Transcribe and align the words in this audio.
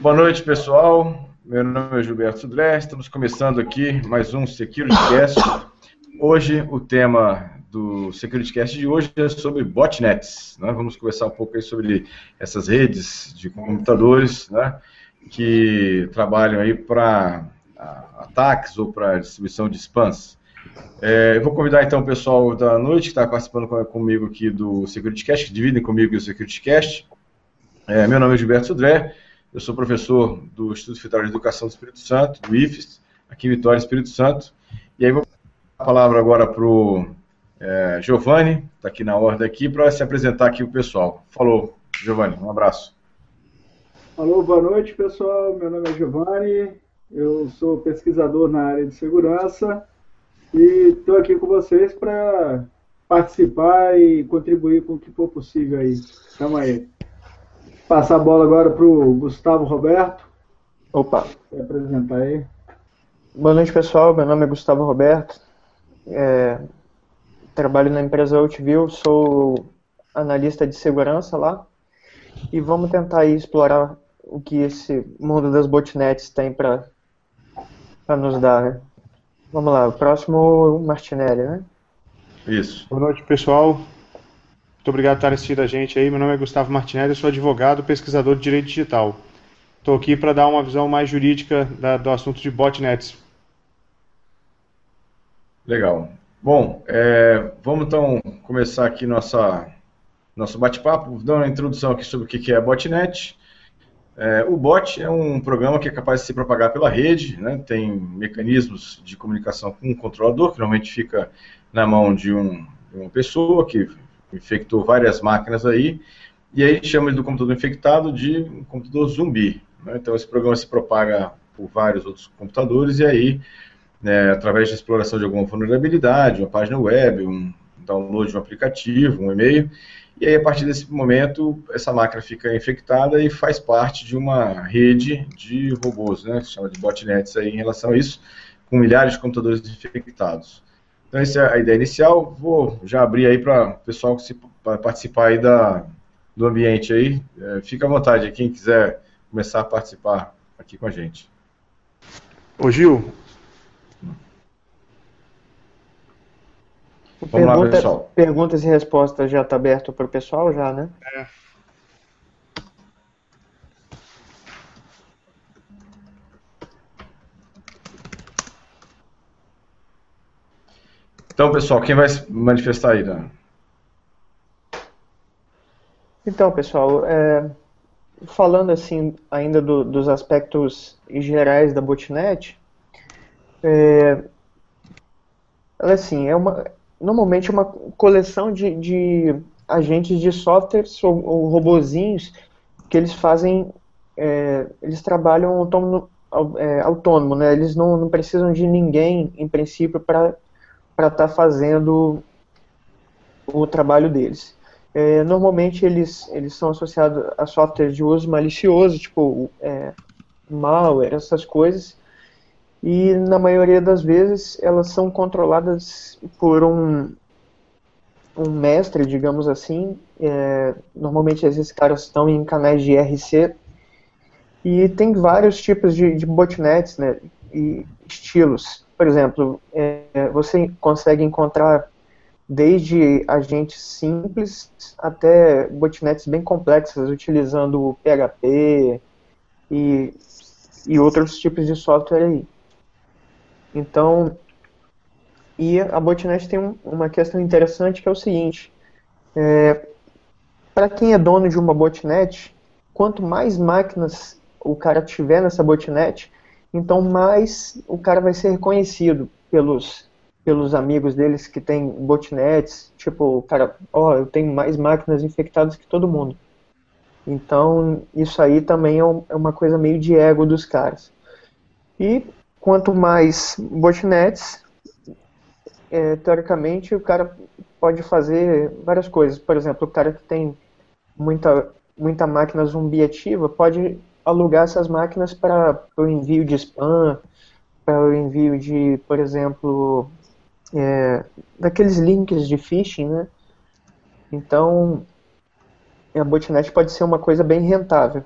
Boa 0.00 0.16
noite, 0.16 0.42
pessoal. 0.42 1.28
Meu 1.44 1.62
nome 1.62 2.00
é 2.00 2.02
Gilberto 2.02 2.40
Sudré. 2.40 2.78
Estamos 2.78 3.06
começando 3.06 3.60
aqui 3.60 4.00
mais 4.08 4.32
um 4.32 4.46
SecurityCast. 4.46 5.38
Hoje, 6.18 6.66
o 6.70 6.80
tema 6.80 7.50
do 7.70 8.10
SecurityCast 8.14 8.78
de 8.78 8.86
hoje 8.86 9.12
é 9.14 9.28
sobre 9.28 9.62
botnets. 9.62 10.56
Né? 10.58 10.72
Vamos 10.72 10.96
conversar 10.96 11.26
um 11.26 11.30
pouco 11.30 11.60
sobre 11.60 12.06
essas 12.40 12.68
redes 12.68 13.34
de 13.34 13.50
computadores 13.50 14.48
né, 14.48 14.80
que 15.30 16.08
trabalham 16.14 16.62
aí 16.62 16.72
para 16.72 17.46
ataques 18.16 18.78
ou 18.78 18.90
para 18.90 19.18
distribuição 19.18 19.68
de 19.68 19.76
spams. 19.76 20.38
É, 21.00 21.36
eu 21.36 21.42
vou 21.42 21.52
convidar 21.52 21.82
então 21.82 22.00
o 22.00 22.06
pessoal 22.06 22.54
da 22.54 22.78
noite 22.78 23.04
que 23.04 23.08
está 23.08 23.26
participando 23.26 23.66
comigo 23.86 24.26
aqui 24.26 24.48
do 24.50 24.86
SecurityCast, 24.86 25.46
que 25.46 25.52
dividem 25.52 25.82
comigo 25.82 26.14
o 26.14 26.20
SecurityCast. 26.20 27.08
É, 27.88 28.06
meu 28.06 28.20
nome 28.20 28.34
é 28.34 28.36
Gilberto 28.36 28.68
Sudré, 28.68 29.12
eu 29.52 29.58
sou 29.58 29.74
professor 29.74 30.38
do 30.54 30.72
Instituto 30.72 31.00
Federal 31.00 31.24
de 31.24 31.30
Educação 31.30 31.66
do 31.66 31.72
Espírito 31.72 31.98
Santo, 31.98 32.40
do 32.42 32.54
IFES, 32.54 33.00
aqui 33.28 33.48
em 33.48 33.50
Vitória, 33.50 33.78
Espírito 33.78 34.10
Santo. 34.10 34.54
E 34.96 35.04
aí 35.04 35.10
vou 35.10 35.26
a 35.76 35.84
palavra 35.84 36.20
agora 36.20 36.46
para 36.46 36.64
o 36.64 37.04
é, 37.58 37.98
Giovanni, 38.00 38.64
está 38.76 38.86
aqui 38.86 39.02
na 39.02 39.16
ordem 39.16 39.44
aqui, 39.44 39.68
para 39.68 39.90
se 39.90 40.04
apresentar 40.04 40.46
aqui 40.46 40.62
o 40.62 40.70
pessoal. 40.70 41.26
Falou, 41.30 41.76
Giovanni, 42.00 42.36
um 42.40 42.48
abraço. 42.48 42.94
Alô, 44.16 44.44
boa 44.44 44.62
noite, 44.62 44.94
pessoal. 44.94 45.56
Meu 45.58 45.68
nome 45.68 45.88
é 45.88 45.94
Giovanni, 45.94 46.70
eu 47.10 47.48
sou 47.58 47.78
pesquisador 47.78 48.48
na 48.48 48.66
área 48.66 48.86
de 48.86 48.94
segurança 48.94 49.84
e 50.52 50.90
estou 50.98 51.16
aqui 51.16 51.34
com 51.36 51.46
vocês 51.46 51.94
para 51.94 52.64
participar 53.08 53.98
e 53.98 54.24
contribuir 54.24 54.84
com 54.84 54.94
o 54.94 54.98
que 54.98 55.10
for 55.10 55.28
possível 55.28 55.78
aí. 55.78 55.94
Tamo 56.38 56.56
aí. 56.56 56.88
Passar 57.88 58.16
a 58.16 58.18
bola 58.18 58.44
agora 58.44 58.70
para 58.70 58.84
o 58.84 59.14
Gustavo 59.14 59.64
Roberto. 59.64 60.24
Opa. 60.92 61.26
Se 61.50 61.60
apresentar 61.60 62.16
aí. 62.16 62.44
Boa 63.34 63.54
noite, 63.54 63.72
pessoal. 63.72 64.14
Meu 64.14 64.26
nome 64.26 64.44
é 64.44 64.48
Gustavo 64.48 64.84
Roberto. 64.84 65.40
É, 66.06 66.58
trabalho 67.54 67.90
na 67.90 68.02
empresa 68.02 68.38
Outview, 68.38 68.88
sou 68.88 69.66
analista 70.14 70.66
de 70.66 70.74
segurança 70.74 71.36
lá. 71.36 71.66
E 72.52 72.60
vamos 72.60 72.90
tentar 72.90 73.24
explorar 73.24 73.96
o 74.22 74.40
que 74.40 74.56
esse 74.56 75.04
mundo 75.18 75.50
das 75.50 75.66
botnets 75.66 76.30
tem 76.30 76.52
para 76.52 76.86
nos 78.16 78.38
dar, 78.40 78.62
né? 78.62 78.80
Vamos 79.52 79.70
lá, 79.70 79.86
o 79.86 79.92
próximo 79.92 80.78
Martinelli, 80.78 81.42
né? 81.42 81.62
Isso. 82.46 82.86
Boa 82.88 83.02
noite, 83.02 83.22
pessoal. 83.22 83.74
Muito 83.74 84.88
obrigado 84.88 85.16
por 85.16 85.18
estar 85.18 85.32
assistindo 85.34 85.60
a 85.60 85.66
gente 85.66 85.98
aí. 85.98 86.10
Meu 86.10 86.18
nome 86.18 86.32
é 86.32 86.38
Gustavo 86.38 86.72
Martinelli, 86.72 87.10
eu 87.10 87.16
sou 87.16 87.28
advogado, 87.28 87.84
pesquisador 87.84 88.34
de 88.34 88.40
direito 88.40 88.68
digital. 88.68 89.14
Estou 89.78 89.94
aqui 89.94 90.16
para 90.16 90.32
dar 90.32 90.48
uma 90.48 90.62
visão 90.62 90.88
mais 90.88 91.10
jurídica 91.10 91.66
da, 91.78 91.98
do 91.98 92.08
assunto 92.08 92.40
de 92.40 92.50
botnets. 92.50 93.14
Legal. 95.66 96.08
Bom, 96.40 96.82
é, 96.88 97.52
vamos 97.62 97.86
então 97.86 98.22
começar 98.44 98.86
aqui 98.86 99.06
nossa, 99.06 99.68
nosso 100.34 100.58
bate-papo, 100.58 101.22
dando 101.22 101.42
uma 101.42 101.48
introdução 101.48 101.92
aqui 101.92 102.04
sobre 102.04 102.24
o 102.24 102.28
que 102.28 102.52
é 102.52 102.58
botnet. 102.58 103.36
É, 104.24 104.44
o 104.44 104.56
bot 104.56 105.02
é 105.02 105.10
um 105.10 105.40
programa 105.40 105.80
que 105.80 105.88
é 105.88 105.90
capaz 105.90 106.20
de 106.20 106.28
se 106.28 106.32
propagar 106.32 106.72
pela 106.72 106.88
rede, 106.88 107.36
né? 107.40 107.58
tem 107.58 107.90
mecanismos 107.90 109.02
de 109.04 109.16
comunicação 109.16 109.72
com 109.72 109.90
o 109.90 109.96
controlador, 109.96 110.52
que 110.52 110.60
normalmente 110.60 110.92
fica 110.92 111.28
na 111.72 111.88
mão 111.88 112.14
de, 112.14 112.32
um, 112.32 112.64
de 112.92 113.00
uma 113.00 113.10
pessoa 113.10 113.66
que 113.66 113.88
infectou 114.32 114.84
várias 114.84 115.20
máquinas 115.20 115.66
aí, 115.66 116.00
e 116.54 116.62
aí 116.62 116.84
chama 116.84 117.10
do 117.10 117.24
computador 117.24 117.56
infectado 117.56 118.12
de 118.12 118.42
um 118.42 118.62
computador 118.62 119.08
zumbi. 119.08 119.60
Né? 119.84 119.94
Então 119.96 120.14
esse 120.14 120.28
programa 120.28 120.54
se 120.54 120.68
propaga 120.68 121.32
por 121.56 121.66
vários 121.66 122.06
outros 122.06 122.30
computadores, 122.38 123.00
e 123.00 123.04
aí, 123.04 123.40
né, 124.00 124.30
através 124.30 124.68
de 124.68 124.76
exploração 124.76 125.18
de 125.18 125.24
alguma 125.24 125.42
vulnerabilidade, 125.42 126.42
uma 126.42 126.48
página 126.48 126.78
web, 126.78 127.26
um 127.26 127.52
download 127.78 128.30
de 128.30 128.36
um 128.36 128.40
aplicativo, 128.40 129.20
um 129.20 129.32
e-mail, 129.32 129.68
e 130.22 130.26
aí, 130.28 130.36
a 130.36 130.40
partir 130.40 130.64
desse 130.64 130.88
momento, 130.88 131.60
essa 131.72 131.92
máquina 131.92 132.22
fica 132.22 132.54
infectada 132.54 133.20
e 133.20 133.28
faz 133.28 133.58
parte 133.58 134.06
de 134.06 134.16
uma 134.16 134.62
rede 134.62 135.26
de 135.36 135.74
robôs, 135.84 136.22
né, 136.22 136.38
que 136.38 136.46
se 136.46 136.52
chama 136.52 136.68
de 136.68 136.78
botnets 136.78 137.36
aí, 137.36 137.48
em 137.48 137.56
relação 137.56 137.90
a 137.90 137.96
isso, 137.96 138.22
com 138.70 138.78
milhares 138.78 139.14
de 139.14 139.18
computadores 139.18 139.68
infectados. 139.68 140.62
Então, 141.08 141.20
essa 141.20 141.40
é 141.40 141.54
a 141.54 141.58
ideia 141.58 141.74
inicial. 141.74 142.36
Vou 142.38 142.78
já 142.84 143.02
abrir 143.02 143.26
aí 143.26 143.36
para 143.36 143.70
o 143.70 143.74
pessoal 143.78 144.14
que 144.14 144.22
se, 144.22 144.40
participar 144.62 145.30
aí 145.30 145.38
da, 145.38 145.86
do 146.36 146.46
ambiente 146.46 146.92
aí. 146.92 147.20
É, 147.40 147.60
fica 147.60 147.86
à 147.86 147.88
vontade, 147.88 148.30
quem 148.30 148.48
quiser 148.48 149.02
começar 149.28 149.58
a 149.58 149.64
participar 149.64 150.36
aqui 150.56 150.78
com 150.78 150.86
a 150.86 150.90
gente. 150.90 151.28
Ô 152.56 152.70
Gil, 152.70 153.12
Vamos 157.22 157.46
Pergunta, 157.46 157.66
lá, 157.66 157.70
pessoal. 157.70 158.10
Perguntas 158.16 158.64
e 158.64 158.66
respostas 158.66 159.30
já 159.30 159.42
está 159.42 159.54
aberto 159.54 159.92
para 159.92 160.06
o 160.06 160.08
pessoal, 160.08 160.52
já, 160.52 160.72
né? 160.72 160.90
É. 161.14 161.26
Então, 171.32 171.52
pessoal, 171.52 171.80
quem 171.80 171.94
vai 171.94 172.08
se 172.08 172.30
manifestar 172.30 172.92
aí, 172.92 173.04
Dan? 173.04 173.26
Então, 176.26 176.50
pessoal, 176.50 177.06
é, 177.06 177.48
falando 178.26 178.70
assim 178.70 179.14
ainda 179.30 179.62
do, 179.62 179.84
dos 179.84 180.08
aspectos 180.08 180.98
gerais 181.08 181.72
da 181.72 181.80
botnet, 181.80 182.58
é, 183.62 184.24
ela 185.78 185.92
assim 185.94 186.28
é 186.28 186.34
uma 186.34 186.64
normalmente 187.02 187.50
uma 187.50 187.64
coleção 187.64 188.52
de, 188.52 188.74
de 188.76 189.36
agentes 189.68 190.20
de 190.20 190.30
softwares 190.30 191.02
ou, 191.02 191.24
ou 191.24 191.48
robozinhos 191.48 192.32
que 192.88 192.96
eles 192.96 193.12
fazem, 193.12 193.72
é, 194.16 194.66
eles 194.80 195.02
trabalham 195.02 195.56
autônomo, 195.56 196.08
é, 196.56 196.80
autônomo, 196.80 197.34
né? 197.34 197.52
Eles 197.52 197.74
não, 197.74 197.96
não 197.96 198.08
precisam 198.08 198.52
de 198.52 198.66
ninguém, 198.66 199.32
em 199.36 199.48
princípio, 199.48 199.98
para 199.98 200.36
estar 200.90 201.10
tá 201.10 201.28
fazendo 201.28 202.22
o 203.46 203.66
trabalho 203.66 204.08
deles. 204.08 204.54
É, 204.94 205.24
normalmente 205.24 205.84
eles, 205.86 206.28
eles 206.32 206.54
são 206.54 206.70
associados 206.70 207.24
a 207.38 207.46
softwares 207.46 207.96
de 207.96 208.04
uso 208.04 208.28
malicioso, 208.30 208.98
tipo 208.98 209.50
é, 209.60 209.92
malware, 210.50 211.14
essas 211.14 211.44
coisas, 211.44 211.96
e 212.82 213.14
na 213.14 213.38
maioria 213.38 213.80
das 213.80 214.02
vezes 214.02 214.58
elas 214.60 214.88
são 214.88 215.10
controladas 215.10 216.18
por 216.38 216.64
um, 216.64 217.12
um 218.36 218.50
mestre, 218.50 219.06
digamos 219.06 219.46
assim. 219.46 219.96
É, 220.20 220.74
normalmente 220.94 221.46
esses 221.46 221.70
caras 221.70 222.02
estão 222.02 222.28
em 222.28 222.44
canais 222.44 222.82
de 222.82 222.92
IRC 222.92 223.54
e 224.64 224.88
tem 224.88 225.12
vários 225.12 225.60
tipos 225.60 225.94
de, 225.94 226.14
de 226.14 226.26
botnets 226.26 226.98
né, 226.98 227.18
e 227.52 227.86
estilos. 228.08 228.84
Por 228.96 229.06
exemplo, 229.06 229.60
é, 229.72 230.28
você 230.32 230.70
consegue 230.80 231.22
encontrar 231.22 231.88
desde 232.48 233.24
agentes 233.28 233.80
simples 233.80 234.70
até 234.98 235.68
botnets 235.68 236.26
bem 236.26 236.42
complexas, 236.42 237.08
utilizando 237.08 237.96
PHP 238.02 239.00
e, 239.70 240.14
e 240.86 240.98
outros 240.98 241.38
tipos 241.38 241.66
de 241.66 241.74
software 241.74 242.24
aí. 242.24 242.46
Então, 243.74 244.36
e 245.58 245.80
a 245.80 246.00
botnet 246.00 246.48
tem 246.48 246.58
um, 246.58 246.76
uma 246.84 247.08
questão 247.08 247.40
interessante 247.40 248.02
que 248.02 248.08
é 248.08 248.10
o 248.10 248.16
seguinte: 248.16 248.72
é, 249.34 249.86
para 250.74 250.88
quem 250.88 251.14
é 251.14 251.18
dono 251.18 251.48
de 251.48 251.58
uma 251.58 251.74
botnet, 251.74 252.54
quanto 252.92 253.22
mais 253.22 253.56
máquinas 253.56 254.40
o 254.60 254.76
cara 254.76 255.02
tiver 255.02 255.42
nessa 255.42 255.62
botnet, 255.62 256.30
então 256.72 257.00
mais 257.02 257.82
o 257.86 257.98
cara 257.98 258.20
vai 258.20 258.34
ser 258.34 258.50
reconhecido 258.50 259.28
pelos 259.50 260.10
pelos 260.44 260.74
amigos 260.74 261.14
deles 261.14 261.46
que 261.46 261.60
tem 261.60 261.88
botnets, 261.88 262.92
tipo, 262.96 263.38
o 263.38 263.42
cara, 263.42 263.76
ó, 263.92 264.10
oh, 264.10 264.14
eu 264.14 264.26
tenho 264.26 264.52
mais 264.52 264.76
máquinas 264.76 265.22
infectadas 265.22 265.76
que 265.76 265.86
todo 265.86 266.08
mundo. 266.08 266.36
Então, 267.26 268.02
isso 268.14 268.42
aí 268.42 268.60
também 268.60 268.98
é, 268.98 269.04
é 269.28 269.36
uma 269.36 269.52
coisa 269.52 269.78
meio 269.78 270.00
de 270.00 270.16
ego 270.16 270.44
dos 270.44 270.64
caras. 270.64 271.12
E 271.98 272.26
quanto 272.62 272.94
mais 272.94 273.56
botnets, 273.58 274.64
é, 275.90 276.14
teoricamente 276.14 276.94
o 276.94 277.00
cara 277.00 277.36
pode 277.80 278.04
fazer 278.04 278.70
várias 278.84 279.08
coisas. 279.08 279.36
Por 279.36 279.56
exemplo, 279.56 279.86
o 279.86 279.90
cara 279.90 280.12
que 280.12 280.22
tem 280.22 280.56
muita, 281.16 281.68
muita 281.98 282.24
máquina 282.24 282.64
zumbi 282.64 283.02
ativa 283.02 283.48
pode 283.48 283.98
alugar 284.24 284.62
essas 284.62 284.86
máquinas 284.86 285.34
para 285.34 285.82
o 285.96 286.06
envio 286.06 286.44
de 286.44 286.54
spam, 286.54 287.18
para 287.84 288.00
o 288.00 288.14
envio 288.14 288.56
de, 288.56 289.00
por 289.08 289.18
exemplo, 289.18 290.08
é, 290.72 291.24
daqueles 291.58 291.98
links 291.98 292.46
de 292.46 292.56
phishing, 292.56 293.08
né? 293.08 293.26
Então, 294.30 295.04
a 296.14 296.22
botnet 296.22 296.70
pode 296.70 296.92
ser 296.92 297.02
uma 297.02 297.18
coisa 297.18 297.42
bem 297.42 297.60
rentável. 297.62 298.24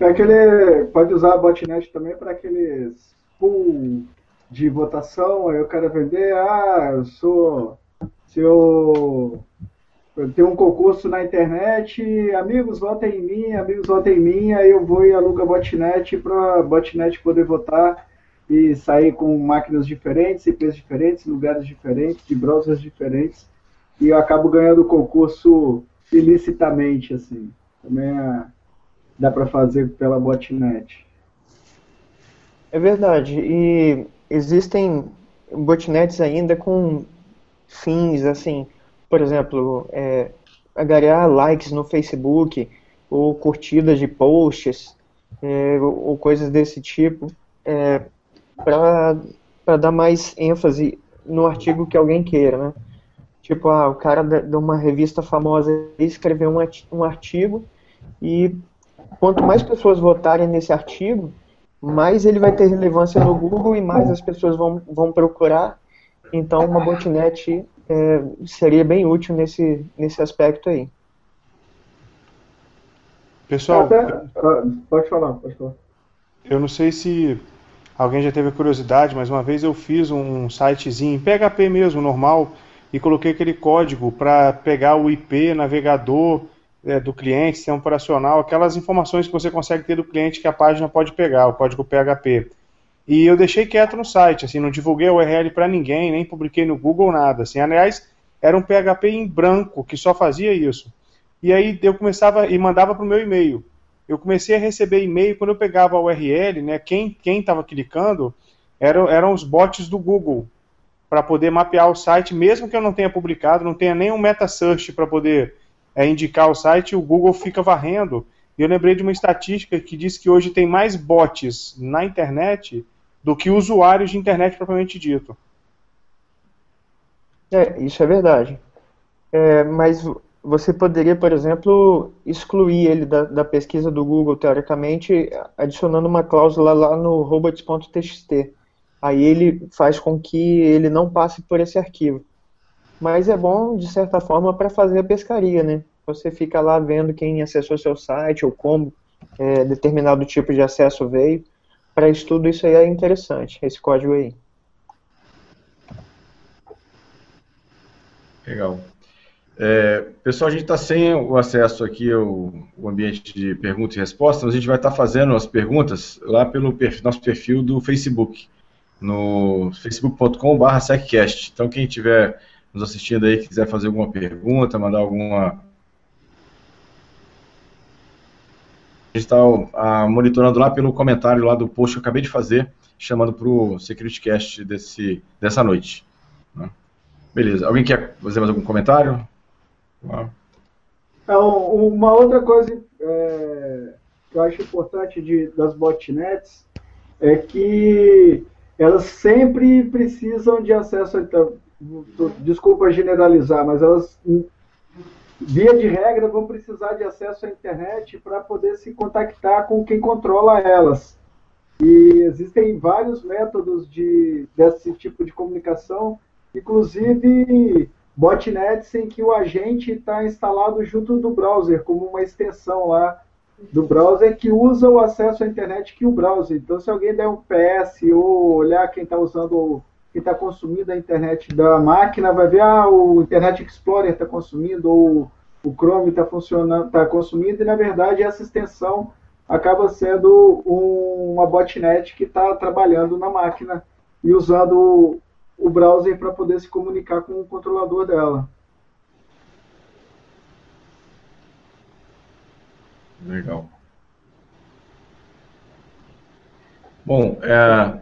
Para 0.00 0.12
aquele, 0.12 0.84
pode 0.86 1.12
usar 1.12 1.34
a 1.34 1.36
botnet 1.36 1.92
também 1.92 2.16
para 2.16 2.30
aqueles 2.30 3.14
pool 3.38 4.02
de 4.50 4.66
votação, 4.66 5.48
aí 5.48 5.58
eu 5.58 5.68
quero 5.68 5.90
vender, 5.90 6.32
ah, 6.32 6.92
eu 6.94 7.04
sou, 7.04 7.78
se 8.26 8.40
eu, 8.40 9.44
eu 10.16 10.32
tenho 10.32 10.48
um 10.48 10.56
concurso 10.56 11.06
na 11.06 11.22
internet, 11.22 12.02
amigos 12.32 12.78
votem 12.78 13.16
em 13.16 13.20
mim, 13.20 13.52
amigos 13.52 13.86
votem 13.86 14.16
em 14.16 14.20
mim, 14.20 14.52
aí 14.54 14.70
eu 14.70 14.86
vou 14.86 15.04
e 15.04 15.12
alugo 15.12 15.42
a 15.42 15.44
botnet 15.44 16.16
para 16.16 16.62
botnet 16.62 17.22
poder 17.22 17.44
votar 17.44 18.08
e 18.48 18.74
sair 18.74 19.12
com 19.12 19.36
máquinas 19.38 19.86
diferentes, 19.86 20.46
IPs 20.46 20.76
diferentes, 20.76 21.26
lugares 21.26 21.66
diferentes, 21.66 22.26
de 22.26 22.34
browsers 22.34 22.80
diferentes, 22.80 23.46
e 24.00 24.08
eu 24.08 24.16
acabo 24.16 24.48
ganhando 24.48 24.80
o 24.80 24.86
concurso 24.86 25.84
ilicitamente, 26.10 27.12
assim. 27.12 27.52
Também 27.82 28.08
é, 28.08 28.44
dá 29.20 29.30
para 29.30 29.46
fazer 29.46 29.90
pela 29.90 30.18
botnet. 30.18 31.06
É 32.72 32.78
verdade. 32.78 33.38
E 33.38 34.06
existem 34.30 35.04
botnets 35.52 36.20
ainda 36.20 36.56
com 36.56 37.04
fins, 37.68 38.24
assim, 38.24 38.66
por 39.08 39.20
exemplo, 39.20 39.86
é, 39.92 40.30
agregar 40.74 41.26
likes 41.26 41.70
no 41.70 41.84
Facebook, 41.84 42.68
ou 43.10 43.34
curtidas 43.34 43.98
de 43.98 44.08
posts, 44.08 44.96
é, 45.42 45.78
ou, 45.80 46.16
coisas 46.16 46.48
desse 46.48 46.80
tipo, 46.80 47.30
é, 47.64 48.02
para 48.56 49.76
dar 49.78 49.92
mais 49.92 50.34
ênfase 50.38 50.98
no 51.26 51.46
artigo 51.46 51.86
que 51.86 51.96
alguém 51.96 52.22
queira, 52.22 52.56
né? 52.56 52.72
Tipo, 53.42 53.68
ah, 53.68 53.88
o 53.88 53.96
cara 53.96 54.22
de 54.22 54.56
uma 54.56 54.76
revista 54.76 55.22
famosa 55.22 55.70
escreveu 55.98 56.56
um 56.92 57.02
artigo 57.02 57.64
e 58.22 58.54
quanto 59.18 59.42
mais 59.42 59.62
pessoas 59.62 59.98
votarem 59.98 60.46
nesse 60.46 60.72
artigo, 60.72 61.32
mais 61.80 62.24
ele 62.26 62.38
vai 62.38 62.52
ter 62.52 62.68
relevância 62.68 63.22
no 63.22 63.34
Google 63.34 63.74
e 63.74 63.80
mais 63.80 64.10
as 64.10 64.20
pessoas 64.20 64.56
vão, 64.56 64.82
vão 64.86 65.12
procurar. 65.12 65.78
Então, 66.32 66.64
uma 66.64 66.84
botnet 66.84 67.64
é, 67.88 68.22
seria 68.46 68.84
bem 68.84 69.06
útil 69.06 69.34
nesse, 69.34 69.84
nesse 69.96 70.22
aspecto 70.22 70.68
aí. 70.68 70.88
Pessoal, 73.48 73.82
Até, 73.82 73.96
ah, 73.96 74.62
pode 74.88 75.08
falar, 75.08 75.32
pode 75.32 75.54
falar. 75.56 75.72
Eu 76.44 76.60
não 76.60 76.68
sei 76.68 76.92
se 76.92 77.40
alguém 77.98 78.22
já 78.22 78.30
teve 78.30 78.48
a 78.48 78.52
curiosidade, 78.52 79.16
mas 79.16 79.28
uma 79.28 79.42
vez 79.42 79.64
eu 79.64 79.74
fiz 79.74 80.10
um 80.10 80.48
sitezinho 80.48 81.16
em 81.16 81.18
PHP 81.18 81.68
mesmo, 81.68 82.00
normal, 82.00 82.52
e 82.92 83.00
coloquei 83.00 83.32
aquele 83.32 83.52
código 83.52 84.12
para 84.12 84.52
pegar 84.52 84.96
o 84.96 85.10
IP, 85.10 85.52
navegador 85.54 86.42
é, 86.84 86.98
do 86.98 87.12
cliente, 87.12 87.58
sistema 87.58 87.78
operacional, 87.78 88.40
aquelas 88.40 88.76
informações 88.76 89.26
que 89.26 89.32
você 89.32 89.50
consegue 89.50 89.84
ter 89.84 89.96
do 89.96 90.04
cliente 90.04 90.40
que 90.40 90.48
a 90.48 90.52
página 90.52 90.88
pode 90.88 91.12
pegar, 91.12 91.46
o 91.46 91.54
código 91.54 91.84
PHP. 91.84 92.50
E 93.06 93.26
eu 93.26 93.36
deixei 93.36 93.66
quieto 93.66 93.96
no 93.96 94.04
site, 94.04 94.44
assim, 94.44 94.60
não 94.60 94.70
divulguei 94.70 95.08
a 95.08 95.12
URL 95.12 95.50
para 95.50 95.66
ninguém, 95.66 96.10
nem 96.10 96.24
publiquei 96.24 96.64
no 96.64 96.78
Google 96.78 97.10
nada. 97.10 97.42
Assim, 97.42 97.58
aliás, 97.58 98.08
era 98.40 98.56
um 98.56 98.62
PHP 98.62 99.08
em 99.08 99.26
branco 99.26 99.84
que 99.84 99.96
só 99.96 100.14
fazia 100.14 100.52
isso. 100.52 100.92
E 101.42 101.52
aí 101.52 101.78
eu 101.82 101.94
começava 101.94 102.46
e 102.46 102.56
mandava 102.58 102.94
para 102.94 103.04
o 103.04 103.06
meu 103.06 103.18
e-mail. 103.18 103.64
Eu 104.08 104.18
comecei 104.18 104.56
a 104.56 104.58
receber 104.58 105.02
e-mail 105.02 105.36
quando 105.36 105.50
eu 105.50 105.56
pegava 105.56 105.96
a 105.96 106.00
URL, 106.00 106.62
né? 106.62 106.78
Quem 106.78 107.16
estava 107.24 107.62
clicando 107.64 108.34
eram, 108.78 109.08
eram 109.08 109.32
os 109.32 109.44
bots 109.44 109.88
do 109.88 109.98
Google 109.98 110.46
para 111.08 111.22
poder 111.22 111.50
mapear 111.50 111.90
o 111.90 111.94
site, 111.94 112.34
mesmo 112.34 112.68
que 112.68 112.76
eu 112.76 112.80
não 112.80 112.92
tenha 112.92 113.10
publicado, 113.10 113.64
não 113.64 113.74
tenha 113.74 113.94
nenhum 113.94 114.18
meta 114.18 114.46
search 114.46 114.92
para 114.92 115.06
poder 115.06 115.54
é, 115.94 116.06
indicar 116.06 116.50
o 116.50 116.54
site, 116.54 116.96
o 116.96 117.00
Google 117.00 117.32
fica 117.32 117.62
varrendo. 117.62 118.26
E 118.58 118.62
eu 118.62 118.68
lembrei 118.68 118.94
de 118.94 119.02
uma 119.02 119.12
estatística 119.12 119.78
que 119.80 119.96
diz 119.96 120.18
que 120.18 120.28
hoje 120.28 120.50
tem 120.50 120.66
mais 120.66 120.96
bots 120.96 121.76
na 121.78 122.04
internet 122.04 122.84
do 123.22 123.36
que 123.36 123.50
usuários 123.50 124.10
de 124.10 124.18
internet 124.18 124.56
propriamente 124.56 124.98
dito. 124.98 125.36
É, 127.50 127.80
isso 127.82 128.02
é 128.02 128.06
verdade. 128.06 128.58
É, 129.32 129.64
mas 129.64 130.04
você 130.42 130.72
poderia, 130.72 131.16
por 131.16 131.32
exemplo, 131.32 132.12
excluir 132.24 132.86
ele 132.86 133.04
da, 133.04 133.24
da, 133.24 133.44
pesquisa 133.44 133.90
do 133.90 134.04
Google, 134.04 134.36
teoricamente, 134.36 135.30
adicionando 135.56 136.08
uma 136.08 136.22
cláusula 136.22 136.72
lá 136.72 136.96
no 136.96 137.22
robots.txt 137.22 138.54
aí 139.00 139.22
ele 139.22 139.66
faz 139.70 139.98
com 139.98 140.20
que 140.20 140.60
ele 140.60 140.90
não 140.90 141.10
passe 141.10 141.40
por 141.42 141.60
esse 141.60 141.78
arquivo. 141.78 142.24
Mas 143.00 143.28
é 143.28 143.36
bom, 143.36 143.76
de 143.76 143.90
certa 143.90 144.20
forma, 144.20 144.52
para 144.52 144.68
fazer 144.68 144.98
a 144.98 145.04
pescaria, 145.04 145.62
né? 145.62 145.82
Você 146.06 146.30
fica 146.30 146.60
lá 146.60 146.78
vendo 146.78 147.14
quem 147.14 147.40
acessou 147.40 147.78
seu 147.78 147.96
site 147.96 148.44
ou 148.44 148.52
como 148.52 148.92
é, 149.38 149.64
determinado 149.64 150.24
tipo 150.24 150.52
de 150.52 150.60
acesso 150.60 151.08
veio. 151.08 151.42
Para 151.94 152.08
estudo 152.08 152.48
isso 152.48 152.66
aí 152.66 152.74
é 152.74 152.86
interessante, 152.86 153.58
esse 153.62 153.80
código 153.80 154.12
aí. 154.12 154.34
Legal. 158.46 158.78
É, 159.58 160.06
pessoal, 160.24 160.48
a 160.48 160.50
gente 160.50 160.62
está 160.62 160.76
sem 160.76 161.14
o 161.14 161.36
acesso 161.36 161.84
aqui 161.84 162.10
ao, 162.10 162.52
ao, 162.78 162.88
ambiente 162.88 163.34
de 163.34 163.54
perguntas 163.54 163.96
e 163.96 164.00
respostas, 164.00 164.44
mas 164.44 164.54
a 164.54 164.56
gente 164.56 164.66
vai 164.66 164.76
estar 164.76 164.90
tá 164.90 164.96
fazendo 164.96 165.34
as 165.36 165.46
perguntas 165.46 166.18
lá 166.22 166.46
pelo 166.46 166.72
perfil, 166.72 167.02
nosso 167.04 167.20
perfil 167.20 167.62
do 167.62 167.80
Facebook 167.80 168.48
no 169.00 169.70
facebook.com.br 169.82 170.80
seccast. 170.80 171.50
Então, 171.52 171.68
quem 171.68 171.84
estiver 171.84 172.40
nos 172.72 172.82
assistindo 172.82 173.26
aí, 173.26 173.46
quiser 173.46 173.66
fazer 173.66 173.88
alguma 173.88 174.10
pergunta, 174.10 174.78
mandar 174.78 174.98
alguma. 174.98 175.60
A 179.12 179.18
gente 179.18 179.24
está 179.24 179.36
ah, 179.74 180.08
monitorando 180.08 180.58
lá 180.58 180.70
pelo 180.70 180.92
comentário 180.92 181.44
lá 181.44 181.54
do 181.54 181.66
post 181.66 181.94
que 181.94 181.98
eu 181.98 182.02
acabei 182.02 182.22
de 182.22 182.28
fazer, 182.28 182.70
chamando 182.96 183.32
para 183.32 183.48
o 183.48 183.78
SecurityCast 183.78 184.64
desse, 184.64 185.22
dessa 185.40 185.64
noite. 185.64 186.04
Né? 186.54 186.70
Beleza. 187.34 187.66
Alguém 187.66 187.82
quer 187.82 188.14
fazer 188.22 188.38
mais 188.38 188.50
algum 188.50 188.62
comentário? 188.62 189.26
É, 191.26 191.36
uma 191.36 192.12
outra 192.12 192.40
coisa 192.40 192.80
é, 193.00 193.94
que 194.30 194.38
eu 194.38 194.42
acho 194.42 194.62
importante 194.62 195.20
de, 195.20 195.48
das 195.56 195.74
botnets 195.74 196.64
é 197.20 197.36
que 197.36 198.44
elas 198.78 199.04
sempre 199.04 199.84
precisam 199.84 200.62
de 200.62 200.72
acesso. 200.72 201.18
Desculpa 202.40 202.90
generalizar, 202.90 203.64
mas 203.64 203.80
elas, 203.80 204.18
via 205.40 205.74
de 205.76 205.86
regra, 205.86 206.28
vão 206.28 206.46
precisar 206.46 206.94
de 206.94 207.04
acesso 207.04 207.46
à 207.46 207.48
internet 207.48 208.18
para 208.18 208.40
poder 208.40 208.76
se 208.76 208.92
contactar 208.92 209.66
com 209.66 209.84
quem 209.84 209.98
controla 209.98 210.60
elas. 210.60 211.18
E 211.80 212.22
existem 212.24 212.78
vários 212.78 213.24
métodos 213.24 213.90
de, 213.90 214.46
desse 214.54 214.92
tipo 214.92 215.24
de 215.24 215.32
comunicação, 215.32 216.18
inclusive 216.54 217.88
botnets 218.14 218.94
em 218.94 219.08
que 219.08 219.22
o 219.22 219.32
agente 219.32 219.92
está 219.92 220.22
instalado 220.22 220.84
junto 220.84 221.16
do 221.16 221.30
browser, 221.30 221.82
como 221.82 222.04
uma 222.04 222.22
extensão 222.22 222.88
lá 222.88 223.22
do 223.72 223.82
browser 223.82 224.36
que 224.36 224.52
usa 224.52 224.88
o 224.90 225.00
acesso 225.00 225.42
à 225.42 225.46
internet 225.46 225.94
que 225.94 226.04
o 226.04 226.12
browser. 226.12 226.58
Então, 226.58 226.78
se 226.78 226.90
alguém 226.90 227.14
der 227.14 227.28
um 227.28 227.36
PS 227.36 228.02
ou 228.12 228.54
olhar 228.54 228.88
quem 228.88 229.04
está 229.04 229.18
usando, 229.18 229.82
quem 230.12 230.20
está 230.20 230.34
consumindo 230.34 230.90
a 230.90 230.96
internet 230.96 231.54
da 231.54 231.78
máquina, 231.78 232.32
vai 232.32 232.48
ver, 232.48 232.60
ah, 232.60 232.88
o 232.88 233.22
Internet 233.22 233.62
Explorer 233.62 234.12
está 234.12 234.26
consumindo, 234.26 234.90
ou 234.90 235.30
o 235.62 235.72
Chrome 235.72 236.10
está 236.10 236.24
funcionando, 236.24 236.86
está 236.86 237.06
consumindo, 237.06 237.62
e 237.62 237.66
na 237.66 237.76
verdade 237.76 238.22
essa 238.22 238.42
extensão 238.42 239.12
acaba 239.48 239.88
sendo 239.88 240.62
um, 240.66 241.34
uma 241.34 241.46
botnet 241.46 242.14
que 242.16 242.24
está 242.24 242.54
trabalhando 242.56 243.18
na 243.18 243.28
máquina 243.28 243.84
e 244.22 244.32
usando 244.32 244.78
o, 244.78 245.22
o 245.58 245.70
browser 245.70 246.18
para 246.18 246.32
poder 246.32 246.60
se 246.60 246.68
comunicar 246.68 247.22
com 247.22 247.40
o 247.40 247.44
controlador 247.44 248.06
dela. 248.06 248.48
Legal. 253.26 253.68
Bom, 257.04 257.38
é, 257.42 258.00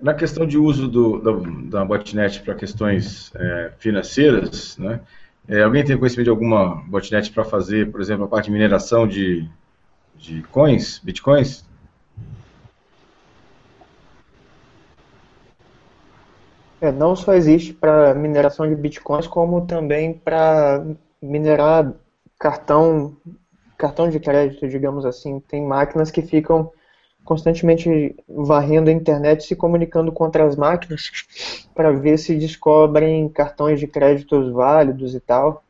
na 0.00 0.14
questão 0.14 0.46
de 0.46 0.58
uso 0.58 0.88
do, 0.88 1.18
da, 1.20 1.78
da 1.78 1.84
botnet 1.84 2.42
para 2.42 2.54
questões 2.54 3.32
é, 3.34 3.72
financeiras, 3.78 4.76
né, 4.78 5.00
é, 5.48 5.62
alguém 5.62 5.84
tem 5.84 5.96
conhecimento 5.98 6.24
de 6.24 6.30
alguma 6.30 6.76
botnet 6.86 7.30
para 7.32 7.44
fazer, 7.44 7.90
por 7.90 8.00
exemplo, 8.00 8.24
a 8.24 8.28
parte 8.28 8.46
de 8.46 8.52
mineração 8.52 9.06
de, 9.06 9.48
de 10.16 10.42
coins, 10.44 11.00
bitcoins? 11.02 11.64
É, 16.80 16.90
não 16.90 17.14
só 17.14 17.34
existe 17.34 17.72
para 17.72 18.14
mineração 18.14 18.68
de 18.68 18.74
bitcoins, 18.74 19.26
como 19.26 19.66
também 19.66 20.14
para 20.14 20.84
minerar 21.20 21.92
cartão 22.38 23.16
cartão 23.78 24.08
de 24.08 24.20
crédito, 24.20 24.68
digamos 24.68 25.04
assim. 25.04 25.40
Tem 25.40 25.64
máquinas 25.64 26.10
que 26.10 26.22
ficam 26.22 26.72
constantemente 27.24 28.16
varrendo 28.28 28.90
a 28.90 28.92
internet, 28.92 29.44
se 29.44 29.56
comunicando 29.56 30.10
com 30.10 30.24
outras 30.24 30.56
máquinas 30.56 31.10
para 31.74 31.92
ver 31.92 32.18
se 32.18 32.34
descobrem 32.36 33.28
cartões 33.28 33.78
de 33.78 33.86
créditos 33.86 34.52
válidos 34.52 35.14
e 35.14 35.20
tal. 35.20 35.62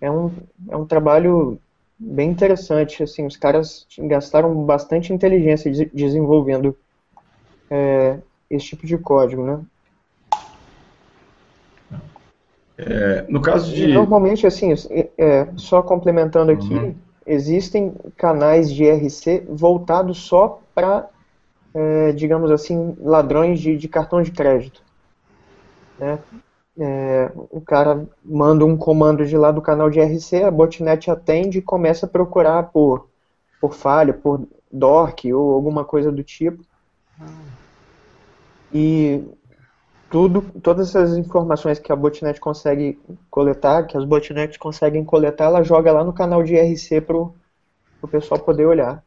é 0.00 0.10
um, 0.10 0.30
é 0.68 0.76
um 0.76 0.84
trabalho 0.84 1.58
bem 1.98 2.30
interessante. 2.30 3.02
Assim, 3.02 3.26
os 3.26 3.36
caras 3.36 3.86
gastaram 3.98 4.54
bastante 4.64 5.12
inteligência 5.12 5.70
de, 5.70 5.86
desenvolvendo 5.86 6.76
é, 7.70 8.18
esse 8.50 8.66
tipo 8.66 8.86
de 8.86 8.98
código, 8.98 9.44
né? 9.44 9.60
É, 12.78 13.24
no 13.28 13.40
caso 13.40 13.72
de. 13.72 13.84
E 13.84 13.94
normalmente, 13.94 14.46
assim, 14.46 14.74
é, 15.16 15.48
só 15.56 15.80
complementando 15.82 16.52
aqui, 16.52 16.74
uhum. 16.74 16.94
existem 17.26 17.94
canais 18.18 18.70
de 18.70 18.84
IRC 18.84 19.46
voltados 19.48 20.18
só 20.18 20.60
para, 20.76 21.08
é, 21.72 22.12
digamos 22.12 22.50
assim, 22.50 22.94
ladrões 23.00 23.58
de, 23.60 23.78
de 23.78 23.88
cartão 23.88 24.20
de 24.20 24.30
crédito. 24.30 24.82
Né? 25.98 26.18
É, 26.78 27.32
o 27.34 27.62
cara 27.62 28.06
manda 28.22 28.66
um 28.66 28.76
comando 28.76 29.24
de 29.24 29.38
lá 29.38 29.50
do 29.50 29.62
canal 29.62 29.88
de 29.88 29.98
IRC, 29.98 30.42
a 30.42 30.50
botnet 30.50 31.10
atende 31.10 31.58
e 31.58 31.62
começa 31.62 32.04
a 32.04 32.08
procurar 32.08 32.64
por, 32.64 33.08
por 33.58 33.72
falha, 33.72 34.12
por 34.12 34.46
dork 34.70 35.32
ou 35.32 35.54
alguma 35.54 35.82
coisa 35.82 36.12
do 36.12 36.22
tipo. 36.22 36.62
E 38.70 39.24
tudo, 40.10 40.42
todas 40.60 40.90
essas 40.90 41.16
informações 41.16 41.78
que 41.78 41.90
a 41.90 41.96
botnet 41.96 42.38
consegue 42.38 43.00
coletar, 43.30 43.86
que 43.86 43.96
as 43.96 44.04
botnets 44.04 44.58
conseguem 44.58 45.02
coletar, 45.02 45.46
ela 45.46 45.62
joga 45.62 45.90
lá 45.90 46.04
no 46.04 46.12
canal 46.12 46.42
de 46.42 46.54
IRC 46.54 47.00
para 47.00 47.16
o 47.16 47.32
pessoal 48.10 48.38
poder 48.38 48.66
olhar, 48.66 49.02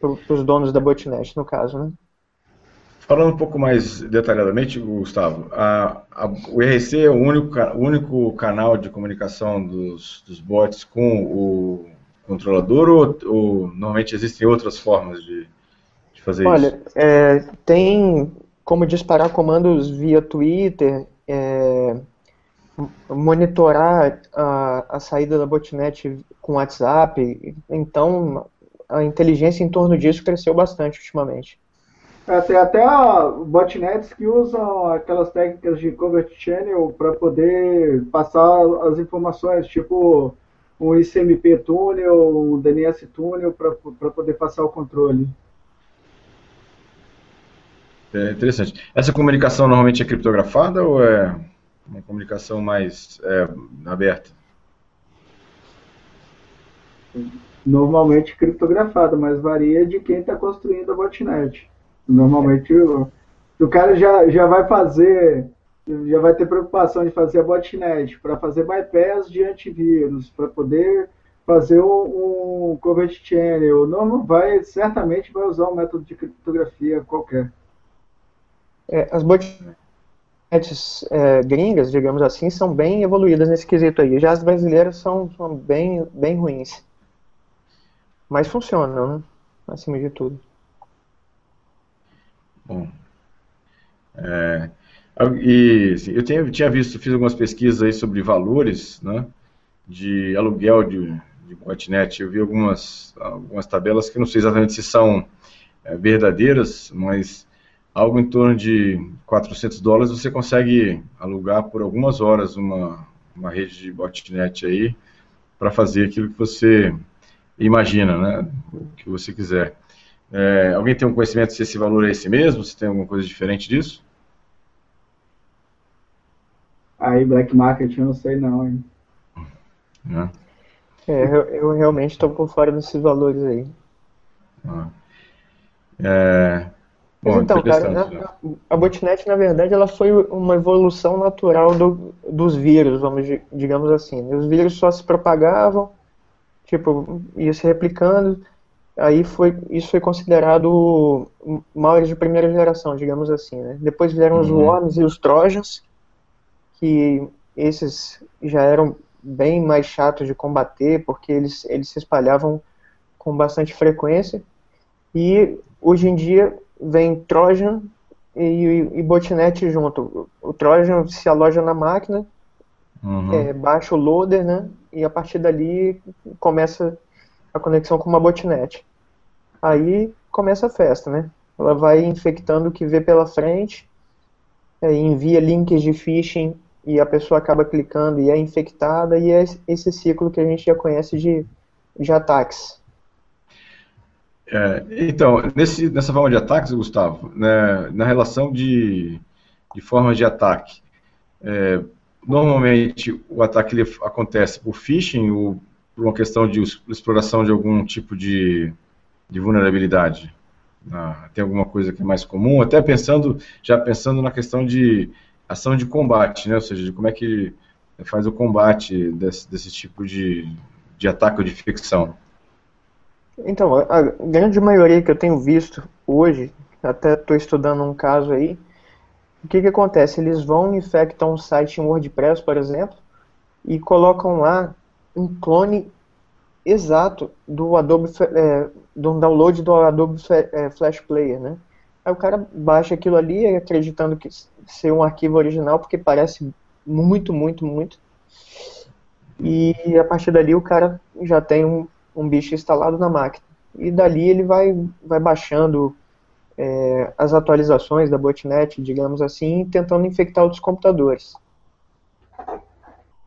para 0.00 0.34
os 0.34 0.44
donos 0.44 0.72
da 0.72 0.80
botnet, 0.80 1.36
no 1.36 1.44
caso, 1.44 1.78
né? 1.78 1.92
Falando 3.00 3.34
um 3.34 3.36
pouco 3.36 3.56
mais 3.56 4.00
detalhadamente, 4.00 4.80
Gustavo, 4.80 5.48
a, 5.52 6.02
a, 6.10 6.26
o 6.50 6.60
IRC 6.60 7.04
é 7.04 7.08
o 7.08 7.14
único, 7.14 7.56
o 7.56 7.78
único 7.78 8.32
canal 8.32 8.76
de 8.76 8.90
comunicação 8.90 9.64
dos, 9.64 10.24
dos 10.26 10.40
bots 10.40 10.82
com 10.82 11.22
o 11.22 11.86
controlador 12.26 12.88
ou, 12.88 13.32
ou 13.32 13.68
normalmente 13.68 14.12
existem 14.12 14.46
outras 14.46 14.76
formas 14.76 15.22
de, 15.22 15.46
de 16.14 16.22
fazer 16.22 16.48
Olha, 16.48 16.66
isso? 16.66 16.76
Olha, 16.96 17.06
é, 17.06 17.38
tem 17.64 18.32
como 18.64 18.84
disparar 18.84 19.30
comandos 19.30 19.88
via 19.88 20.20
Twitter, 20.20 21.06
é, 21.28 21.96
monitorar 23.08 24.20
a, 24.34 24.96
a 24.96 25.00
saída 25.00 25.38
da 25.38 25.46
botnet 25.46 26.18
com 26.40 26.54
WhatsApp. 26.54 27.54
Então, 27.70 28.46
a 28.88 29.02
inteligência 29.02 29.64
em 29.64 29.68
torno 29.68 29.96
disso 29.96 30.24
cresceu 30.24 30.54
bastante 30.54 30.98
ultimamente. 30.98 31.58
É, 32.26 32.40
tem 32.40 32.56
até 32.56 32.84
botnets 33.44 34.12
que 34.12 34.26
usam 34.26 34.88
aquelas 34.88 35.30
técnicas 35.30 35.78
de 35.78 35.92
convert 35.92 36.32
channel 36.36 36.92
para 36.96 37.12
poder 37.12 38.04
passar 38.06 38.58
as 38.88 38.98
informações, 38.98 39.66
tipo 39.68 40.34
um 40.80 40.94
ICMP 40.98 41.58
túnel, 41.58 42.36
um 42.36 42.60
DNS 42.60 43.06
túnel, 43.06 43.52
para 43.52 44.10
poder 44.10 44.34
passar 44.34 44.64
o 44.64 44.68
controle. 44.68 45.28
É 48.12 48.32
interessante. 48.32 48.90
Essa 48.94 49.12
comunicação 49.12 49.68
normalmente 49.68 50.02
é 50.02 50.04
criptografada 50.04 50.82
ou 50.82 51.02
é 51.02 51.34
uma 51.86 52.02
comunicação 52.02 52.60
mais 52.60 53.20
é, 53.22 53.48
aberta? 53.86 54.30
Normalmente 57.66 58.36
criptografada, 58.36 59.16
mas 59.16 59.40
varia 59.40 59.84
de 59.84 59.98
quem 59.98 60.20
está 60.20 60.36
construindo 60.36 60.92
a 60.92 60.94
botnet. 60.94 61.68
Normalmente 62.06 62.72
o, 62.72 63.08
o 63.58 63.66
cara 63.66 63.96
já, 63.96 64.28
já 64.28 64.46
vai 64.46 64.68
fazer, 64.68 65.46
já 66.06 66.20
vai 66.20 66.32
ter 66.34 66.46
preocupação 66.46 67.04
de 67.04 67.10
fazer 67.10 67.40
a 67.40 67.42
botnet 67.42 68.20
para 68.20 68.36
fazer 68.36 68.64
bypass 68.64 69.28
de 69.28 69.42
antivírus, 69.42 70.30
para 70.30 70.46
poder 70.46 71.08
fazer 71.44 71.80
um, 71.80 72.72
um 72.72 72.78
convert 72.80 73.20
channel. 73.24 73.86
Não 73.86 74.22
vai, 74.24 74.62
certamente 74.62 75.32
vai 75.32 75.44
usar 75.44 75.68
um 75.68 75.74
método 75.74 76.04
de 76.04 76.14
criptografia 76.14 77.00
qualquer. 77.00 77.50
É, 78.88 79.08
as 79.10 79.24
botnets 79.24 81.04
é, 81.10 81.42
gringas, 81.42 81.90
digamos 81.90 82.22
assim, 82.22 82.48
são 82.48 82.72
bem 82.72 83.02
evoluídas 83.02 83.48
nesse 83.48 83.66
quesito 83.66 84.02
aí. 84.02 84.20
Já 84.20 84.30
as 84.30 84.44
brasileiras 84.44 84.98
são, 84.98 85.28
são 85.36 85.56
bem, 85.56 86.06
bem 86.12 86.36
ruins. 86.36 86.84
Mas 88.28 88.48
funcionam, 88.48 89.18
né? 89.18 89.24
acima 89.68 89.98
de 89.98 90.10
tudo. 90.10 90.38
Bom. 92.64 92.88
É, 94.14 94.70
e 95.40 95.92
assim, 95.94 96.12
eu 96.12 96.22
tinha, 96.22 96.50
tinha 96.50 96.70
visto, 96.70 96.98
fiz 96.98 97.12
algumas 97.12 97.34
pesquisas 97.34 97.82
aí 97.82 97.92
sobre 97.92 98.22
valores 98.22 99.00
né, 99.02 99.26
de 99.86 100.36
aluguel 100.36 100.82
de, 100.84 101.20
de 101.46 101.54
botnet. 101.54 102.20
Eu 102.20 102.30
vi 102.30 102.40
algumas, 102.40 103.14
algumas 103.18 103.66
tabelas 103.66 104.10
que 104.10 104.18
não 104.18 104.26
sei 104.26 104.40
exatamente 104.40 104.72
se 104.72 104.82
são 104.82 105.26
é, 105.84 105.96
verdadeiras, 105.96 106.90
mas 106.94 107.46
algo 107.94 108.18
em 108.18 108.28
torno 108.28 108.56
de 108.56 109.00
400 109.24 109.80
dólares 109.80 110.10
você 110.10 110.30
consegue 110.30 111.02
alugar 111.18 111.64
por 111.64 111.82
algumas 111.82 112.20
horas 112.20 112.56
uma, 112.56 113.06
uma 113.34 113.50
rede 113.50 113.78
de 113.78 113.92
botnet 113.92 114.66
aí 114.66 114.94
para 115.58 115.70
fazer 115.70 116.06
aquilo 116.06 116.28
que 116.28 116.38
você 116.38 116.94
imagina, 117.58 118.18
né, 118.18 118.48
o 118.72 118.86
que 118.96 119.08
você 119.08 119.32
quiser. 119.32 119.74
É, 120.32 120.74
alguém 120.74 120.94
tem 120.94 121.06
um 121.06 121.14
conhecimento 121.14 121.52
se 121.52 121.62
esse 121.62 121.78
valor 121.78 122.06
é 122.06 122.10
esse 122.10 122.28
mesmo? 122.28 122.64
Se 122.64 122.76
tem 122.76 122.88
alguma 122.88 123.06
coisa 123.06 123.26
diferente 123.26 123.68
disso? 123.68 124.04
Aí, 126.98 127.24
black 127.24 127.54
market, 127.54 127.96
eu 127.96 128.06
não 128.06 128.14
sei 128.14 128.36
não, 128.36 128.66
hein? 128.66 128.84
É, 131.06 131.12
é 131.12 131.24
eu, 131.24 131.42
eu, 131.54 131.72
realmente 131.72 132.12
estou 132.12 132.30
por 132.30 132.48
fora 132.48 132.72
desses 132.72 133.00
valores 133.00 133.42
aí. 133.44 133.66
Ah. 134.66 134.88
É, 135.98 136.66
bom, 137.22 137.40
então, 137.40 137.62
cara, 137.62 138.02
a, 138.02 138.74
a 138.74 138.76
botnet, 138.76 139.26
na 139.26 139.36
verdade, 139.36 139.72
ela 139.72 139.86
foi 139.86 140.12
uma 140.12 140.54
evolução 140.54 141.16
natural 141.16 141.74
do, 141.74 142.14
dos 142.28 142.54
vírus, 142.54 143.00
vamos 143.00 143.26
digamos 143.52 143.90
assim. 143.90 144.34
Os 144.34 144.46
vírus 144.46 144.74
só 144.74 144.90
se 144.90 145.02
propagavam, 145.02 145.90
tipo, 146.66 147.22
ia 147.36 147.54
se 147.54 147.64
replicando, 147.66 148.40
aí 148.96 149.24
foi 149.24 149.56
isso 149.70 149.88
foi 149.88 150.00
considerado 150.00 151.28
malwares 151.74 152.08
de 152.08 152.16
primeira 152.16 152.50
geração, 152.52 152.96
digamos 152.96 153.30
assim. 153.30 153.56
Né? 153.56 153.78
Depois 153.80 154.12
vieram 154.12 154.36
uhum. 154.36 154.42
os 154.42 154.50
worms 154.50 154.96
e 154.96 155.04
os 155.04 155.18
trojans, 155.18 155.82
que 156.78 157.26
esses 157.56 158.22
já 158.42 158.62
eram 158.62 158.96
bem 159.22 159.60
mais 159.64 159.86
chatos 159.86 160.26
de 160.26 160.34
combater, 160.34 161.04
porque 161.04 161.32
eles, 161.32 161.64
eles 161.66 161.88
se 161.88 161.98
espalhavam 161.98 162.60
com 163.18 163.36
bastante 163.36 163.74
frequência. 163.74 164.42
E 165.14 165.58
hoje 165.80 166.08
em 166.08 166.14
dia 166.14 166.56
vem 166.80 167.16
Trojan 167.20 167.82
e, 168.36 168.88
e 168.92 169.02
botnet 169.02 169.70
junto. 169.70 170.28
O 170.40 170.52
Trojan 170.52 171.06
se 171.08 171.28
aloja 171.28 171.62
na 171.62 171.74
máquina, 171.74 172.26
uhum. 173.02 173.32
é, 173.32 173.52
baixa 173.52 173.94
o 173.94 173.98
loader, 173.98 174.44
né? 174.44 174.68
E 174.96 175.04
a 175.04 175.10
partir 175.10 175.38
dali 175.38 176.00
começa 176.40 176.96
a 177.52 177.60
conexão 177.60 177.98
com 177.98 178.08
uma 178.08 178.18
botnet. 178.18 178.82
Aí 179.60 180.10
começa 180.30 180.68
a 180.68 180.70
festa, 180.70 181.10
né? 181.10 181.30
Ela 181.58 181.74
vai 181.74 182.02
infectando 182.02 182.70
o 182.70 182.72
que 182.72 182.86
vê 182.86 182.98
pela 182.98 183.26
frente, 183.26 183.86
é, 184.80 184.90
envia 184.94 185.38
links 185.38 185.82
de 185.82 185.92
phishing 185.92 186.58
e 186.86 186.98
a 186.98 187.04
pessoa 187.04 187.36
acaba 187.36 187.62
clicando 187.62 188.20
e 188.20 188.30
é 188.30 188.38
infectada, 188.38 189.18
e 189.18 189.30
é 189.30 189.44
esse 189.68 189.92
ciclo 189.92 190.30
que 190.30 190.40
a 190.40 190.46
gente 190.46 190.64
já 190.64 190.74
conhece 190.74 191.18
de, 191.18 191.44
de 192.00 192.10
ataques. 192.10 192.80
É, 194.46 194.82
então, 194.90 195.42
nesse, 195.54 195.90
nessa 195.90 196.10
forma 196.10 196.30
de 196.30 196.36
ataques, 196.36 196.72
Gustavo, 196.72 197.30
né, 197.36 197.90
na 197.92 198.06
relação 198.06 198.50
de, 198.50 199.20
de 199.74 199.80
formas 199.82 200.16
de 200.16 200.24
ataque, 200.24 200.80
é, 201.42 201.82
normalmente 202.26 203.20
o 203.28 203.42
ataque 203.42 203.80
acontece 204.02 204.58
por 204.58 204.74
phishing 204.74 205.30
ou 205.30 205.60
por 205.94 206.04
uma 206.04 206.12
questão 206.12 206.48
de 206.48 206.60
exploração 206.88 207.44
de 207.44 207.50
algum 207.50 207.84
tipo 207.84 208.16
de, 208.16 208.72
de 209.30 209.40
vulnerabilidade? 209.40 210.34
Ah, 210.92 211.28
tem 211.34 211.42
alguma 211.42 211.64
coisa 211.64 211.92
que 211.92 212.02
é 212.02 212.04
mais 212.04 212.24
comum? 212.24 212.62
Até 212.62 212.80
pensando, 212.80 213.38
já 213.62 213.78
pensando 213.78 214.22
na 214.22 214.30
questão 214.30 214.64
de 214.64 215.10
ação 215.48 215.76
de 215.76 215.86
combate, 215.86 216.48
né? 216.48 216.56
Ou 216.56 216.60
seja, 216.60 216.84
de 216.84 216.92
como 216.92 217.08
é 217.08 217.12
que 217.12 217.54
faz 218.04 218.26
o 218.26 218.32
combate 218.32 219.10
desse, 219.12 219.50
desse 219.50 219.70
tipo 219.70 220.04
de, 220.04 220.48
de 220.98 221.08
ataque 221.08 221.38
ou 221.38 221.44
de 221.44 221.52
ficção. 221.52 222.14
Então, 223.38 223.74
a 223.76 224.02
grande 224.02 224.60
maioria 224.60 225.02
que 225.02 225.10
eu 225.10 225.16
tenho 225.16 225.38
visto 225.38 225.82
hoje, 226.06 226.52
até 226.82 227.14
estou 227.14 227.36
estudando 227.36 227.82
um 227.82 227.94
caso 227.94 228.32
aí, 228.32 228.58
o 229.46 229.48
que, 229.48 229.60
que 229.60 229.68
acontece? 229.68 230.20
Eles 230.20 230.44
vão 230.44 230.74
infectam 230.74 231.34
um 231.34 231.38
site 231.38 231.80
em 231.80 231.84
WordPress, 231.84 232.42
por 232.42 232.56
exemplo, 232.56 232.96
e 233.64 233.78
colocam 233.78 234.40
lá 234.40 234.74
um 235.14 235.32
clone 235.40 235.90
exato 236.64 237.30
do 237.46 237.76
Adobe, 237.76 238.10
é, 238.34 238.68
do 238.94 239.20
download 239.20 239.62
do 239.62 239.72
Adobe 239.72 240.20
é, 240.30 240.68
Flash 240.70 240.98
Player, 240.98 241.38
né? 241.38 241.56
Aí 242.04 242.12
o 242.12 242.16
cara 242.16 242.44
baixa 242.52 242.94
aquilo 242.94 243.16
ali 243.16 243.46
acreditando 243.54 244.16
que 244.16 244.28
ser 244.66 244.92
um 244.92 245.02
arquivo 245.02 245.36
original, 245.36 245.78
porque 245.78 245.96
parece 245.96 246.52
muito, 246.84 247.32
muito, 247.32 247.64
muito. 247.64 248.00
e 249.38 249.74
a 249.96 250.04
partir 250.04 250.32
dali 250.32 250.56
o 250.56 250.60
cara 250.60 251.00
já 251.22 251.40
tem 251.40 251.64
um, 251.64 251.86
um 252.16 252.28
bicho 252.28 252.52
instalado 252.52 252.98
na 252.98 253.08
máquina. 253.08 253.44
E 253.78 253.92
dali 253.92 254.28
ele 254.28 254.42
vai, 254.42 254.76
vai 255.04 255.20
baixando 255.20 255.94
é, 256.58 257.12
as 257.18 257.34
atualizações 257.34 258.10
da 258.10 258.16
botnet, 258.16 258.80
digamos 258.80 259.20
assim, 259.20 259.68
tentando 259.70 260.06
infectar 260.06 260.44
outros 260.44 260.60
computadores. 260.60 261.34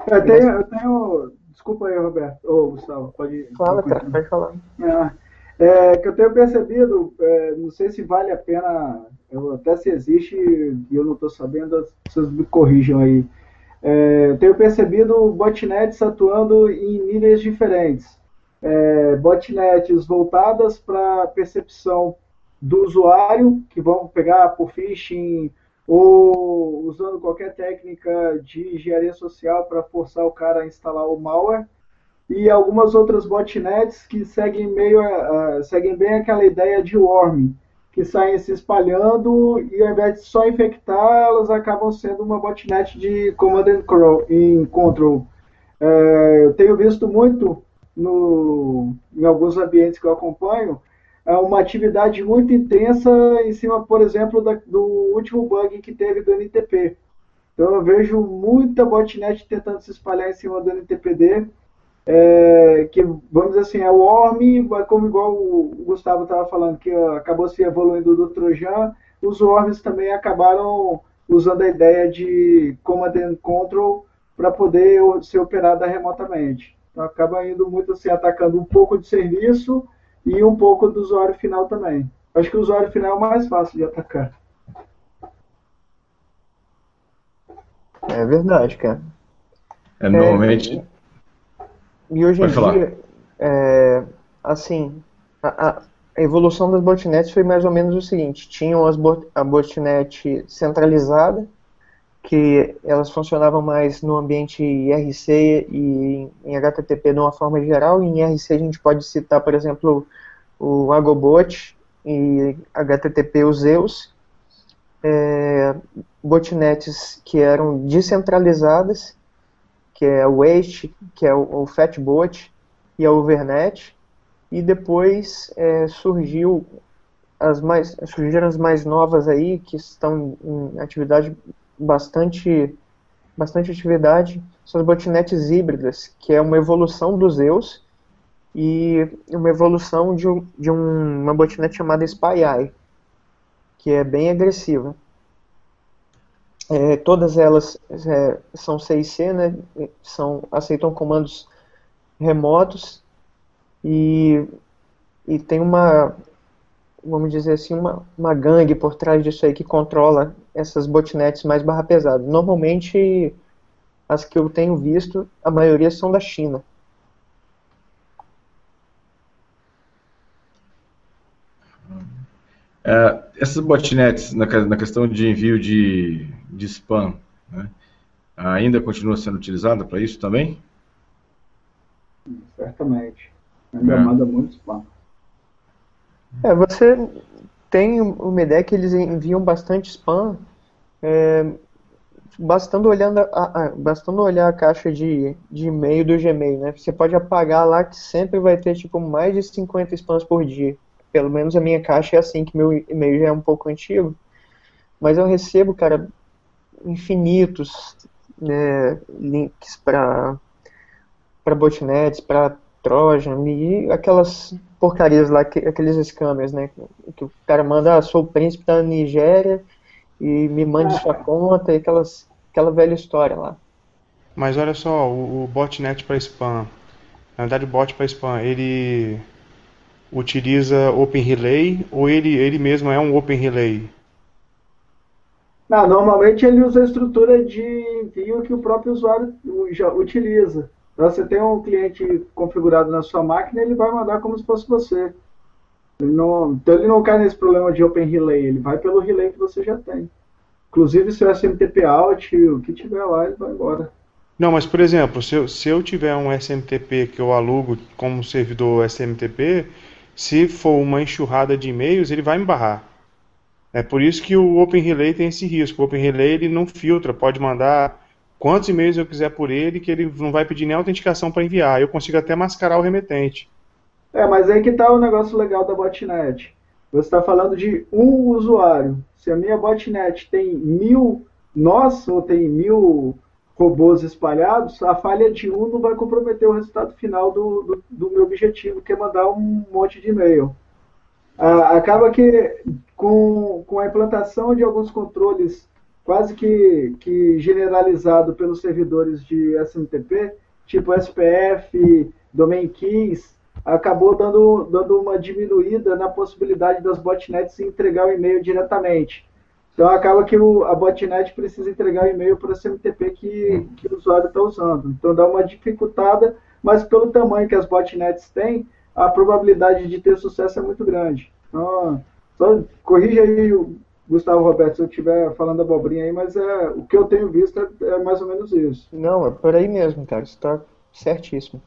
Eu 0.07 0.23
tenho, 0.23 0.49
eu 0.49 0.63
tenho 0.63 1.31
desculpa 1.51 1.87
aí, 1.87 1.97
Roberto, 1.97 2.39
ou 2.45 2.71
Gustavo, 2.71 3.13
pode. 3.15 3.47
Fala, 3.57 3.83
cara, 3.83 4.05
pode 4.09 4.27
falar. 4.29 4.53
É, 4.79 5.11
é, 5.65 5.97
que 5.97 6.07
eu 6.07 6.15
tenho 6.15 6.33
percebido, 6.33 7.13
é, 7.19 7.51
não 7.57 7.69
sei 7.69 7.91
se 7.91 8.01
vale 8.01 8.31
a 8.31 8.37
pena, 8.37 9.05
eu, 9.29 9.53
até 9.53 9.75
se 9.75 9.89
existe 9.89 10.35
e 10.35 10.95
eu 10.95 11.03
não 11.03 11.13
estou 11.13 11.29
sabendo, 11.29 11.75
as 11.75 11.91
pessoas 12.03 12.31
me 12.31 12.45
corrijam 12.45 12.99
aí. 12.99 13.25
É, 13.83 14.27
eu 14.31 14.37
tenho 14.37 14.55
percebido 14.55 15.31
botnets 15.31 16.01
atuando 16.01 16.69
em 16.69 17.05
níveis 17.05 17.41
diferentes. 17.41 18.17
É, 18.61 19.15
botnets 19.17 20.05
voltadas 20.05 20.77
para 20.79 21.27
percepção 21.27 22.15
do 22.61 22.83
usuário, 22.83 23.63
que 23.69 23.81
vão 23.81 24.07
pegar 24.07 24.49
por 24.49 24.71
phishing 24.71 25.51
ou 25.87 26.83
usando 26.85 27.19
qualquer 27.19 27.55
técnica 27.55 28.39
de 28.43 28.75
engenharia 28.75 29.13
social 29.13 29.65
para 29.65 29.83
forçar 29.83 30.25
o 30.25 30.31
cara 30.31 30.61
a 30.61 30.67
instalar 30.67 31.07
o 31.07 31.19
malware 31.19 31.65
e 32.29 32.49
algumas 32.49 32.93
outras 32.93 33.25
botnets 33.25 34.05
que 34.05 34.23
seguem 34.23 34.67
meio 34.67 35.01
uh, 35.01 35.63
seguem 35.63 35.95
bem 35.95 36.13
aquela 36.15 36.45
ideia 36.45 36.83
de 36.83 36.95
worm, 36.95 37.53
que 37.91 38.05
saem 38.05 38.37
se 38.37 38.51
espalhando 38.51 39.59
e 39.59 39.81
ao 39.81 39.91
invés 39.91 40.15
de 40.15 40.21
só 40.21 40.47
infectar, 40.47 41.23
elas 41.23 41.49
acabam 41.49 41.91
sendo 41.91 42.21
uma 42.21 42.39
botnet 42.39 42.99
de 42.99 43.31
command 43.31 43.65
and 43.67 43.81
control. 44.67 45.25
É, 45.81 46.45
eu 46.45 46.53
tenho 46.53 46.77
visto 46.77 47.07
muito 47.07 47.63
no, 47.95 48.93
em 49.15 49.25
alguns 49.25 49.57
ambientes 49.57 49.97
que 49.97 50.05
eu 50.05 50.11
acompanho 50.13 50.79
uma 51.37 51.59
atividade 51.59 52.23
muito 52.23 52.53
intensa 52.53 53.09
em 53.43 53.53
cima, 53.53 53.85
por 53.85 54.01
exemplo, 54.01 54.41
da, 54.41 54.59
do 54.65 54.81
último 55.13 55.45
bug 55.45 55.79
que 55.79 55.93
teve 55.93 56.21
do 56.21 56.33
NTP. 56.33 56.97
Então 57.53 57.75
eu 57.75 57.83
vejo 57.83 58.19
muita 58.21 58.85
botnet 58.85 59.47
tentando 59.47 59.81
se 59.81 59.91
espalhar 59.91 60.29
em 60.29 60.33
cima 60.33 60.61
do 60.61 60.71
NTPD 60.71 61.47
é, 62.11 62.89
que 62.91 63.03
vamos 63.31 63.49
dizer 63.49 63.59
assim, 63.59 63.77
é 63.81 63.91
o 63.91 63.99
ORM, 63.99 64.67
como 64.87 65.05
igual 65.05 65.31
o 65.31 65.75
Gustavo 65.85 66.23
estava 66.23 66.47
falando, 66.47 66.79
que 66.79 66.91
acabou 66.91 67.47
se 67.47 67.61
evoluindo 67.61 68.15
do 68.15 68.29
Trojan, 68.29 68.95
os 69.21 69.39
ORMs 69.41 69.83
também 69.83 70.11
acabaram 70.11 71.01
usando 71.27 71.61
a 71.61 71.67
ideia 71.67 72.09
de 72.09 72.75
Command 72.83 73.13
and 73.15 73.35
Control 73.43 74.07
para 74.35 74.49
poder 74.49 74.99
ser 75.21 75.37
operada 75.37 75.85
remotamente. 75.85 76.75
Então 76.91 77.03
acaba 77.03 77.45
indo 77.47 77.69
muito 77.69 77.91
assim, 77.91 78.09
atacando 78.09 78.59
um 78.59 78.65
pouco 78.65 78.97
de 78.97 79.07
serviço 79.07 79.87
e 80.25 80.43
um 80.43 80.55
pouco 80.55 80.87
do 80.89 81.01
usuário 81.01 81.35
final 81.35 81.67
também. 81.67 82.09
Acho 82.33 82.49
que 82.49 82.57
o 82.57 82.61
usuário 82.61 82.91
final 82.91 83.11
é 83.11 83.13
o 83.15 83.19
mais 83.19 83.47
fácil 83.47 83.77
de 83.77 83.83
atacar. 83.83 84.33
É 88.07 88.25
verdade, 88.25 88.77
cara. 88.77 89.01
É, 89.99 90.09
normalmente. 90.09 90.79
É, 90.79 91.65
e 92.11 92.25
hoje 92.25 92.41
em 92.41 92.49
falar. 92.49 92.73
dia, 92.73 92.97
é, 93.37 94.03
assim, 94.43 95.03
a, 95.43 95.69
a, 95.69 95.81
evolução 96.21 96.71
das 96.71 96.81
botnets 96.81 97.31
foi 97.31 97.43
mais 97.43 97.65
ou 97.65 97.71
menos 97.71 97.95
o 97.95 98.01
seguinte: 98.01 98.49
tinham 98.49 98.85
as 98.85 98.95
bot, 98.95 99.27
a 99.35 99.43
botnet 99.43 100.43
centralizada, 100.47 101.47
que 102.29 102.75
elas 102.83 103.09
funcionavam 103.09 103.59
mais 103.59 104.03
no 104.03 104.15
ambiente 104.15 104.63
IRC 104.63 105.67
e 105.71 106.29
em 106.45 106.55
HTTP 106.55 107.11
de 107.11 107.19
uma 107.19 107.31
forma 107.31 107.59
geral. 107.65 108.03
Em 108.03 108.19
IRC 108.19 108.53
a 108.53 108.57
gente 108.59 108.79
pode 108.79 109.03
citar, 109.03 109.41
por 109.41 109.55
exemplo, 109.55 110.05
o 110.59 110.93
Agobot 110.93 111.75
e 112.05 112.55
HTTP 112.71 113.51
Zeus, 113.51 114.13
é, 115.03 115.75
botnets 116.23 117.19
que 117.25 117.39
eram 117.39 117.79
descentralizadas 117.87 119.17
que 119.95 120.05
é 120.05 120.27
o 120.27 120.37
Waste, 120.37 120.95
que 121.15 121.25
é 121.25 121.33
o, 121.33 121.63
o 121.63 121.65
Fatbot 121.65 122.53
e 122.99 123.07
a 123.07 123.11
Overnet, 123.11 123.97
e 124.51 124.61
depois 124.61 125.51
é, 125.57 125.87
surgiu 125.87 126.63
as 127.39 127.59
mais 127.59 127.97
surgiram 128.05 128.47
as 128.47 128.55
mais 128.55 128.85
novas 128.85 129.27
aí 129.27 129.57
que 129.57 129.77
estão 129.77 130.37
em 130.43 130.79
atividade 130.79 131.35
bastante 131.79 132.75
bastante 133.37 133.71
atividade 133.71 134.43
são 134.65 134.81
as 134.81 134.85
botnets 134.85 135.49
híbridas 135.49 136.13
que 136.19 136.33
é 136.33 136.41
uma 136.41 136.57
evolução 136.57 137.17
dos 137.17 137.35
Zeus 137.35 137.81
e 138.53 139.07
uma 139.29 139.49
evolução 139.49 140.15
de, 140.15 140.25
de 140.57 140.69
um, 140.69 141.21
uma 141.23 141.33
botnet 141.33 141.75
chamada 141.75 142.03
SpyEye 142.03 142.73
que 143.77 143.91
é 143.91 144.03
bem 144.03 144.29
agressiva. 144.29 144.95
É, 146.69 146.97
todas 146.97 147.37
elas 147.37 147.79
é, 147.89 148.37
são 148.53 148.77
CIC, 148.77 149.33
né, 149.33 149.55
são, 150.03 150.43
aceitam 150.51 150.93
comandos 150.93 151.47
remotos 152.19 153.01
e, 153.83 154.45
e 155.27 155.39
tem 155.39 155.59
uma, 155.59 156.15
vamos 157.03 157.31
dizer 157.31 157.53
assim, 157.53 157.73
uma, 157.73 158.05
uma 158.17 158.33
gangue 158.33 158.75
por 158.75 158.95
trás 158.95 159.23
disso 159.23 159.45
aí 159.45 159.53
que 159.53 159.63
controla 159.63 160.35
essas 160.53 160.85
botnets 160.85 161.43
mais 161.43 161.63
barra 161.63 161.83
pesada. 161.83 162.23
Normalmente, 162.23 163.33
as 164.07 164.25
que 164.25 164.37
eu 164.37 164.49
tenho 164.49 164.75
visto, 164.77 165.29
a 165.43 165.51
maioria 165.51 165.91
são 165.91 166.11
da 166.11 166.19
China. 166.19 166.63
É, 172.83 173.23
essas 173.37 173.63
botnets, 173.63 174.33
na, 174.33 174.45
na, 174.45 174.77
questão 174.77 175.07
de 175.07 175.27
envio 175.27 175.59
de, 175.59 176.27
de 176.49 176.65
spam, 176.65 177.13
né, 177.51 177.69
ainda 178.35 178.81
continua 178.81 179.17
sendo 179.17 179.35
utilizada 179.35 179.85
para 179.85 179.99
isso 179.99 180.19
também? 180.19 180.57
Certamente. 182.55 183.31
Ainda 183.73 183.93
é. 183.93 183.99
manda 183.99 184.25
muito 184.25 184.53
spam. 184.53 184.83
É, 186.43 186.53
você 186.53 187.09
tem 187.69 188.01
uma 188.01 188.41
ideia 188.41 188.63
que 188.63 188.75
eles 188.75 188.93
enviam 188.93 189.41
bastante 189.41 189.89
spam, 189.89 190.37
é, 191.01 191.45
bastando, 192.37 192.89
olhando 192.89 193.19
a, 193.19 193.65
a, 193.65 193.69
bastando 193.69 194.21
olhar 194.21 194.47
a 194.47 194.53
caixa 194.53 194.91
de, 194.91 195.35
de 195.51 195.67
e-mail 195.67 196.05
do 196.05 196.17
Gmail, 196.17 196.59
né? 196.59 196.73
Você 196.75 196.91
pode 196.91 197.15
apagar 197.15 197.67
lá 197.67 197.83
que 197.83 197.95
sempre 197.95 198.39
vai 198.39 198.57
ter 198.57 198.75
tipo 198.75 198.99
mais 198.99 199.33
de 199.33 199.43
50 199.43 199.95
spams 199.95 200.23
por 200.23 200.45
dia 200.45 200.77
pelo 201.11 201.29
menos 201.29 201.55
a 201.55 201.61
minha 201.61 201.81
caixa 201.81 202.15
é 202.15 202.19
assim, 202.19 202.45
que 202.45 202.55
meu 202.55 202.73
e-mail 202.73 203.19
já 203.19 203.27
é 203.27 203.31
um 203.31 203.41
pouco 203.41 203.69
antigo, 203.69 204.15
mas 204.99 205.17
eu 205.17 205.25
recebo, 205.25 205.73
cara, 205.73 206.07
infinitos 206.85 207.97
né, 208.39 208.99
links 209.09 209.75
para 209.77 210.37
para 211.43 211.55
botnets, 211.55 212.19
para 212.19 212.55
Trojan 212.83 213.47
e 213.49 213.91
aquelas 213.91 214.53
porcarias 214.79 215.29
lá, 215.29 215.43
que, 215.43 215.59
aqueles 215.59 215.95
scammers, 216.07 216.53
né, 216.53 216.69
que 217.15 217.23
o 217.23 217.31
cara 217.45 217.63
manda, 217.63 217.97
ah, 217.97 218.01
sou 218.01 218.23
o 218.23 218.27
príncipe 218.27 218.65
da 218.65 218.81
Nigéria 218.81 219.61
e 220.19 220.25
me 220.25 220.65
mande 220.65 220.99
sua 221.01 221.13
conta 221.13 221.73
e 221.73 221.77
aquelas, 221.77 222.27
aquela 222.51 222.71
velha 222.71 222.93
história 222.93 223.35
lá. 223.35 223.57
Mas 224.35 224.57
olha 224.57 224.73
só, 224.73 225.09
o, 225.09 225.43
o 225.43 225.47
botnet 225.47 226.03
para 226.03 226.17
spam, 226.17 226.65
na 227.37 227.43
verdade 227.43 227.65
o 227.65 227.67
bot 227.67 227.93
para 227.93 228.05
spam, 228.05 228.41
ele 228.41 229.19
utiliza 230.11 230.91
Open 230.91 231.21
Relay 231.21 231.85
ou 231.91 232.09
ele, 232.09 232.35
ele 232.35 232.57
mesmo 232.57 232.89
é 232.89 232.99
um 232.99 233.15
Open 233.15 233.37
Relay? 233.37 233.89
Não, 235.67 235.87
normalmente 235.87 236.45
ele 236.45 236.63
usa 236.63 236.81
a 236.81 236.85
estrutura 236.85 237.43
de 237.43 237.61
envio 237.61 238.41
que 238.41 238.53
o 238.53 238.57
próprio 238.57 238.91
usuário 238.91 239.35
já 239.71 239.91
utiliza. 239.91 240.71
Então, 240.99 241.09
você 241.09 241.25
tem 241.25 241.41
um 241.41 241.61
cliente 241.61 242.25
configurado 242.35 242.91
na 242.91 243.01
sua 243.01 243.23
máquina, 243.23 243.61
ele 243.61 243.73
vai 243.73 243.89
mandar 243.89 244.19
como 244.19 244.37
se 244.37 244.43
fosse 244.43 244.67
você. 244.67 245.13
Ele 245.97 246.11
não, 246.11 246.51
então 246.51 246.75
ele 246.75 246.87
não 246.89 247.01
cai 247.01 247.17
nesse 247.17 247.37
problema 247.37 247.71
de 247.71 247.81
Open 247.81 248.05
Relay, 248.05 248.47
ele 248.47 248.59
vai 248.59 248.77
pelo 248.77 248.99
relay 248.99 249.29
que 249.29 249.39
você 249.39 249.63
já 249.63 249.77
tem. 249.77 250.09
Inclusive, 250.67 251.09
se 251.13 251.23
o 251.23 251.31
SMTP 251.33 251.85
out, 251.85 252.35
o 252.35 252.59
que 252.59 252.73
tiver 252.73 253.01
lá, 253.05 253.27
ele 253.27 253.35
vai 253.35 253.49
embora. 253.49 253.93
Não, 254.37 254.51
mas 254.51 254.65
por 254.65 254.81
exemplo, 254.81 255.21
se 255.21 255.35
eu, 255.35 255.47
se 255.47 255.69
eu 255.69 255.81
tiver 255.81 256.13
um 256.17 256.33
SMTP 256.33 257.07
que 257.07 257.21
eu 257.21 257.31
alugo 257.31 257.77
como 257.95 258.21
servidor 258.21 258.85
SMTP, 258.85 259.67
se 260.13 260.49
for 260.49 260.81
uma 260.81 261.01
enxurrada 261.01 261.57
de 261.57 261.69
e-mails, 261.69 262.11
ele 262.11 262.21
vai 262.21 262.37
me 262.37 262.43
barrar. 262.43 262.83
É 263.71 263.81
por 263.81 264.01
isso 264.01 264.21
que 264.21 264.35
o 264.35 264.57
Open 264.57 264.83
Relay 264.83 265.13
tem 265.13 265.29
esse 265.29 265.47
risco. 265.47 265.81
O 265.81 265.85
Open 265.85 266.01
Relay 266.01 266.31
ele 266.31 266.49
não 266.49 266.67
filtra, 266.67 267.13
pode 267.13 267.39
mandar 267.39 268.08
quantos 268.39 268.69
e-mails 268.69 268.97
eu 268.97 269.05
quiser 269.05 269.29
por 269.29 269.51
ele, 269.51 269.79
que 269.79 269.91
ele 269.91 270.11
não 270.17 270.31
vai 270.31 270.45
pedir 270.45 270.65
nem 270.65 270.75
autenticação 270.75 271.31
para 271.31 271.43
enviar. 271.43 271.81
Eu 271.81 271.89
consigo 271.89 272.17
até 272.17 272.33
mascarar 272.35 272.79
o 272.79 272.81
remetente. 272.81 273.49
É, 274.13 274.25
mas 274.25 274.49
aí 274.49 274.61
que 274.61 274.69
está 274.69 274.91
o 274.91 274.97
negócio 274.97 275.37
legal 275.37 275.65
da 275.65 275.75
botnet. 275.75 276.55
Você 276.91 277.07
está 277.07 277.21
falando 277.21 277.55
de 277.55 277.85
um 277.91 278.29
usuário. 278.29 278.97
Se 279.17 279.29
a 279.29 279.35
minha 279.35 279.57
botnet 279.57 280.29
tem 280.31 280.55
mil 280.55 281.27
nós 281.55 282.07
ou 282.07 282.21
tem 282.21 282.47
mil 282.47 283.17
robôs 283.55 284.03
espalhados, 284.03 284.81
a 284.81 284.95
falha 284.95 285.29
de 285.29 285.51
um 285.51 285.67
não 285.67 285.79
vai 285.79 285.93
comprometer 285.93 286.47
o 286.47 286.53
resultado 286.53 286.93
final 286.93 287.31
do, 287.31 287.61
do, 287.63 287.83
do 287.89 288.09
meu 288.09 288.23
objetivo, 288.23 288.81
que 288.81 288.93
é 288.93 288.95
mandar 288.95 289.29
um 289.29 289.65
monte 289.69 289.99
de 289.99 290.09
e-mail. 290.09 290.55
Ah, 291.37 291.75
acaba 291.75 292.09
que 292.09 292.63
com, 292.95 293.63
com 293.67 293.79
a 293.79 293.87
implantação 293.87 294.55
de 294.55 294.63
alguns 294.63 294.89
controles 294.89 295.69
quase 296.09 296.33
que, 296.33 296.95
que 296.99 297.37
generalizado 297.37 298.33
pelos 298.33 298.61
servidores 298.61 299.23
de 299.23 299.55
SMTP, 299.57 300.33
tipo 300.65 300.91
SPF, 300.91 302.11
Domain 302.33 302.67
Keys, 302.67 303.37
acabou 303.63 304.15
dando, 304.15 304.63
dando 304.71 304.99
uma 304.99 305.19
diminuída 305.19 305.95
na 305.95 306.09
possibilidade 306.09 306.81
das 306.81 306.97
botnets 306.97 307.59
entregar 307.59 308.07
o 308.07 308.11
e-mail 308.11 308.41
diretamente. 308.41 309.23
Então 309.75 309.87
acaba 309.87 310.23
que 310.23 310.35
o, 310.35 310.63
a 310.63 310.73
botnet 310.73 311.31
precisa 311.35 311.69
entregar 311.69 312.05
o 312.05 312.09
e-mail 312.09 312.37
para 312.37 312.49
o 312.49 312.55
SMTP 312.55 313.11
que, 313.11 313.67
que 313.77 313.87
o 313.87 313.95
usuário 313.95 314.29
está 314.29 314.41
usando. 314.41 314.89
Então 314.89 315.13
dá 315.13 315.27
uma 315.27 315.43
dificultada, 315.43 316.35
mas 316.63 316.83
pelo 316.83 317.11
tamanho 317.11 317.47
que 317.47 317.53
as 317.53 317.67
botnets 317.67 318.31
têm, 318.31 318.67
a 318.95 319.09
probabilidade 319.09 319.87
de 319.87 320.01
ter 320.01 320.17
sucesso 320.17 320.57
é 320.57 320.61
muito 320.63 320.83
grande. 320.83 321.31
Então, 321.49 322.03
só 322.35 322.63
corrija 322.81 323.21
aí, 323.21 323.53
Gustavo 324.09 324.43
Roberto, 324.43 324.77
se 324.77 324.81
eu 324.81 324.87
estiver 324.87 325.35
falando 325.35 325.61
abobrinha 325.61 326.05
aí, 326.05 326.11
mas 326.11 326.35
é, 326.35 326.69
o 326.69 326.83
que 326.83 326.97
eu 326.97 327.05
tenho 327.05 327.29
visto 327.29 327.59
é, 327.59 327.85
é 327.85 327.99
mais 327.99 328.19
ou 328.19 328.27
menos 328.27 328.51
isso. 328.51 328.89
Não, 328.91 329.27
é 329.27 329.31
por 329.31 329.55
aí 329.55 329.67
mesmo, 329.67 330.03
cara. 330.05 330.25
Você 330.25 330.33
está 330.33 330.59
certíssimo. 330.91 331.61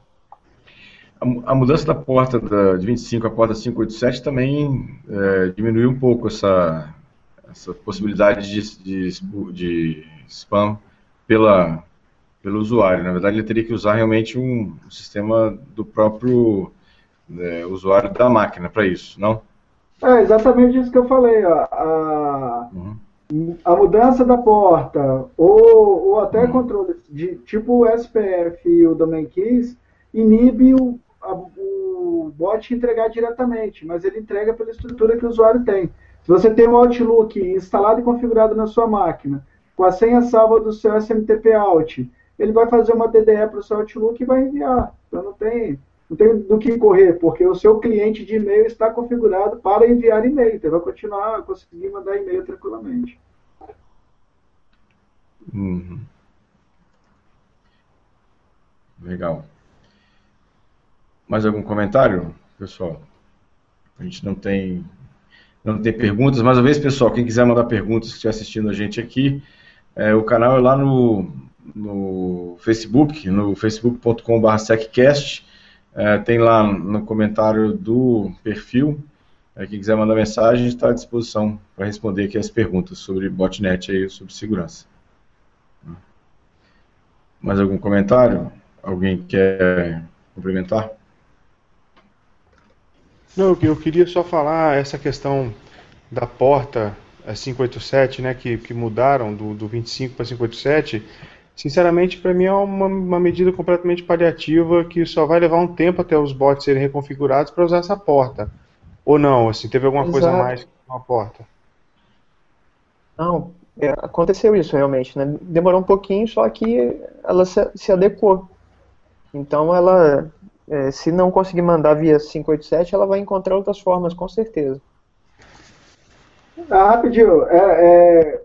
A, 1.20 1.52
a, 1.52 1.54
mudança 1.54 1.86
da 1.86 1.94
porta 1.94 2.40
da, 2.40 2.76
de 2.76 2.84
25 2.84 3.28
à 3.28 3.30
porta 3.30 3.54
587 3.54 4.24
também 4.24 4.98
é, 5.08 5.48
diminuiu 5.50 5.90
um 5.90 5.98
pouco 5.98 6.26
essa, 6.26 6.92
essa 7.48 7.72
possibilidade 7.72 8.50
de, 8.50 8.82
de, 8.82 9.52
de 9.52 10.06
spam 10.26 10.76
pela, 11.28 11.84
pelo 12.42 12.58
usuário. 12.58 13.04
Na 13.04 13.12
verdade, 13.12 13.36
ele 13.36 13.46
teria 13.46 13.64
que 13.64 13.72
usar 13.72 13.94
realmente 13.94 14.36
um, 14.36 14.76
um 14.84 14.90
sistema 14.90 15.56
do 15.76 15.84
próprio 15.84 16.72
é, 17.38 17.64
usuário 17.66 18.12
da 18.12 18.28
máquina 18.28 18.68
para 18.68 18.84
isso, 18.84 19.20
não? 19.20 19.42
É 20.02 20.20
exatamente 20.20 20.76
isso 20.76 20.90
que 20.90 20.98
eu 20.98 21.06
falei. 21.06 21.44
Ó. 21.44 21.54
A, 21.70 22.21
uhum. 22.74 23.56
a 23.64 23.76
mudança 23.76 24.24
da 24.24 24.36
porta, 24.36 25.26
ou, 25.36 26.08
ou 26.08 26.20
até 26.20 26.44
uhum. 26.44 26.52
controles 26.52 26.96
de 27.08 27.36
tipo 27.36 27.84
o 27.84 27.86
SPF 27.86 28.68
e 28.68 28.86
o 28.86 28.94
Domain 28.94 29.26
Keys, 29.26 29.76
inibe 30.12 30.74
o, 30.74 30.98
a, 31.20 31.32
o 31.32 32.32
bot 32.36 32.74
entregar 32.74 33.08
diretamente, 33.08 33.86
mas 33.86 34.04
ele 34.04 34.18
entrega 34.18 34.52
pela 34.52 34.70
estrutura 34.70 35.16
que 35.16 35.24
o 35.24 35.28
usuário 35.28 35.64
tem. 35.64 35.90
Se 36.22 36.28
você 36.28 36.52
tem 36.52 36.68
um 36.68 36.76
Outlook 36.76 37.40
instalado 37.40 38.00
e 38.00 38.04
configurado 38.04 38.54
na 38.54 38.66
sua 38.66 38.86
máquina, 38.86 39.44
com 39.76 39.84
a 39.84 39.90
senha 39.90 40.22
salva 40.22 40.60
do 40.60 40.72
seu 40.72 40.96
SMTP 40.96 41.52
Out, 41.52 42.10
ele 42.38 42.52
vai 42.52 42.68
fazer 42.68 42.92
uma 42.92 43.08
DDE 43.08 43.48
para 43.48 43.58
o 43.58 43.62
seu 43.62 43.78
Outlook 43.78 44.22
e 44.22 44.26
vai 44.26 44.42
enviar. 44.42 44.94
Então 45.08 45.22
não 45.22 45.32
tem, 45.32 45.78
não 46.12 46.16
tem 46.16 46.38
do 46.40 46.58
que 46.58 46.76
correr, 46.76 47.14
porque 47.14 47.46
o 47.46 47.54
seu 47.54 47.78
cliente 47.78 48.24
de 48.24 48.36
e-mail 48.36 48.66
está 48.66 48.90
configurado 48.90 49.56
para 49.56 49.88
enviar 49.88 50.24
e-mail. 50.26 50.56
Então 50.56 50.70
vai 50.70 50.80
continuar 50.80 51.38
a 51.38 51.42
conseguir 51.42 51.88
mandar 51.88 52.16
e-mail 52.16 52.44
tranquilamente. 52.44 53.18
Uhum. 55.52 55.98
Legal. 59.02 59.44
Mais 61.26 61.46
algum 61.46 61.62
comentário, 61.62 62.34
pessoal? 62.58 63.00
A 63.98 64.04
gente 64.04 64.24
não 64.24 64.34
tem 64.34 64.84
não 65.64 65.80
tem 65.80 65.92
perguntas. 65.92 66.42
Mais 66.42 66.58
uma 66.58 66.64
vez, 66.64 66.78
pessoal, 66.78 67.10
quem 67.10 67.24
quiser 67.24 67.46
mandar 67.46 67.64
perguntas, 67.64 68.10
que 68.10 68.16
estiver 68.16 68.30
assistindo 68.30 68.68
a 68.68 68.72
gente 68.72 69.00
aqui, 69.00 69.42
é, 69.96 70.14
o 70.14 70.24
canal 70.24 70.58
é 70.58 70.60
lá 70.60 70.76
no, 70.76 71.30
no 71.74 72.56
Facebook, 72.60 73.30
no 73.30 73.54
facebook.com.br 73.54 74.58
seccast. 74.58 75.46
É, 75.94 76.18
tem 76.18 76.38
lá 76.38 76.62
no 76.62 77.04
comentário 77.04 77.72
do 77.72 78.32
perfil. 78.42 79.02
É, 79.54 79.66
quem 79.66 79.78
quiser 79.78 79.96
mandar 79.96 80.14
mensagem, 80.14 80.66
está 80.66 80.88
à 80.88 80.92
disposição 80.92 81.60
para 81.76 81.84
responder 81.84 82.24
aqui 82.24 82.38
as 82.38 82.48
perguntas 82.48 82.98
sobre 82.98 83.28
botnet 83.28 83.92
e 83.92 84.08
sobre 84.08 84.32
segurança. 84.32 84.86
Mais 87.40 87.58
algum 87.58 87.76
comentário? 87.76 88.52
Alguém 88.82 89.22
quer 89.22 90.02
complementar? 90.34 90.90
Não, 93.36 93.56
eu 93.60 93.76
queria 93.76 94.06
só 94.06 94.22
falar 94.22 94.76
essa 94.76 94.96
questão 94.98 95.52
da 96.10 96.26
porta 96.26 96.96
587, 97.26 98.22
né, 98.22 98.34
que, 98.34 98.58
que 98.58 98.74
mudaram 98.74 99.34
do, 99.34 99.54
do 99.54 99.66
25 99.66 100.14
para 100.16 100.24
587. 100.24 101.02
Sinceramente, 101.54 102.18
para 102.18 102.32
mim 102.32 102.44
é 102.44 102.52
uma, 102.52 102.86
uma 102.86 103.20
medida 103.20 103.52
completamente 103.52 104.02
paliativa 104.02 104.84
que 104.84 105.04
só 105.04 105.26
vai 105.26 105.38
levar 105.38 105.58
um 105.58 105.68
tempo 105.68 106.00
até 106.00 106.16
os 106.16 106.32
bots 106.32 106.64
serem 106.64 106.82
reconfigurados 106.82 107.52
para 107.52 107.64
usar 107.64 107.78
essa 107.78 107.96
porta. 107.96 108.50
Ou 109.04 109.18
não, 109.18 109.48
assim, 109.48 109.68
teve 109.68 109.86
alguma 109.86 110.04
Exato. 110.04 110.12
coisa 110.12 110.30
a 110.30 110.42
mais 110.42 110.66
com 110.86 110.94
a 110.94 111.00
porta? 111.00 111.44
Não, 113.18 113.50
é, 113.78 113.90
aconteceu 113.90 114.56
isso 114.56 114.76
realmente, 114.76 115.16
né? 115.18 115.36
Demorou 115.42 115.80
um 115.80 115.84
pouquinho, 115.84 116.26
só 116.26 116.48
que 116.48 117.00
ela 117.22 117.44
se, 117.44 117.70
se 117.74 117.92
adequou. 117.92 118.48
Então 119.34 119.74
ela 119.74 120.30
é, 120.68 120.90
se 120.90 121.10
não 121.10 121.30
conseguir 121.30 121.62
mandar 121.62 121.94
via 121.94 122.18
587, 122.18 122.94
ela 122.94 123.06
vai 123.06 123.18
encontrar 123.18 123.56
outras 123.56 123.78
formas, 123.78 124.14
com 124.14 124.28
certeza. 124.28 124.80
Ah, 126.70 126.90
rapidinho, 126.92 127.44
é, 127.44 127.56
é, 127.58 128.42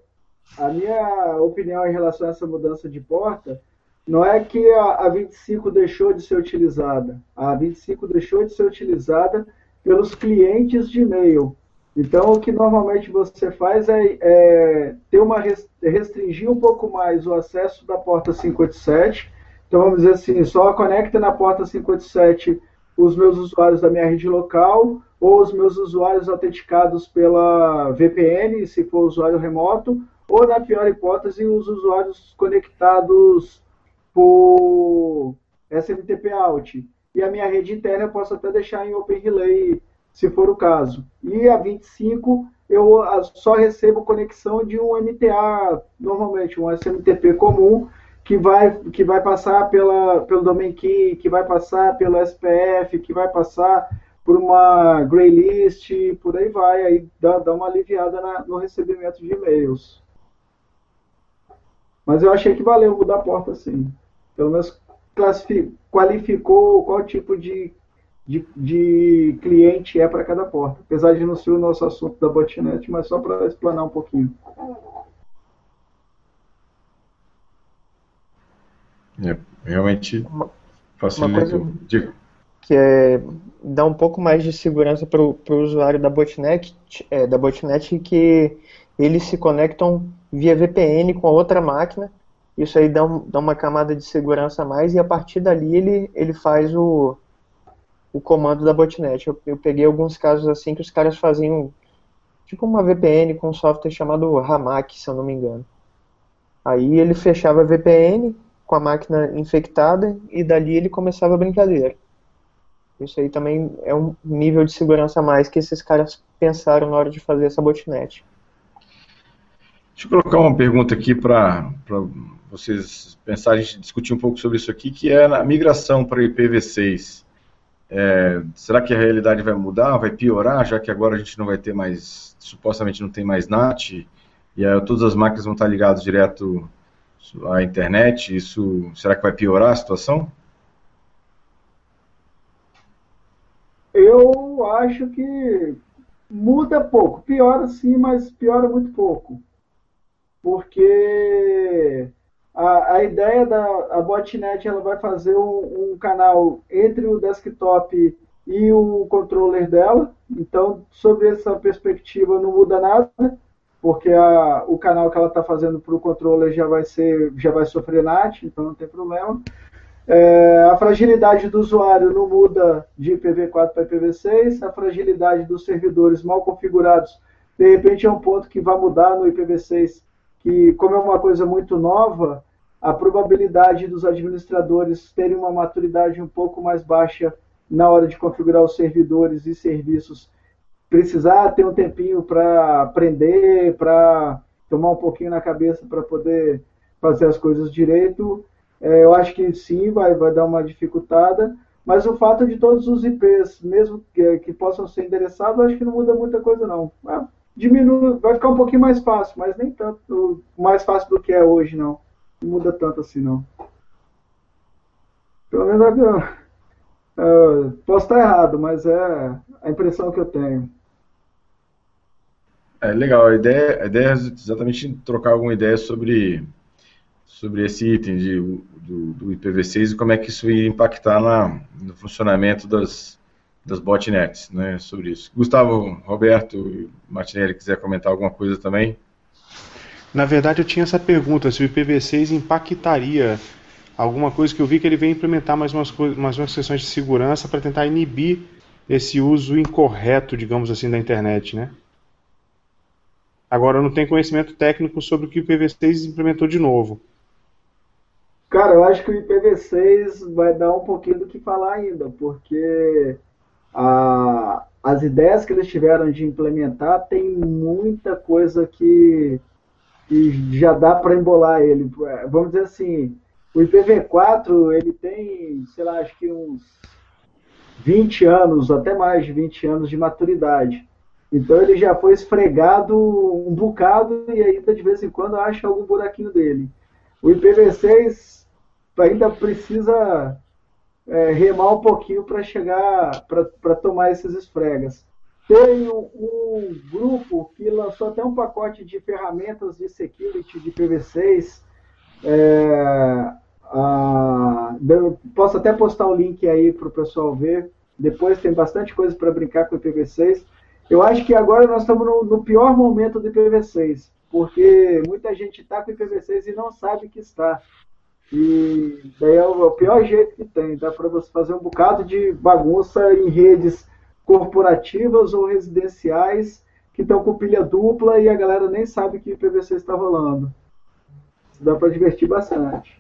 a 0.58 0.70
minha 0.70 1.38
opinião 1.38 1.86
em 1.86 1.92
relação 1.92 2.28
a 2.28 2.32
essa 2.32 2.46
mudança 2.46 2.90
de 2.90 3.00
porta 3.00 3.60
não 4.08 4.24
é 4.24 4.40
que 4.44 4.64
a, 4.72 5.06
a 5.06 5.10
25 5.10 5.72
deixou 5.72 6.14
de 6.14 6.22
ser 6.22 6.38
utilizada. 6.38 7.22
A 7.36 7.56
25 7.56 8.08
deixou 8.08 8.44
de 8.46 8.54
ser 8.54 8.64
utilizada 8.64 9.48
pelos 9.84 10.16
clientes 10.16 10.90
de 10.90 11.02
e-mail. 11.02 11.56
Então, 11.96 12.32
o 12.32 12.40
que 12.40 12.52
normalmente 12.52 13.10
você 13.10 13.52
faz 13.52 13.90
é, 13.90 14.18
é 14.22 14.96
ter 15.10 15.20
uma 15.20 15.44
restringir 15.82 16.50
um 16.50 16.60
pouco 16.60 16.90
mais 16.90 17.26
o 17.26 17.34
acesso 17.34 17.86
da 17.88 17.98
porta 17.98 18.32
587 18.32 19.36
então, 19.68 19.82
vamos 19.82 19.98
dizer 19.98 20.14
assim, 20.14 20.44
só 20.46 20.72
conecta 20.74 21.20
na 21.20 21.32
porta 21.32 21.66
587 21.66 22.62
os 22.98 23.16
meus 23.16 23.38
usuários 23.38 23.82
da 23.82 23.90
minha 23.90 24.06
rede 24.06 24.28
local 24.28 25.02
ou 25.20 25.42
os 25.42 25.52
meus 25.52 25.78
usuários 25.78 26.30
autenticados 26.30 27.08
pela 27.08 27.92
VPN, 27.92 28.66
se 28.66 28.84
for 28.86 29.02
usuário 29.02 29.38
remoto, 29.38 30.02
ou, 30.28 30.48
na 30.48 30.60
pior 30.60 30.88
hipótese, 30.88 31.46
os 31.46 31.68
usuários 31.68 32.34
conectados 32.38 33.62
por 34.14 35.36
SMTP 35.70 36.32
Out. 36.32 36.88
E 37.16 37.24
a 37.24 37.32
minha 37.32 37.48
rede 37.48 37.74
interna 37.74 38.06
eu 38.06 38.12
posso 38.12 38.34
até 38.34 38.52
deixar 38.52 38.86
em 38.86 38.94
Open 38.94 39.20
Relay, 39.20 39.82
se 40.12 40.30
for 40.30 40.50
o 40.50 40.56
caso. 40.56 41.06
E 41.24 41.48
a 41.48 41.58
25 41.58 42.48
eu 42.70 43.02
só 43.34 43.54
recebo 43.56 44.04
conexão 44.04 44.64
de 44.66 44.80
um 44.80 45.00
MTA, 45.02 45.82
normalmente 46.00 46.60
um 46.60 46.70
SMTP 46.70 47.34
comum, 47.36 47.88
que 48.26 48.38
vai, 48.38 48.78
que 48.92 49.06
vai 49.06 49.22
passar 49.22 49.70
pela, 49.70 50.22
pelo 50.22 50.42
domain 50.42 50.74
key, 50.74 51.16
que 51.16 51.30
vai 51.30 51.46
passar 51.46 51.98
pelo 51.98 52.22
SPF, 52.22 53.00
que 53.00 53.14
vai 53.14 53.30
passar 53.30 53.88
por 54.26 54.36
uma 54.36 55.02
gray 55.06 55.30
list, 55.30 55.90
por 56.22 56.36
aí 56.36 56.50
vai, 56.50 56.86
aí 56.86 57.08
dá, 57.22 57.40
dá 57.40 57.54
uma 57.54 57.68
aliviada 57.68 58.20
na, 58.20 58.44
no 58.46 58.58
recebimento 58.58 59.22
de 59.22 59.32
e-mails. 59.32 60.04
Mas 62.08 62.24
eu 62.24 62.32
achei 62.32 62.56
que 62.56 62.64
valeu 62.64 62.98
mudar 62.98 63.16
a 63.16 63.22
porta 63.22 63.54
sim. 63.54 63.94
Pelo 64.34 64.50
menos 64.50 64.80
qualificou 65.92 66.86
qual 66.86 67.06
tipo 67.06 67.36
de, 67.36 67.74
de, 68.26 68.46
de 68.56 69.38
cliente 69.42 70.00
é 70.00 70.08
para 70.08 70.24
cada 70.24 70.46
porta. 70.46 70.80
Apesar 70.80 71.16
de 71.16 71.26
não 71.26 71.36
ser 71.36 71.52
o 71.52 71.60
nosso 71.60 71.84
assunto 71.84 72.18
da 72.22 72.32
botnet, 72.32 72.90
mas 72.90 73.08
só 73.10 73.20
para 73.20 73.46
explanar 73.46 73.84
um 73.84 73.90
pouquinho. 73.90 74.34
É, 79.22 79.36
realmente 79.66 80.26
facilita. 80.96 81.62
Que 82.62 82.74
é 82.74 83.22
dar 83.62 83.86
um 83.86 83.94
pouco 83.94 84.22
mais 84.22 84.44
de 84.44 84.54
segurança 84.54 85.06
para 85.06 85.22
o 85.22 85.38
usuário 85.50 86.00
da 86.00 86.10
botnet, 86.10 86.74
é, 87.12 87.28
da 87.28 87.38
botnet 87.38 88.00
que 88.00 88.58
eles 88.98 89.24
se 89.24 89.38
conectam 89.38 90.08
via 90.32 90.56
VPN 90.56 91.14
com 91.14 91.28
a 91.28 91.32
outra 91.32 91.62
máquina. 91.62 92.12
Isso 92.58 92.78
aí 92.80 92.90
dá, 92.90 93.04
um, 93.04 93.28
dá 93.28 93.40
uma 93.40 93.56
camada 93.56 93.96
de 93.96 94.04
segurança 94.04 94.64
a 94.64 94.66
mais 94.66 94.94
e 94.94 95.00
a 95.00 95.04
partir 95.04 95.40
dali 95.40 95.76
ele, 95.76 96.12
ele 96.14 96.34
faz 96.34 96.76
o, 96.76 97.18
o 98.12 98.20
comando 98.20 98.66
da 98.66 98.74
botnet. 98.74 99.28
Eu, 99.28 99.40
eu 99.46 99.58
peguei 99.58 99.86
alguns 99.86 100.18
casos 100.18 100.48
assim 100.48 100.74
que 100.74 100.82
os 100.82 100.90
caras 100.90 101.18
faziam 101.18 101.72
tipo 102.46 102.66
uma 102.66 102.84
VPN 102.84 103.36
com 103.36 103.50
um 103.50 103.54
software 103.54 103.92
chamado 103.92 104.40
Ramak, 104.40 105.00
se 105.00 105.10
eu 105.10 105.14
não 105.14 105.24
me 105.24 105.34
engano. 105.34 105.66
Aí 106.66 107.00
ele 107.00 107.14
fechava 107.14 107.62
a 107.62 107.64
VPN, 107.64 108.36
com 108.66 108.76
a 108.76 108.80
máquina 108.80 109.32
infectada 109.40 110.18
e 110.30 110.44
dali 110.44 110.76
ele 110.76 110.90
começava 110.90 111.36
a 111.36 111.38
brincadeira. 111.38 111.96
Isso 113.00 113.20
aí 113.20 113.30
também 113.30 113.72
é 113.84 113.94
um 113.96 114.16
nível 114.24 114.66
de 114.66 114.74
segurança 114.74 115.20
a 115.20 115.24
mais 115.24 115.48
que 115.48 115.60
esses 115.60 115.82
caras 115.82 116.22
pensaram 116.40 116.90
na 116.90 116.98
hora 116.98 117.10
de 117.10 117.20
fazer 117.20 117.46
essa 117.46 117.62
botnet. 117.62 118.26
Deixa 119.98 120.06
eu 120.06 120.22
colocar 120.22 120.38
uma 120.38 120.56
pergunta 120.56 120.94
aqui 120.94 121.16
para 121.16 121.72
vocês 122.52 123.18
pensarem, 123.26 123.62
a 123.62 123.64
gente 123.64 123.80
discutir 123.80 124.14
um 124.14 124.20
pouco 124.20 124.38
sobre 124.38 124.58
isso 124.58 124.70
aqui, 124.70 124.92
que 124.92 125.12
é 125.12 125.26
a 125.26 125.44
migração 125.44 126.06
para 126.06 126.22
IPv6. 126.22 127.26
É, 127.90 128.44
será 128.54 128.80
que 128.80 128.94
a 128.94 128.98
realidade 128.98 129.42
vai 129.42 129.56
mudar, 129.56 129.98
vai 129.98 130.12
piorar, 130.12 130.64
já 130.68 130.80
que 130.80 130.92
agora 130.92 131.16
a 131.16 131.18
gente 131.18 131.36
não 131.40 131.48
vai 131.48 131.58
ter 131.58 131.74
mais, 131.74 132.36
supostamente 132.38 133.02
não 133.02 133.10
tem 133.10 133.24
mais 133.24 133.48
NAT, 133.48 134.06
e 134.56 134.64
aí 134.64 134.82
todas 134.82 135.02
as 135.02 135.16
máquinas 135.16 135.46
vão 135.46 135.54
estar 135.54 135.66
ligadas 135.66 136.04
direto 136.04 136.70
à 137.50 137.64
internet, 137.64 138.36
isso, 138.36 138.92
será 138.94 139.16
que 139.16 139.24
vai 139.24 139.32
piorar 139.32 139.72
a 139.72 139.76
situação? 139.76 140.32
Eu 143.92 144.64
acho 144.78 145.08
que 145.08 145.76
muda 146.30 146.82
pouco, 146.82 147.24
piora 147.24 147.68
sim, 147.68 147.98
mas 147.98 148.30
piora 148.30 148.70
muito 148.70 148.92
pouco, 148.92 149.42
porque 150.42 152.08
a, 152.54 152.94
a 152.96 153.04
ideia 153.04 153.46
da 153.46 153.66
a 153.92 154.02
botnet 154.02 154.68
ela 154.68 154.82
vai 154.82 154.98
fazer 154.98 155.36
um, 155.36 155.92
um, 155.94 155.98
canal 155.98 156.62
entre 156.70 157.06
o 157.06 157.20
desktop 157.20 158.18
e 158.46 158.72
o 158.72 159.06
controller 159.10 159.70
dela. 159.70 160.14
Então, 160.30 160.86
sobre 160.90 161.30
essa 161.30 161.56
perspectiva, 161.56 162.40
não 162.40 162.52
muda 162.52 162.80
nada, 162.80 163.38
porque 163.82 164.12
a, 164.12 164.64
o 164.68 164.78
canal 164.78 165.12
que 165.12 165.18
ela 165.18 165.28
está 165.28 165.44
fazendo 165.44 165.80
para 165.80 165.94
o 165.94 166.00
controller 166.00 166.52
já 166.52 166.66
vai 166.66 166.84
ser, 166.84 167.32
já 167.38 167.52
vai 167.52 167.66
sofrer 167.66 168.04
NAT, 168.04 168.44
então 168.44 168.64
não 168.64 168.74
tem 168.74 168.88
problema. 168.88 169.42
É, 170.08 170.64
a 170.72 170.78
fragilidade 170.78 171.50
do 171.50 171.60
usuário 171.60 172.14
não 172.14 172.30
muda 172.30 172.88
de 172.98 173.12
IPv4 173.18 173.70
para 173.72 173.86
IPv6. 173.86 174.64
A 174.64 174.72
fragilidade 174.72 175.44
dos 175.44 175.66
servidores 175.66 176.24
mal 176.24 176.42
configurados, 176.42 177.20
de 177.58 177.70
repente, 177.70 178.06
é 178.06 178.12
um 178.12 178.20
ponto 178.20 178.48
que 178.48 178.62
vai 178.62 178.78
mudar 178.78 179.16
no 179.16 179.26
IPv6, 179.26 180.02
que 180.48 180.72
como 180.76 180.96
é 180.96 180.98
uma 180.98 181.20
coisa 181.20 181.46
muito 181.46 181.78
nova, 181.78 182.42
a 182.82 182.94
probabilidade 182.94 183.86
dos 183.86 184.06
administradores 184.06 185.12
terem 185.12 185.36
uma 185.36 185.52
maturidade 185.52 186.22
um 186.22 186.28
pouco 186.28 186.62
mais 186.62 186.82
baixa 186.82 187.34
na 187.70 187.90
hora 187.90 188.08
de 188.08 188.16
configurar 188.16 188.64
os 188.64 188.78
servidores 188.78 189.46
e 189.46 189.54
serviços, 189.54 190.30
precisar 190.90 191.52
ter 191.52 191.66
um 191.66 191.74
tempinho 191.74 192.24
para 192.24 192.82
aprender, 192.82 193.76
para 193.76 194.42
tomar 194.70 194.92
um 194.92 194.96
pouquinho 194.96 195.32
na 195.32 195.42
cabeça 195.42 195.86
para 195.86 196.02
poder 196.02 196.64
fazer 197.02 197.26
as 197.26 197.38
coisas 197.38 197.70
direito, 197.70 198.46
é, 198.80 199.04
eu 199.04 199.14
acho 199.14 199.36
que 199.36 199.54
sim, 199.54 199.92
vai, 199.92 200.16
vai 200.16 200.34
dar 200.34 200.46
uma 200.46 200.64
dificultada, 200.64 201.58
mas 201.86 202.06
o 202.06 202.16
fato 202.16 202.48
de 202.48 202.58
todos 202.58 202.88
os 202.88 203.04
IPs, 203.04 203.62
mesmo 203.62 204.02
que, 204.14 204.40
que 204.40 204.54
possam 204.54 204.88
ser 204.88 205.08
endereçados, 205.08 205.60
acho 205.60 205.78
que 205.78 205.84
não 205.84 205.92
muda 205.92 206.14
muita 206.14 206.40
coisa 206.40 206.66
não. 206.66 206.90
É, 207.06 207.20
diminui, 207.58 208.20
vai 208.20 208.36
ficar 208.36 208.50
um 208.50 208.56
pouquinho 208.56 208.82
mais 208.82 209.00
fácil, 209.00 209.34
mas 209.38 209.58
nem 209.58 209.72
tanto 209.72 210.44
mais 210.58 210.84
fácil 210.84 211.10
do 211.10 211.20
que 211.20 211.34
é 211.34 211.44
hoje, 211.44 211.76
não 211.76 212.00
não 212.42 212.52
muda 212.52 212.72
tanto 212.72 213.02
assim, 213.02 213.20
não. 213.20 213.46
Pelo 215.50 215.66
menos 215.66 215.98
eu, 215.98 216.24
eu, 217.24 217.80
posso 217.86 218.06
estar 218.06 218.20
errado, 218.20 218.60
mas 218.60 218.86
é 218.86 219.40
a 219.62 219.70
impressão 219.70 220.12
que 220.12 220.20
eu 220.20 220.26
tenho. 220.26 220.70
É 222.80 222.92
legal, 222.92 223.26
a 223.26 223.36
ideia, 223.36 223.84
a 223.84 223.86
ideia 223.88 224.10
é 224.10 224.14
exatamente 224.14 224.94
trocar 225.04 225.32
alguma 225.32 225.54
ideia 225.54 225.78
sobre, 225.78 226.48
sobre 227.26 227.66
esse 227.66 227.92
item 227.92 228.18
de, 228.18 228.40
do, 228.40 229.14
do 229.14 229.26
IPv6 229.32 229.94
e 229.94 229.96
como 229.96 230.12
é 230.12 230.18
que 230.18 230.30
isso 230.30 230.50
ia 230.50 230.68
impactar 230.68 231.20
na, 231.20 231.60
no 231.82 231.96
funcionamento 231.96 232.68
das, 232.68 233.17
das 233.68 233.80
botnets, 233.80 234.50
né, 234.50 234.80
sobre 234.80 235.12
isso. 235.12 235.30
Gustavo, 235.36 236.02
Roberto 236.06 236.58
e 236.58 236.90
Martinelli, 237.10 237.54
quiser 237.54 237.76
comentar 237.82 238.10
alguma 238.12 238.32
coisa 238.32 238.58
também? 238.58 238.98
Na 240.14 240.24
verdade, 240.24 240.62
eu 240.62 240.66
tinha 240.66 240.84
essa 240.84 240.98
pergunta: 240.98 241.52
se 241.52 241.64
o 241.64 241.70
IPv6 241.70 242.32
impactaria 242.32 243.38
alguma 243.98 244.32
coisa 244.32 244.56
que 244.56 244.62
eu 244.62 244.66
vi 244.66 244.80
que 244.80 244.88
ele 244.88 244.96
vem 244.96 245.12
implementar 245.12 245.58
mais 245.58 245.74
umas, 245.74 245.92
mais 246.16 246.38
umas 246.38 246.56
questões 246.56 246.82
de 246.82 246.88
segurança 246.88 247.50
para 247.50 247.60
tentar 247.60 247.86
inibir 247.86 248.40
esse 248.90 249.20
uso 249.20 249.60
incorreto, 249.60 250.38
digamos 250.38 250.72
assim, 250.72 250.90
da 250.90 250.98
internet, 250.98 251.54
né? 251.54 251.70
Agora, 253.52 253.80
eu 253.80 253.84
não 253.84 253.94
tenho 253.94 254.08
conhecimento 254.08 254.56
técnico 254.56 255.02
sobre 255.02 255.28
o 255.28 255.30
que 255.30 255.42
o 255.42 255.44
IPv6 255.44 256.08
implementou 256.08 256.48
de 256.48 256.58
novo. 256.58 257.02
Cara, 258.50 258.76
eu 258.76 258.84
acho 258.86 259.04
que 259.04 259.12
o 259.12 259.14
IPv6 259.14 260.34
vai 260.34 260.54
dar 260.54 260.74
um 260.74 260.86
pouquinho 260.86 261.20
do 261.20 261.28
que 261.28 261.38
falar 261.40 261.74
ainda, 261.74 262.10
porque 262.18 263.18
a, 263.80 264.66
as 264.84 265.04
ideias 265.04 265.46
que 265.46 265.54
eles 265.54 265.68
tiveram 265.68 266.10
de 266.10 266.26
implementar 266.26 267.08
tem 267.08 267.30
muita 267.38 268.16
coisa 268.16 268.66
que 268.66 269.40
e 270.10 270.58
já 270.58 270.74
dá 270.74 270.96
para 270.96 271.16
embolar 271.16 271.62
ele. 271.62 271.92
Vamos 272.30 272.52
dizer 272.52 272.64
assim, 272.64 273.16
o 273.54 273.60
IPv4 273.60 274.74
ele 274.74 274.94
tem, 274.94 275.64
sei 275.76 275.84
lá, 275.84 276.00
acho 276.00 276.18
que 276.18 276.32
uns 276.32 276.62
20 277.80 278.26
anos, 278.26 278.72
até 278.72 278.96
mais 278.96 279.26
de 279.26 279.34
20 279.34 279.68
anos 279.68 279.90
de 279.90 279.98
maturidade. 279.98 280.88
Então 281.32 281.62
ele 281.62 281.78
já 281.78 281.94
foi 281.94 282.14
esfregado 282.14 282.98
um 282.98 283.54
bocado 283.54 284.26
e 284.30 284.42
ainda 284.42 284.74
de 284.74 284.82
vez 284.82 285.04
em 285.04 285.10
quando 285.10 285.36
acha 285.36 285.68
algum 285.68 285.86
buraquinho 285.86 286.32
dele. 286.32 286.70
O 287.22 287.28
IPv6 287.28 288.46
ainda 288.98 289.30
precisa 289.30 290.38
é, 291.08 291.32
remar 291.32 291.74
um 291.74 291.82
pouquinho 291.82 292.24
para 292.24 292.44
chegar, 292.44 293.26
para 293.62 293.76
tomar 293.76 294.12
esses 294.12 294.34
esfregas. 294.34 295.06
Tem 295.48 295.88
um, 295.88 296.76
grupo 296.92 297.52
que 297.56 297.70
lançou 297.70 298.10
até 298.10 298.24
um 298.24 298.36
pacote 298.36 298.84
de 298.84 299.00
ferramentas 299.00 299.78
de 299.78 299.88
security 299.88 300.60
de 300.60 300.72
PV6. 300.72 301.62
É, 302.24 303.32
a, 303.64 304.76
posso 305.34 305.58
até 305.58 305.72
postar 305.72 306.08
o 306.08 306.16
link 306.16 306.46
aí 306.48 306.74
para 306.74 306.90
o 306.90 306.92
pessoal 306.92 307.34
ver. 307.34 307.72
Depois 307.98 308.42
tem 308.42 308.52
bastante 308.52 308.94
coisa 308.94 309.16
para 309.16 309.32
brincar 309.32 309.66
com 309.66 309.76
o 309.76 309.80
IPv6. 309.80 310.44
Eu 310.90 311.02
acho 311.02 311.26
que 311.26 311.34
agora 311.34 311.66
nós 311.66 311.82
estamos 311.84 312.06
no, 312.06 312.24
no 312.24 312.44
pior 312.44 312.76
momento 312.76 313.20
do 313.20 313.30
IPv6, 313.30 314.10
porque 314.30 315.02
muita 315.08 315.34
gente 315.34 315.62
está 315.62 315.82
com 315.82 315.92
o 315.92 315.96
IPv6 315.96 316.48
e 316.48 316.54
não 316.54 316.72
sabe 316.72 317.10
que 317.10 317.20
está. 317.20 317.62
E 318.32 319.12
daí 319.20 319.36
é 319.36 319.48
o, 319.48 319.64
é 319.64 319.66
o 319.66 319.72
pior 319.72 320.04
jeito 320.04 320.36
que 320.36 320.46
tem. 320.46 320.76
Dá 320.76 320.92
para 320.92 321.08
você 321.08 321.32
fazer 321.32 321.54
um 321.54 321.60
bocado 321.60 322.04
de 322.04 322.34
bagunça 322.34 323.14
em 323.14 323.30
redes 323.30 323.88
corporativas 324.26 325.34
ou 325.34 325.48
residenciais 325.48 326.64
que 326.94 327.02
estão 327.02 327.24
com 327.24 327.38
pilha 327.38 327.64
dupla 327.64 328.20
e 328.20 328.28
a 328.28 328.36
galera 328.36 328.70
nem 328.70 328.86
sabe 328.86 329.20
que 329.20 329.36
IPv6 329.36 329.76
está 329.76 329.94
rolando. 329.94 330.54
Dá 331.60 331.76
para 331.76 331.90
divertir 331.90 332.28
bastante. 332.28 333.00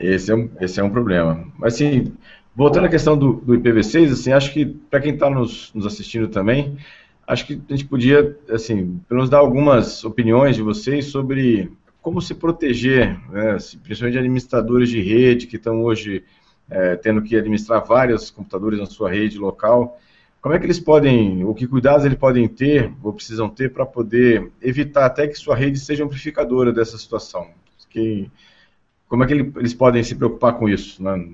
Esse 0.00 0.32
é, 0.32 0.34
um, 0.34 0.50
esse 0.60 0.80
é 0.80 0.82
um 0.82 0.90
problema. 0.90 1.46
Mas, 1.58 1.74
assim, 1.74 2.12
voltando 2.54 2.86
à 2.86 2.88
questão 2.88 3.16
do, 3.16 3.34
do 3.34 3.54
IPv6, 3.54 4.12
assim, 4.12 4.32
acho 4.32 4.52
que 4.52 4.66
para 4.66 5.00
quem 5.00 5.14
está 5.14 5.30
nos, 5.30 5.72
nos 5.74 5.86
assistindo 5.86 6.28
também, 6.28 6.76
acho 7.26 7.46
que 7.46 7.62
a 7.68 7.72
gente 7.72 7.86
podia, 7.86 8.36
assim, 8.50 9.00
pelo 9.08 9.18
menos 9.18 9.30
dar 9.30 9.38
algumas 9.38 10.04
opiniões 10.04 10.56
de 10.56 10.62
vocês 10.62 11.06
sobre 11.06 11.70
como 12.06 12.22
se 12.22 12.36
proteger, 12.36 13.18
né, 13.32 13.56
principalmente 13.82 14.16
administradores 14.16 14.88
de 14.88 15.02
rede 15.02 15.48
que 15.48 15.56
estão 15.56 15.82
hoje 15.82 16.22
é, 16.70 16.94
tendo 16.94 17.20
que 17.20 17.34
administrar 17.34 17.84
vários 17.84 18.30
computadores 18.30 18.78
na 18.78 18.86
sua 18.86 19.10
rede 19.10 19.36
local. 19.38 19.98
Como 20.40 20.54
é 20.54 20.58
que 20.60 20.66
eles 20.66 20.78
podem, 20.78 21.42
ou 21.42 21.52
que 21.52 21.66
cuidados 21.66 22.04
eles 22.04 22.16
podem 22.16 22.46
ter, 22.46 22.92
ou 23.02 23.12
precisam 23.12 23.48
ter, 23.48 23.72
para 23.72 23.84
poder 23.84 24.52
evitar 24.62 25.04
até 25.04 25.26
que 25.26 25.34
sua 25.34 25.56
rede 25.56 25.80
seja 25.80 26.04
amplificadora 26.04 26.72
dessa 26.72 26.96
situação? 26.96 27.48
Que, 27.90 28.30
como 29.08 29.24
é 29.24 29.26
que 29.26 29.32
eles 29.32 29.74
podem 29.74 30.04
se 30.04 30.14
preocupar 30.14 30.56
com 30.56 30.68
isso? 30.68 31.02
Né? 31.02 31.28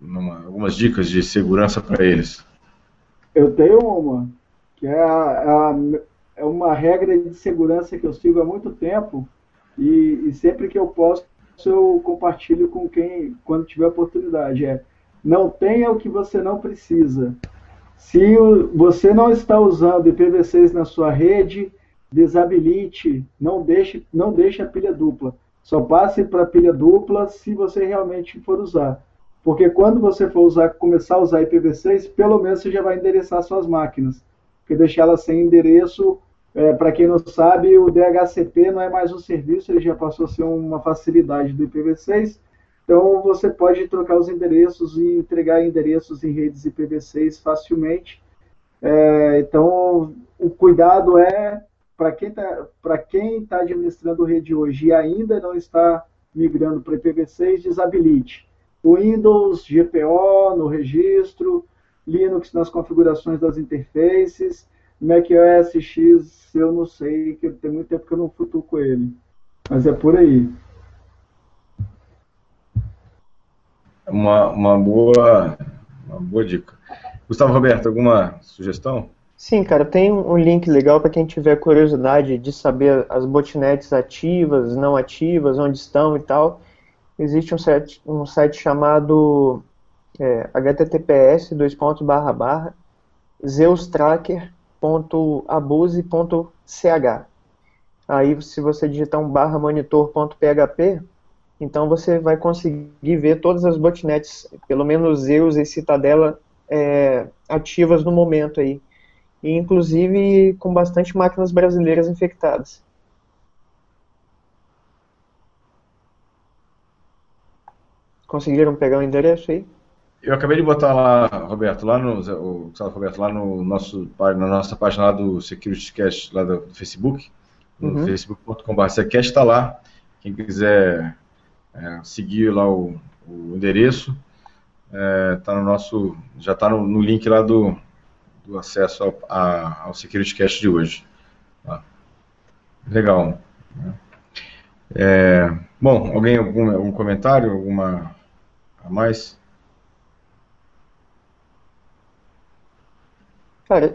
Numa, 0.00 0.36
algumas 0.46 0.74
dicas 0.74 1.10
de 1.10 1.22
segurança 1.22 1.82
para 1.82 2.02
eles. 2.02 2.42
Eu 3.34 3.54
tenho 3.54 3.78
uma, 3.78 4.26
que 4.76 4.86
é, 4.86 5.02
a, 5.02 5.76
é 6.34 6.44
uma 6.46 6.72
regra 6.72 7.18
de 7.18 7.34
segurança 7.34 7.98
que 7.98 8.06
eu 8.06 8.14
sigo 8.14 8.40
há 8.40 8.44
muito 8.46 8.70
tempo, 8.70 9.28
e, 9.78 10.24
e 10.26 10.32
sempre 10.32 10.68
que 10.68 10.78
eu 10.78 10.86
posso 10.88 11.24
eu 11.64 12.00
compartilho 12.02 12.68
com 12.68 12.88
quem, 12.88 13.36
quando 13.44 13.64
tiver 13.64 13.86
oportunidade. 13.86 14.64
É, 14.64 14.82
não 15.24 15.48
tenha 15.48 15.90
o 15.90 15.96
que 15.96 16.08
você 16.08 16.42
não 16.42 16.58
precisa. 16.58 17.34
Se 17.96 18.36
o, 18.36 18.68
você 18.74 19.14
não 19.14 19.30
está 19.30 19.58
usando 19.58 20.12
IPv6 20.12 20.72
na 20.72 20.84
sua 20.84 21.10
rede, 21.10 21.72
desabilite, 22.10 23.24
não 23.40 23.62
deixe, 23.62 24.06
não 24.12 24.32
deixe 24.32 24.62
a 24.62 24.66
pilha 24.66 24.92
dupla. 24.92 25.34
Só 25.62 25.80
passe 25.80 26.24
para 26.24 26.42
a 26.42 26.46
pilha 26.46 26.72
dupla 26.72 27.28
se 27.28 27.54
você 27.54 27.84
realmente 27.84 28.38
for 28.40 28.60
usar. 28.60 29.02
Porque 29.42 29.70
quando 29.70 30.00
você 30.00 30.28
for 30.28 30.42
usar, 30.42 30.70
começar 30.70 31.16
a 31.16 31.20
usar 31.20 31.42
IPv6, 31.42 32.10
pelo 32.14 32.38
menos 32.38 32.60
você 32.60 32.70
já 32.70 32.82
vai 32.82 32.98
endereçar 32.98 33.42
suas 33.42 33.66
máquinas. 33.66 34.22
Porque 34.60 34.76
deixar 34.76 35.02
elas 35.02 35.22
sem 35.22 35.40
endereço 35.40 36.18
é, 36.54 36.72
Para 36.72 36.92
quem 36.92 37.08
não 37.08 37.18
sabe, 37.18 37.76
o 37.76 37.90
DHCP 37.90 38.70
não 38.70 38.80
é 38.80 38.88
mais 38.88 39.12
um 39.12 39.18
serviço, 39.18 39.72
ele 39.72 39.80
já 39.80 39.94
passou 39.94 40.26
a 40.26 40.28
ser 40.28 40.44
uma 40.44 40.80
facilidade 40.80 41.52
do 41.52 41.66
IPv6. 41.66 42.38
Então, 42.84 43.22
você 43.22 43.50
pode 43.50 43.88
trocar 43.88 44.18
os 44.18 44.28
endereços 44.28 44.96
e 44.96 45.18
entregar 45.18 45.64
endereços 45.64 46.22
em 46.22 46.30
redes 46.30 46.64
IPv6 46.64 47.42
facilmente. 47.42 48.22
É, 48.80 49.40
então, 49.40 50.14
o 50.38 50.50
cuidado 50.50 51.18
é 51.18 51.64
para 51.96 52.12
quem 52.12 52.28
está 52.28 52.68
tá 53.48 53.62
administrando 53.62 54.24
rede 54.24 54.54
hoje 54.54 54.86
e 54.86 54.92
ainda 54.92 55.40
não 55.40 55.54
está 55.54 56.04
migrando 56.34 56.80
para 56.80 56.96
IPv6, 56.96 57.62
desabilite. 57.62 58.48
O 58.82 58.96
Windows, 58.96 59.66
GPO 59.66 60.56
no 60.56 60.66
registro, 60.66 61.64
Linux 62.06 62.52
nas 62.52 62.68
configurações 62.68 63.40
das 63.40 63.56
interfaces, 63.56 64.68
macOS 65.00 65.74
X, 65.80 66.54
eu 66.54 66.72
não 66.72 66.86
sei, 66.86 67.34
que 67.34 67.50
tem 67.50 67.70
muito 67.70 67.88
tempo 67.88 68.06
que 68.06 68.12
eu 68.12 68.18
não 68.18 68.30
futuco 68.30 68.78
ele. 68.78 69.12
Mas 69.68 69.86
é 69.86 69.92
por 69.92 70.16
aí. 70.16 70.48
Uma, 74.06 74.50
uma, 74.50 74.78
boa, 74.78 75.58
uma 76.06 76.20
boa 76.20 76.44
dica. 76.44 76.74
Gustavo 77.26 77.52
Roberto, 77.52 77.86
alguma 77.86 78.38
sugestão? 78.42 79.08
Sim, 79.36 79.64
cara, 79.64 79.84
tem 79.84 80.12
um 80.12 80.36
link 80.38 80.70
legal 80.70 81.00
para 81.00 81.10
quem 81.10 81.26
tiver 81.26 81.56
curiosidade 81.56 82.38
de 82.38 82.52
saber 82.52 83.04
as 83.08 83.26
botnets 83.26 83.92
ativas, 83.92 84.76
não 84.76 84.96
ativas, 84.96 85.58
onde 85.58 85.76
estão 85.76 86.16
e 86.16 86.20
tal. 86.20 86.60
Existe 87.18 87.54
um 87.54 87.58
site, 87.58 88.00
um 88.06 88.24
site 88.24 88.60
chamado 88.60 89.62
é, 90.18 90.48
https 90.54 91.50
zeustracker.abuse.ch. 94.84 97.26
Aí, 98.06 98.42
se 98.42 98.60
você 98.60 98.88
digitar 98.88 99.20
um 99.20 99.28
barra 99.28 99.58
monitor.php, 99.58 101.02
então 101.60 101.88
você 101.88 102.18
vai 102.18 102.36
conseguir 102.36 103.16
ver 103.16 103.40
todas 103.40 103.64
as 103.64 103.78
botnets, 103.78 104.46
pelo 104.68 104.84
menos 104.84 105.20
Zeus 105.20 105.56
e 105.56 105.64
Citadela, 105.64 106.38
é, 106.68 107.26
ativas 107.48 108.04
no 108.04 108.12
momento 108.12 108.60
aí. 108.60 108.80
E, 109.42 109.52
inclusive 109.52 110.54
com 110.58 110.72
bastante 110.72 111.16
máquinas 111.16 111.52
brasileiras 111.52 112.08
infectadas. 112.08 112.82
Conseguiram 118.26 118.74
pegar 118.74 118.98
o 118.98 119.02
endereço 119.02 119.50
aí? 119.50 119.64
Eu 120.24 120.32
acabei 120.32 120.56
de 120.56 120.62
botar 120.62 120.94
lá, 120.94 121.26
Roberto, 121.26 121.84
lá 121.84 121.98
no, 121.98 122.18
o 122.18 122.72
Roberto, 122.88 123.20
lá 123.20 123.30
no 123.30 123.62
nosso, 123.62 124.10
na 124.18 124.34
nossa 124.34 124.74
página 124.74 125.04
lá 125.04 125.12
do 125.12 125.38
SecurityCast, 125.42 126.34
lá 126.34 126.42
do 126.42 126.62
Facebook, 126.72 127.30
no 127.78 127.90
uhum. 127.90 128.06
facebook.com.br, 128.06 128.86
está 129.16 129.42
lá. 129.42 129.78
Quem 130.22 130.32
quiser 130.32 131.14
é, 131.74 132.00
seguir 132.02 132.50
lá 132.50 132.66
o, 132.66 132.98
o 133.28 133.54
endereço, 133.54 134.16
é, 134.90 135.36
tá 135.44 135.54
no 135.54 135.62
nosso, 135.62 136.16
já 136.38 136.52
está 136.52 136.70
no, 136.70 136.86
no, 136.86 137.02
link 137.02 137.28
lá 137.28 137.42
do, 137.42 137.76
do 138.46 138.58
acesso 138.58 139.04
ao, 139.04 139.18
a, 139.28 139.82
ao 139.82 139.92
SecurityCast 139.92 140.58
de 140.58 140.70
hoje. 140.70 141.04
Tá? 141.62 141.82
Legal. 142.88 143.38
É, 144.94 145.54
bom, 145.78 146.14
alguém 146.14 146.38
algum, 146.38 146.70
algum 146.70 146.92
comentário, 146.92 147.52
alguma 147.52 148.16
a 148.82 148.88
mais? 148.88 149.38
Cara, 153.74 153.92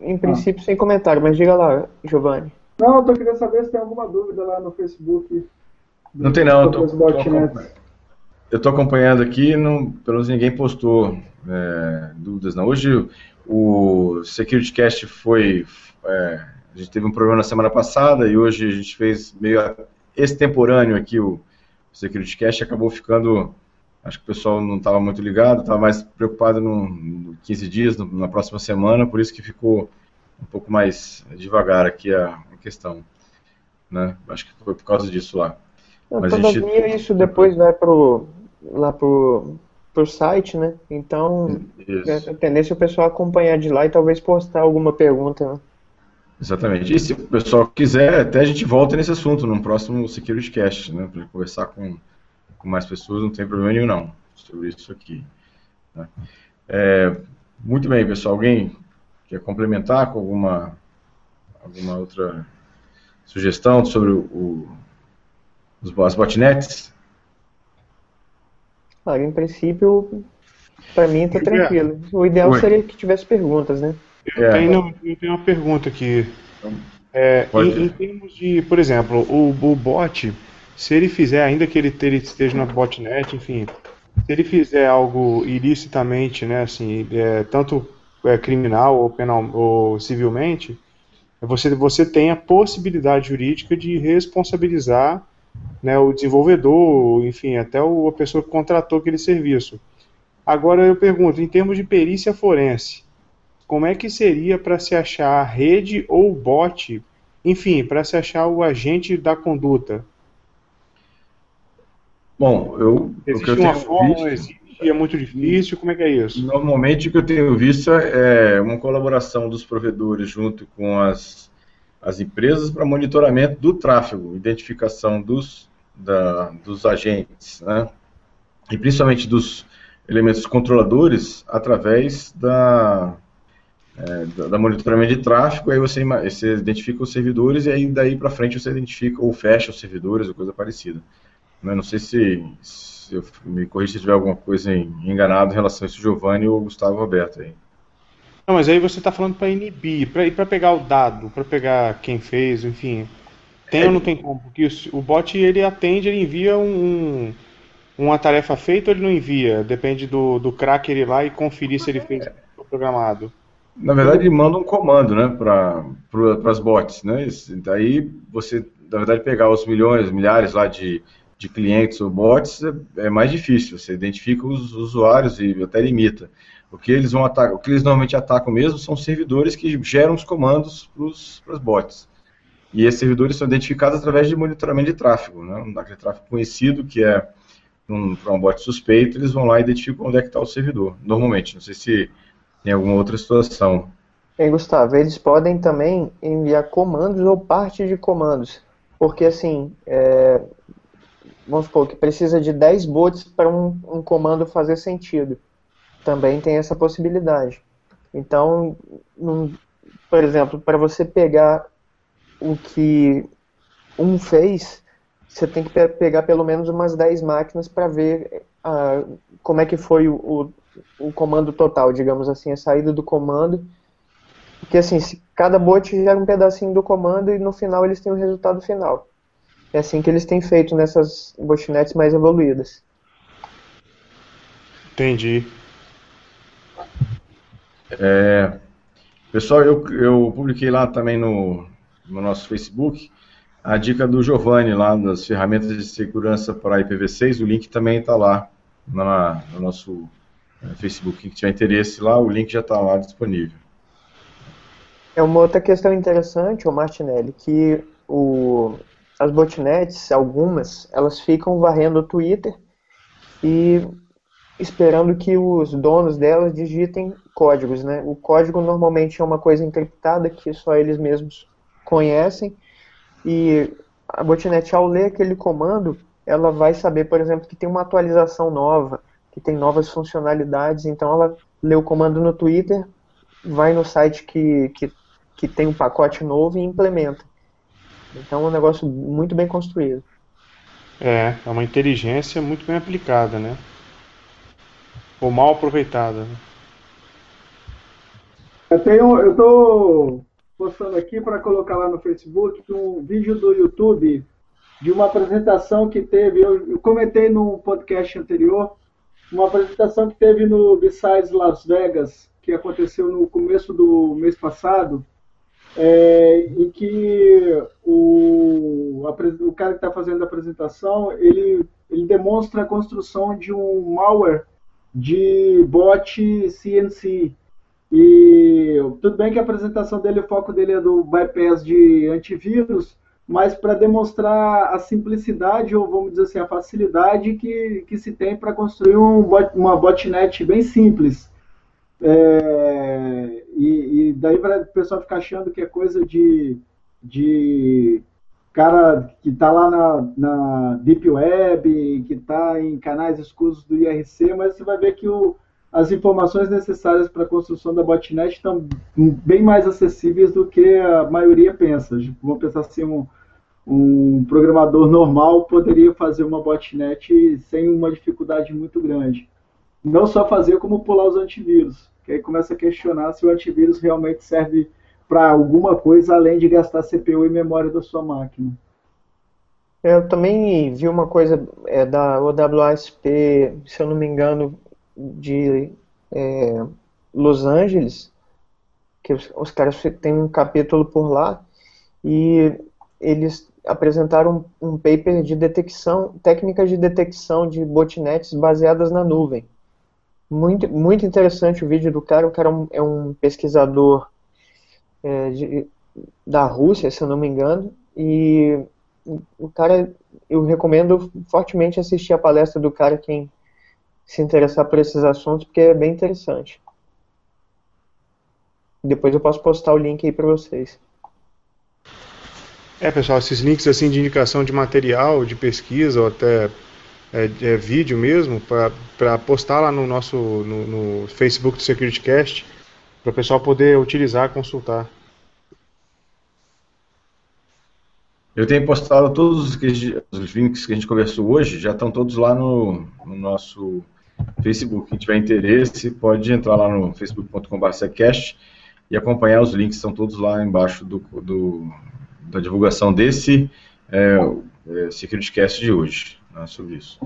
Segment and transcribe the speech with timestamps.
[0.00, 0.64] em, em princípio, ah.
[0.64, 2.50] sem comentário, mas diga lá, Giovanni.
[2.78, 5.46] Não, eu tô querendo saber se tem alguma dúvida lá no Facebook.
[6.14, 7.08] Não tem não, eu tô, tô
[8.50, 12.66] eu tô acompanhando aqui, não, pelo menos ninguém postou é, dúvidas não.
[12.66, 13.06] Hoje
[13.46, 15.66] o SecurityCast foi,
[16.04, 16.40] é,
[16.74, 19.60] a gente teve um problema na semana passada e hoje a gente fez meio
[20.16, 21.38] extemporâneo aqui o
[21.92, 23.54] SecurityCast, acabou ficando
[24.02, 27.96] Acho que o pessoal não estava muito ligado, estava mais preocupado no, no 15 dias,
[27.96, 29.90] no, na próxima semana, por isso que ficou
[30.40, 33.04] um pouco mais devagar aqui a, a questão.
[33.90, 34.16] Né?
[34.28, 35.56] Acho que foi por causa disso lá.
[36.10, 36.96] Não, Mas todavia gente...
[36.96, 38.26] isso depois vai pro,
[38.62, 39.56] lá pro,
[39.92, 40.74] pro site, né?
[40.90, 42.30] Então isso.
[42.30, 45.52] a tendência é o pessoal acompanhar de lá e talvez postar alguma pergunta.
[45.52, 45.60] Né?
[46.40, 46.94] Exatamente.
[46.94, 50.94] E se o pessoal quiser, até a gente volta nesse assunto num próximo Security Cast,
[50.94, 51.08] né?
[51.12, 51.96] Para conversar com
[52.60, 55.24] com mais pessoas, não tem problema nenhum não, sobre isso aqui.
[55.94, 56.06] Né?
[56.68, 57.16] É,
[57.58, 58.34] muito bem, pessoal.
[58.34, 58.76] Alguém
[59.28, 60.76] quer complementar com alguma,
[61.64, 62.46] alguma outra
[63.24, 64.68] sugestão sobre o,
[65.82, 66.92] o, as botnets?
[69.06, 70.24] Ah, em princípio,
[70.94, 72.00] para mim está tranquilo.
[72.12, 72.60] O ideal Oi.
[72.60, 73.94] seria que tivesse perguntas, né?
[74.36, 74.52] Eu, é.
[74.52, 76.30] tenho, eu tenho uma pergunta aqui.
[77.12, 80.32] É, em, em, termos de, por exemplo, o, o bot
[80.80, 83.66] se ele fizer, ainda que ele, ele esteja na botnet, enfim,
[84.24, 87.86] se ele fizer algo ilicitamente, né, assim, é, tanto
[88.24, 90.78] é, criminal ou penal ou civilmente,
[91.38, 95.22] você, você tem a possibilidade jurídica de responsabilizar
[95.82, 99.78] né, o desenvolvedor, enfim, até o, a pessoa que contratou aquele serviço.
[100.46, 103.04] Agora eu pergunto, em termos de perícia forense,
[103.66, 107.02] como é que seria para se achar a rede ou bot,
[107.44, 110.02] enfim, para se achar o agente da conduta?
[112.40, 113.14] Bom, eu.
[113.26, 116.42] Existe uma forma, visto, existe, é muito difícil, como é que é isso?
[116.42, 121.50] Normalmente o que eu tenho visto é uma colaboração dos provedores junto com as,
[122.00, 127.90] as empresas para monitoramento do tráfego, identificação dos, da, dos agentes, né?
[128.70, 129.66] E principalmente dos
[130.08, 133.16] elementos controladores através da,
[133.98, 138.16] é, da, da, monitoramento de tráfego, aí você, você identifica os servidores e aí daí
[138.16, 141.02] para frente você identifica ou fecha os servidores ou coisa parecida.
[141.62, 141.74] Né?
[141.74, 145.88] Não sei se, se eu me corrija se tiver alguma coisa enganado em relação a
[145.88, 147.54] isso, Giovanni ou Gustavo Roberto aí.
[148.46, 152.18] Não, mas aí você está falando para inibir, para pegar o dado, para pegar quem
[152.18, 153.06] fez, enfim.
[153.70, 154.40] Tem é, ou não tem como?
[154.40, 157.32] Porque o bot ele atende, ele envia um,
[157.96, 159.62] uma tarefa feita ou ele não envia?
[159.62, 163.32] Depende do, do cracker ir lá e conferir se ele fez o programado.
[163.76, 167.04] Na verdade, ele manda um comando né, para pra, as bots.
[167.04, 167.28] Né?
[167.58, 171.02] Daí você, na verdade, pegar os milhões, milhares lá de
[171.40, 173.78] de clientes ou bots é, é mais difícil.
[173.78, 176.30] Você identifica os usuários e até limita.
[176.70, 180.14] O que eles vão atacar, o que eles normalmente atacam mesmo são servidores que geram
[180.14, 182.06] os comandos para os bots.
[182.74, 185.72] E esses servidores são identificados através de monitoramento de tráfego, né?
[185.74, 187.26] Daquele tráfego conhecido que é
[187.88, 190.46] um, para um bot suspeito, eles vão lá e identificam onde é que está o
[190.46, 190.94] servidor.
[191.02, 192.10] Normalmente, não sei se
[192.62, 193.90] tem alguma outra situação.
[194.36, 198.62] Bem, Gustavo, eles podem também enviar comandos ou parte de comandos,
[198.98, 200.40] porque assim, é,
[201.50, 205.38] vamos supor que precisa de 10 bots para um, um comando fazer sentido.
[206.04, 207.60] Também tem essa possibilidade.
[208.14, 208.76] Então,
[209.16, 209.52] num,
[210.08, 211.66] por exemplo, para você pegar
[212.40, 213.28] o que
[213.98, 214.82] um fez,
[215.28, 219.76] você tem que pegar pelo menos umas 10 máquinas para ver uh, como é que
[219.76, 220.52] foi o, o,
[220.98, 223.64] o, comando total, digamos assim, a saída do comando.
[224.60, 228.12] Porque assim, se cada bot gera um pedacinho do comando e no final eles têm
[228.12, 229.06] o resultado final.
[229.72, 232.82] É assim que eles têm feito nessas botnets mais evoluídas.
[234.92, 235.46] Entendi.
[237.92, 238.52] É,
[239.32, 241.66] pessoal, eu, eu publiquei lá também no,
[242.08, 243.10] no nosso Facebook
[243.62, 247.42] a dica do Giovanni lá das ferramentas de segurança para IPv6.
[247.42, 248.48] O link também está lá
[248.86, 250.08] na, no nosso
[250.62, 251.18] é, Facebook.
[251.18, 253.58] Quem tiver interesse lá, o link já está lá disponível.
[255.14, 258.78] É uma outra questão interessante, o Martinelli, que o,
[259.20, 262.54] as botnets, algumas, elas ficam varrendo o Twitter
[263.44, 263.86] e
[264.58, 268.02] esperando que os donos delas digitem códigos, né?
[268.06, 271.46] O código normalmente é uma coisa encriptada que só eles mesmos
[271.84, 272.56] conhecem
[273.22, 273.70] e
[274.08, 278.50] a botnet ao ler aquele comando, ela vai saber, por exemplo, que tem uma atualização
[278.50, 279.02] nova,
[279.32, 282.88] que tem novas funcionalidades, então ela lê o comando no Twitter,
[283.44, 284.90] vai no site que, que,
[285.36, 287.29] que tem um pacote novo e implementa.
[288.14, 290.02] Então é um negócio muito bem construído.
[291.00, 293.56] É, é uma inteligência muito bem aplicada, né?
[295.20, 296.20] Ou mal aproveitada.
[296.20, 296.36] Né?
[298.70, 300.20] Eu tenho, eu tô
[300.56, 304.24] postando aqui para colocar lá no Facebook um vídeo do YouTube
[304.80, 308.76] de uma apresentação que teve, eu, eu comentei no podcast anterior,
[309.32, 315.04] uma apresentação que teve no Besides Las Vegas, que aconteceu no começo do mês passado,
[315.76, 319.06] é, em que o,
[319.40, 324.44] o cara que está fazendo a apresentação, ele, ele demonstra a construção de um malware
[324.94, 327.32] de bot CNC.
[327.92, 332.96] E tudo bem que a apresentação dele, o foco dele é do bypass de antivírus,
[333.26, 338.36] mas para demonstrar a simplicidade, ou vamos dizer assim, a facilidade que, que se tem
[338.36, 341.29] para construir um bot, uma botnet bem simples.
[342.02, 346.56] É, e, e, daí para o pessoal ficar achando que é coisa de,
[347.02, 348.02] de
[348.52, 354.34] cara que está lá na, na Deep Web, que está em canais escusos do IRC,
[354.34, 355.36] mas você vai ver que o,
[355.72, 361.08] as informações necessárias para a construção da botnet estão bem mais acessíveis do que a
[361.08, 361.96] maioria pensa.
[362.22, 363.06] Vamos pensar assim, um,
[363.66, 369.28] um programador normal poderia fazer uma botnet sem uma dificuldade muito grande.
[369.82, 371.90] Não só fazer, como pular os antivírus.
[372.04, 374.70] Que aí começa a questionar se o antivírus realmente serve
[375.08, 378.52] para alguma coisa além de gastar CPU e memória da sua máquina.
[379.82, 383.02] Eu também vi uma coisa é, da OWASP,
[383.66, 384.58] se eu não me engano,
[384.94, 385.72] de
[386.12, 386.66] é,
[387.14, 388.12] Los Angeles,
[389.02, 391.42] que os, os, caras têm um capítulo por lá,
[392.04, 392.52] e
[393.00, 399.46] eles apresentaram um, um paper de detecção, técnicas de detecção de botnets baseadas na nuvem.
[400.30, 404.08] Muito, muito interessante o vídeo do cara, o cara é um, é um pesquisador
[405.02, 405.66] é, de,
[406.24, 408.60] da Rússia, se eu não me engano, e
[409.36, 409.92] o cara,
[410.28, 413.30] eu recomendo fortemente assistir a palestra do cara quem
[414.06, 416.60] se interessar por esses assuntos, porque é bem interessante.
[418.82, 420.78] Depois eu posso postar o link aí para vocês.
[422.80, 426.50] É, pessoal, esses links assim de indicação de material, de pesquisa ou até
[427.12, 432.44] é, é, vídeo mesmo, para postar lá no nosso no, no Facebook do SecurityCast,
[433.02, 434.88] para o pessoal poder utilizar, consultar.
[438.34, 439.58] Eu tenho postado todos
[440.12, 443.82] os links que a gente conversou hoje, já estão todos lá no, no nosso
[444.42, 444.88] Facebook.
[444.88, 447.66] Quem tiver interesse, pode entrar lá no facebook.com.br
[448.90, 451.70] e acompanhar os links, estão todos lá embaixo do, do
[452.20, 453.50] da divulgação desse
[453.90, 454.16] é,
[454.68, 456.98] é, SecurityCast de hoje, né, sobre isso.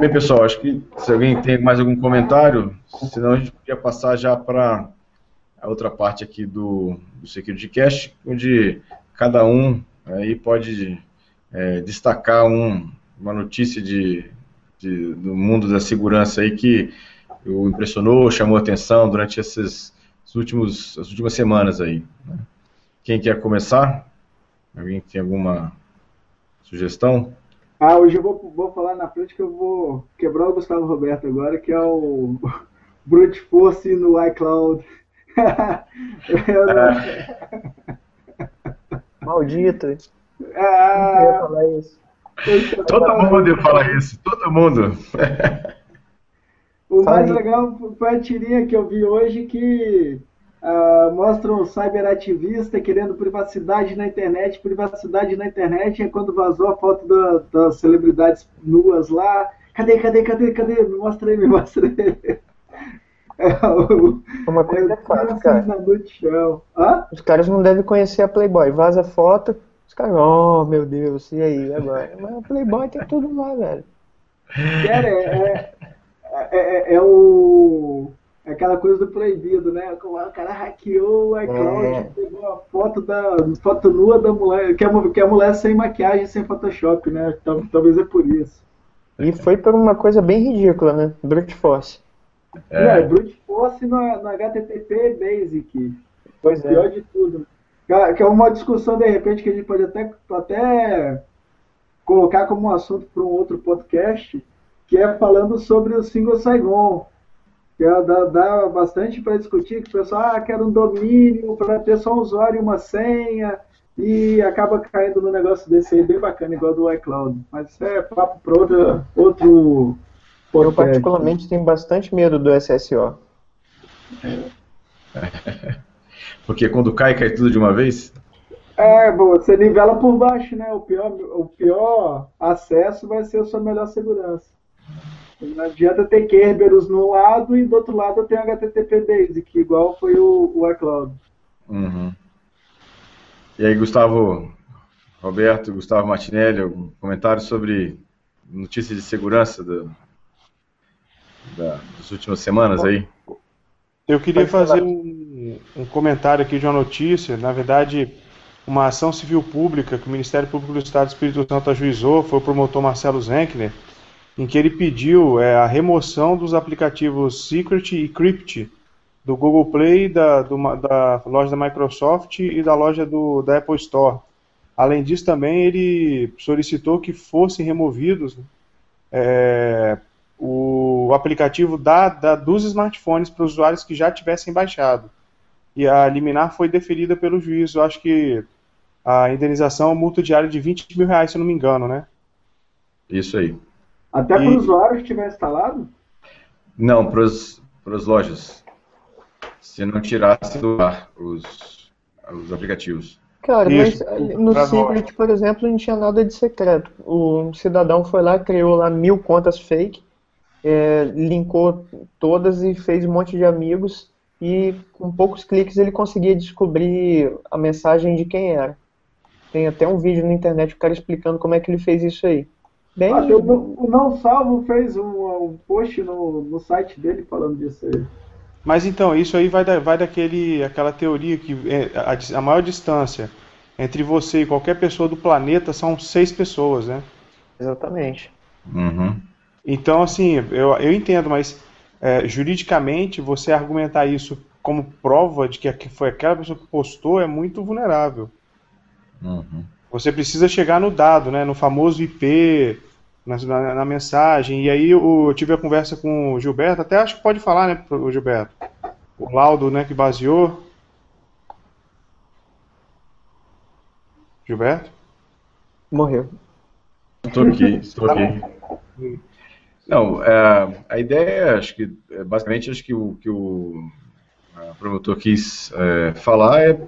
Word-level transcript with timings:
Bem, 0.00 0.10
pessoal, 0.10 0.44
acho 0.44 0.60
que 0.60 0.82
se 0.98 1.12
alguém 1.12 1.40
tem 1.40 1.60
mais 1.60 1.78
algum 1.78 1.94
comentário, 1.94 2.76
senão 3.12 3.32
a 3.32 3.36
gente 3.36 3.52
podia 3.52 3.76
passar 3.76 4.16
já 4.16 4.36
para 4.36 4.88
a 5.60 5.68
outra 5.68 5.90
parte 5.90 6.24
aqui 6.24 6.44
do, 6.44 6.98
do 7.20 7.26
SecurityCast, 7.26 8.14
onde 8.26 8.80
cada 9.14 9.44
um 9.44 9.82
aí 10.04 10.34
pode 10.34 11.00
é, 11.52 11.80
destacar 11.80 12.44
um, 12.44 12.90
uma 13.18 13.32
notícia 13.32 13.80
de, 13.80 14.30
de, 14.78 15.14
do 15.14 15.34
mundo 15.34 15.68
da 15.68 15.80
segurança 15.80 16.40
aí 16.40 16.56
que 16.56 16.92
o 17.46 17.68
impressionou, 17.68 18.30
chamou 18.30 18.56
atenção 18.56 19.08
durante 19.08 19.38
esses, 19.38 19.94
esses 20.24 20.34
últimos, 20.34 20.98
as 20.98 21.08
últimas 21.10 21.34
semanas 21.34 21.80
aí. 21.80 22.02
Né? 22.26 22.38
Quem 23.02 23.20
quer 23.20 23.40
começar? 23.40 24.10
Alguém 24.76 25.00
tem 25.00 25.20
alguma 25.20 25.72
sugestão? 26.64 27.32
Ah, 27.86 27.98
hoje 27.98 28.16
eu 28.16 28.22
vou, 28.22 28.50
vou 28.56 28.72
falar 28.72 28.94
na 28.94 29.06
frente 29.08 29.34
que 29.34 29.42
eu 29.42 29.52
vou 29.52 30.06
quebrar 30.16 30.48
o 30.48 30.54
Gustavo 30.54 30.86
Roberto 30.86 31.26
agora, 31.26 31.58
que 31.58 31.70
é 31.70 31.78
o 31.78 32.40
Brute 33.04 33.42
Force 33.42 33.94
no 33.94 34.18
iCloud. 34.26 34.82
não... 35.36 36.94
Maldito. 39.20 39.98
Ah, 40.56 41.18
eu 41.20 41.30
ia 41.30 41.38
falar 41.40 41.68
isso. 41.78 42.00
Todo 42.86 43.18
mundo 43.18 43.48
ia 43.50 43.56
falar 43.58 43.94
isso, 43.94 44.18
todo 44.24 44.50
mundo. 44.50 44.96
O 46.88 47.02
mais 47.02 47.30
legal 47.30 47.78
foi 47.98 48.16
a 48.16 48.20
tirinha 48.20 48.66
que 48.66 48.74
eu 48.74 48.88
vi 48.88 49.04
hoje 49.04 49.44
que 49.44 50.18
uh, 50.64 51.14
mostra 51.14 51.52
um 51.52 51.66
cyberativista 51.66 52.80
querendo 52.80 53.14
privacidade 53.14 53.94
na 53.94 54.06
internet. 54.06 54.58
Privacidade 54.60 55.36
na 55.36 55.46
internet 55.46 56.02
é 56.02 56.08
quando 56.08 56.34
vazou 56.34 56.68
a 56.68 56.76
foto 56.76 57.06
da, 57.06 57.42
das 57.52 57.76
celebridades 57.76 58.48
nuas 58.62 59.10
lá. 59.10 59.50
Cadê, 59.74 59.98
cadê, 59.98 60.22
cadê, 60.22 60.52
cadê? 60.52 60.82
Me 60.82 60.96
mostra 60.96 61.30
aí, 61.30 61.36
me 61.36 61.46
mostra 61.46 61.86
aí. 61.86 62.38
É, 63.36 63.48
Uma 64.48 64.64
coisa 64.64 64.92
é 64.92 64.96
fácil, 64.96 65.38
cara. 65.40 65.66
Os 67.12 67.20
caras 67.20 67.48
não 67.48 67.62
devem 67.62 67.82
conhecer 67.82 68.22
a 68.22 68.28
Playboy. 68.28 68.70
Vaza 68.70 69.02
foto, 69.02 69.56
os 69.86 69.92
caras, 69.92 70.14
oh 70.14 70.64
meu 70.64 70.86
Deus, 70.86 71.32
e 71.32 71.42
aí, 71.42 71.74
agora? 71.74 72.12
Mas 72.18 72.36
a 72.36 72.42
Playboy 72.42 72.88
tem 72.88 73.04
tudo 73.06 73.34
lá, 73.34 73.54
velho. 73.54 73.84
Cara, 74.86 75.08
é, 75.08 75.74
é, 76.32 76.48
é, 76.52 76.94
é 76.94 77.00
o 77.00 78.12
é 78.12 78.23
aquela 78.46 78.76
coisa 78.76 78.98
do 78.98 79.12
proibido, 79.12 79.72
né? 79.72 79.96
O 80.02 80.30
cara 80.30 80.52
hackeou 80.52 81.30
o 81.30 81.40
iCloud, 81.40 81.86
é. 81.86 82.02
pegou 82.14 82.46
a 82.46 82.56
foto 82.70 83.00
da 83.00 83.36
foto 83.62 83.90
nua 83.90 84.18
da 84.18 84.32
mulher, 84.32 84.76
que 84.76 84.84
é, 84.84 85.08
que 85.10 85.20
é 85.20 85.22
a 85.22 85.28
mulher 85.28 85.54
sem 85.54 85.74
maquiagem, 85.74 86.26
sem 86.26 86.44
Photoshop, 86.44 87.10
né? 87.10 87.36
Talvez 87.72 87.96
é 87.96 88.04
por 88.04 88.26
isso. 88.26 88.62
E 89.18 89.32
foi 89.32 89.56
por 89.56 89.74
uma 89.74 89.94
coisa 89.94 90.20
bem 90.20 90.52
ridícula, 90.52 90.92
né? 90.92 91.14
Brute 91.22 91.54
Force. 91.54 92.00
É, 92.70 92.98
é 92.98 93.02
Brute 93.02 93.40
Force 93.46 93.84
no, 93.86 93.96
no 93.96 94.28
HTTP 94.28 95.16
Basic. 95.18 95.94
Foi 96.42 96.54
o 96.54 96.58
é. 96.58 96.60
pior 96.60 96.90
de 96.90 97.02
tudo. 97.02 97.46
Que 97.86 98.22
é 98.22 98.26
uma 98.26 98.50
discussão, 98.50 98.98
de 98.98 99.06
repente, 99.06 99.42
que 99.42 99.50
a 99.50 99.52
gente 99.52 99.64
pode 99.64 99.84
até, 99.84 100.10
até 100.30 101.22
colocar 102.04 102.46
como 102.46 102.68
um 102.68 102.72
assunto 102.72 103.06
para 103.12 103.22
um 103.22 103.26
outro 103.26 103.58
podcast, 103.58 104.42
que 104.86 104.98
é 104.98 105.14
falando 105.16 105.58
sobre 105.58 105.94
o 105.94 106.02
Single 106.02 106.38
Saigon 106.38 107.06
é, 107.06 107.13
dá, 107.78 108.24
dá 108.26 108.66
bastante 108.66 109.20
para 109.20 109.36
discutir, 109.36 109.82
que 109.82 109.88
o 109.90 110.00
pessoal 110.00 110.22
ah, 110.34 110.40
quer 110.40 110.60
um 110.60 110.70
domínio 110.70 111.56
para 111.56 111.78
ter 111.78 111.98
só 111.98 112.14
um 112.14 112.20
usuário 112.20 112.56
e 112.56 112.62
uma 112.62 112.78
senha, 112.78 113.58
e 113.96 114.42
acaba 114.42 114.80
caindo 114.80 115.20
no 115.20 115.30
negócio 115.30 115.70
desse 115.70 115.94
aí, 115.94 116.02
bem 116.02 116.18
bacana, 116.18 116.54
igual 116.54 116.74
do 116.74 116.92
iCloud. 116.92 117.40
Mas 117.50 117.70
isso 117.70 117.84
é 117.84 118.02
papo 118.02 118.40
para 118.40 118.60
outro, 118.60 119.04
outro 119.14 119.98
Eu 120.52 120.72
particularmente 120.72 121.48
tenho 121.48 121.64
bastante 121.64 122.14
medo 122.14 122.38
do 122.38 122.50
SSO. 122.60 123.18
Porque 126.46 126.68
quando 126.68 126.92
cai, 126.92 127.14
cai 127.14 127.30
tudo 127.30 127.50
de 127.50 127.58
uma 127.58 127.72
vez? 127.72 128.12
É, 128.76 129.10
bom, 129.12 129.30
você 129.30 129.56
nivela 129.56 129.96
por 129.96 130.16
baixo, 130.16 130.56
né? 130.56 130.72
O 130.72 130.80
pior, 130.80 131.12
o 131.12 131.46
pior 131.46 132.28
acesso 132.38 133.06
vai 133.06 133.24
ser 133.24 133.40
a 133.40 133.44
sua 133.44 133.60
melhor 133.60 133.86
segurança. 133.86 134.53
Não 135.40 135.64
adianta 135.64 136.04
ter 136.04 136.26
Kerberos 136.26 136.88
no 136.88 137.10
lado 137.10 137.56
e 137.56 137.64
do 137.64 137.76
outro 137.76 137.96
lado 137.96 138.24
tem 138.24 138.38
HTTP 138.38 139.00
Basic, 139.00 139.58
igual 139.58 139.96
foi 139.98 140.14
o, 140.18 140.52
o 140.54 140.70
iCloud. 140.70 141.12
Uhum. 141.68 142.12
E 143.58 143.66
aí, 143.66 143.74
Gustavo, 143.74 144.52
Roberto, 145.20 145.72
Gustavo 145.72 146.06
Martinelli, 146.06 146.60
algum 146.60 146.90
comentário 147.00 147.42
sobre 147.42 147.98
notícias 148.48 148.98
de 148.98 149.04
segurança 149.04 149.62
do, 149.62 149.90
da, 151.56 151.80
das 151.98 152.10
últimas 152.10 152.40
semanas 152.40 152.84
aí? 152.84 153.06
Eu 154.06 154.20
queria 154.20 154.46
fazer 154.46 154.82
um, 154.82 155.58
um, 155.76 155.84
comentário 155.86 156.44
aqui 156.44 156.58
de 156.58 156.66
uma 156.66 156.72
notícia, 156.72 157.36
na 157.36 157.52
verdade, 157.52 158.12
uma 158.66 158.86
ação 158.86 159.12
civil 159.12 159.42
pública 159.42 159.96
que 159.96 160.06
o 160.06 160.10
Ministério 160.10 160.48
Público 160.48 160.74
do 160.74 160.78
Estado 160.78 161.06
do 161.06 161.12
Espírito 161.12 161.46
Santo 161.48 161.70
ajuizou, 161.70 162.22
foi 162.22 162.38
o 162.38 162.42
promotor 162.42 162.82
Marcelo 162.82 163.20
Zenkner, 163.20 163.72
em 164.36 164.46
que 164.46 164.58
ele 164.58 164.70
pediu 164.70 165.40
é, 165.40 165.56
a 165.56 165.66
remoção 165.66 166.36
dos 166.36 166.54
aplicativos 166.54 167.48
Secret 167.48 167.92
e 167.92 168.08
Crypt 168.08 168.70
do 169.24 169.36
Google 169.36 169.66
Play, 169.66 170.08
da, 170.08 170.42
do, 170.42 170.56
da 170.76 171.22
loja 171.24 171.56
da 171.56 171.64
Microsoft 171.64 172.40
e 172.40 172.62
da 172.62 172.74
loja 172.74 173.06
do, 173.06 173.42
da 173.42 173.58
Apple 173.58 173.76
Store. 173.76 174.18
Além 174.76 175.02
disso, 175.02 175.24
também 175.24 175.64
ele 175.64 176.32
solicitou 176.38 177.00
que 177.00 177.12
fossem 177.12 177.64
removidos 177.64 178.36
é, 179.10 179.96
o 180.38 181.12
aplicativo 181.14 181.78
da, 181.78 182.08
da, 182.08 182.34
dos 182.34 182.64
smartphones 182.64 183.30
para 183.30 183.44
os 183.44 183.52
usuários 183.52 183.84
que 183.84 183.94
já 183.94 184.10
tivessem 184.10 184.52
baixado. 184.52 185.08
E 185.76 185.86
a 185.86 186.08
liminar 186.08 186.54
foi 186.56 186.68
deferida 186.68 187.16
pelo 187.16 187.40
juiz. 187.40 187.74
Eu 187.74 187.82
acho 187.82 188.00
que 188.02 188.44
a 189.04 189.32
indenização 189.32 189.92
é 189.92 189.94
multa 189.94 190.22
diária 190.22 190.48
de 190.48 190.60
20 190.60 190.98
mil 190.98 191.06
reais, 191.06 191.30
se 191.30 191.36
eu 191.36 191.40
não 191.40 191.46
me 191.46 191.52
engano, 191.52 191.86
né? 191.88 192.06
Isso 193.08 193.36
aí. 193.36 193.54
Até 194.14 194.36
para 194.36 194.48
o 194.48 194.56
usuário 194.56 194.98
que 194.98 195.02
tiver 195.02 195.26
instalado? 195.26 195.88
Não, 196.78 197.10
para 197.10 197.24
as 197.24 198.06
lojas. 198.06 198.64
Se 199.60 199.84
não 199.84 200.00
tirasse 200.00 200.56
do 200.58 200.80
ar 200.80 201.10
os, 201.18 201.90
os 202.32 202.52
aplicativos. 202.52 203.20
Cara, 203.42 203.70
Isso, 203.70 204.04
mas 204.08 204.38
no 204.38 204.54
Secret, 204.54 205.12
por 205.14 205.28
exemplo, 205.28 205.68
não 205.68 205.76
tinha 205.76 205.96
nada 205.96 206.24
de 206.24 206.32
secreto. 206.32 206.90
O 207.04 207.52
cidadão 207.54 208.04
foi 208.04 208.22
lá, 208.22 208.38
criou 208.38 208.76
lá 208.76 208.88
mil 208.88 209.18
contas 209.18 209.58
fake, 209.58 210.00
é, 210.62 211.04
linkou 211.12 211.84
todas 212.18 212.62
e 212.62 212.72
fez 212.72 213.04
um 213.04 213.12
monte 213.12 213.36
de 213.36 213.44
amigos 213.44 214.10
e 214.40 214.74
com 214.92 215.10
poucos 215.10 215.42
cliques 215.42 215.76
ele 215.76 215.90
conseguia 215.90 216.36
descobrir 216.36 217.36
a 217.50 217.58
mensagem 217.58 218.14
de 218.14 218.24
quem 218.24 218.52
era. 218.52 218.78
Tem 219.52 219.66
até 219.66 219.86
um 219.86 219.98
vídeo 219.98 220.24
na 220.24 220.32
internet 220.32 220.72
o 220.72 220.78
cara 220.78 220.92
explicando 220.92 221.38
como 221.38 221.54
é 221.54 221.60
que 221.60 221.70
ele 221.70 221.78
fez 221.78 222.02
isso 222.02 222.26
aí. 222.26 222.46
Bem... 222.96 223.12
Ah, 223.12 223.22
o 223.22 223.88
Não 223.90 224.16
Salvo 224.18 224.64
fez 224.66 224.96
um, 224.96 225.44
um 225.44 225.58
post 225.66 226.02
no, 226.02 226.42
no 226.42 226.60
site 226.60 227.00
dele 227.00 227.26
falando 227.28 227.56
disso 227.56 227.86
aí. 227.86 228.04
Mas 228.64 228.86
então, 228.86 229.14
isso 229.14 229.36
aí 229.36 229.48
vai, 229.48 229.64
da, 229.64 229.78
vai 229.78 229.98
daquele, 229.98 230.62
aquela 230.62 230.92
teoria 230.92 231.36
que 231.36 231.52
é, 231.68 231.90
a, 231.98 232.38
a, 232.38 232.40
maior 232.40 232.62
distância 232.62 233.30
entre 233.78 234.02
você 234.02 234.42
e 234.42 234.46
qualquer 234.46 234.78
pessoa 234.78 235.08
do 235.08 235.16
planeta 235.16 235.72
são 235.72 235.98
seis 235.98 236.32
pessoas, 236.32 236.86
né? 236.86 237.02
Exatamente. 237.60 238.32
Uhum. 238.72 239.20
Então, 239.66 240.02
assim, 240.02 240.36
eu, 240.50 240.74
eu 240.76 240.92
entendo, 240.92 241.28
mas 241.28 241.62
é, 242.00 242.26
juridicamente 242.26 243.20
você 243.20 243.52
argumentar 243.52 244.06
isso 244.06 244.38
como 244.62 244.84
prova 245.02 245.46
de 245.46 245.58
que 245.58 245.88
foi 245.90 246.08
aquela 246.08 246.36
pessoa 246.36 246.58
que 246.58 246.66
postou 246.66 247.20
é 247.20 247.26
muito 247.26 247.62
vulnerável. 247.62 248.30
Uhum. 249.22 249.64
Você 249.94 250.10
precisa 250.10 250.48
chegar 250.48 250.80
no 250.80 250.90
dado, 250.90 251.30
né, 251.30 251.44
no 251.44 251.54
famoso 251.54 252.02
IP, 252.02 252.82
na, 253.24 253.36
na, 253.36 253.74
na 253.76 253.84
mensagem. 253.84 254.64
E 254.64 254.68
aí 254.68 254.90
eu, 254.90 255.28
eu, 255.28 255.34
tive 255.34 255.52
a 255.52 255.56
conversa 255.56 255.96
com 255.96 256.34
o 256.34 256.40
Gilberto, 256.40 256.82
até 256.82 256.96
acho 256.96 257.14
que 257.14 257.22
pode 257.22 257.38
falar, 257.38 257.68
né, 257.68 257.84
o 257.88 258.10
Gilberto? 258.10 258.52
O 259.16 259.32
laudo 259.32 259.70
né, 259.70 259.84
que 259.84 259.94
baseou. 259.94 260.66
Gilberto? 264.44 264.90
Morreu. 265.92 266.28
Estou 267.22 267.46
aqui, 267.46 267.76
estou 267.76 268.10
aqui. 268.10 269.20
Não, 269.86 270.24
é, 270.24 270.84
a 270.88 270.98
ideia, 270.98 271.56
acho 271.56 271.76
que, 271.76 271.96
é, 272.10 272.24
basicamente, 272.24 272.68
acho 272.68 272.82
que 272.82 272.92
o 272.92 273.14
que 273.20 273.30
o 273.30 273.88
promotor 274.80 275.16
quis 275.16 275.72
é, 275.72 276.14
falar 276.14 276.62
é 276.62 276.80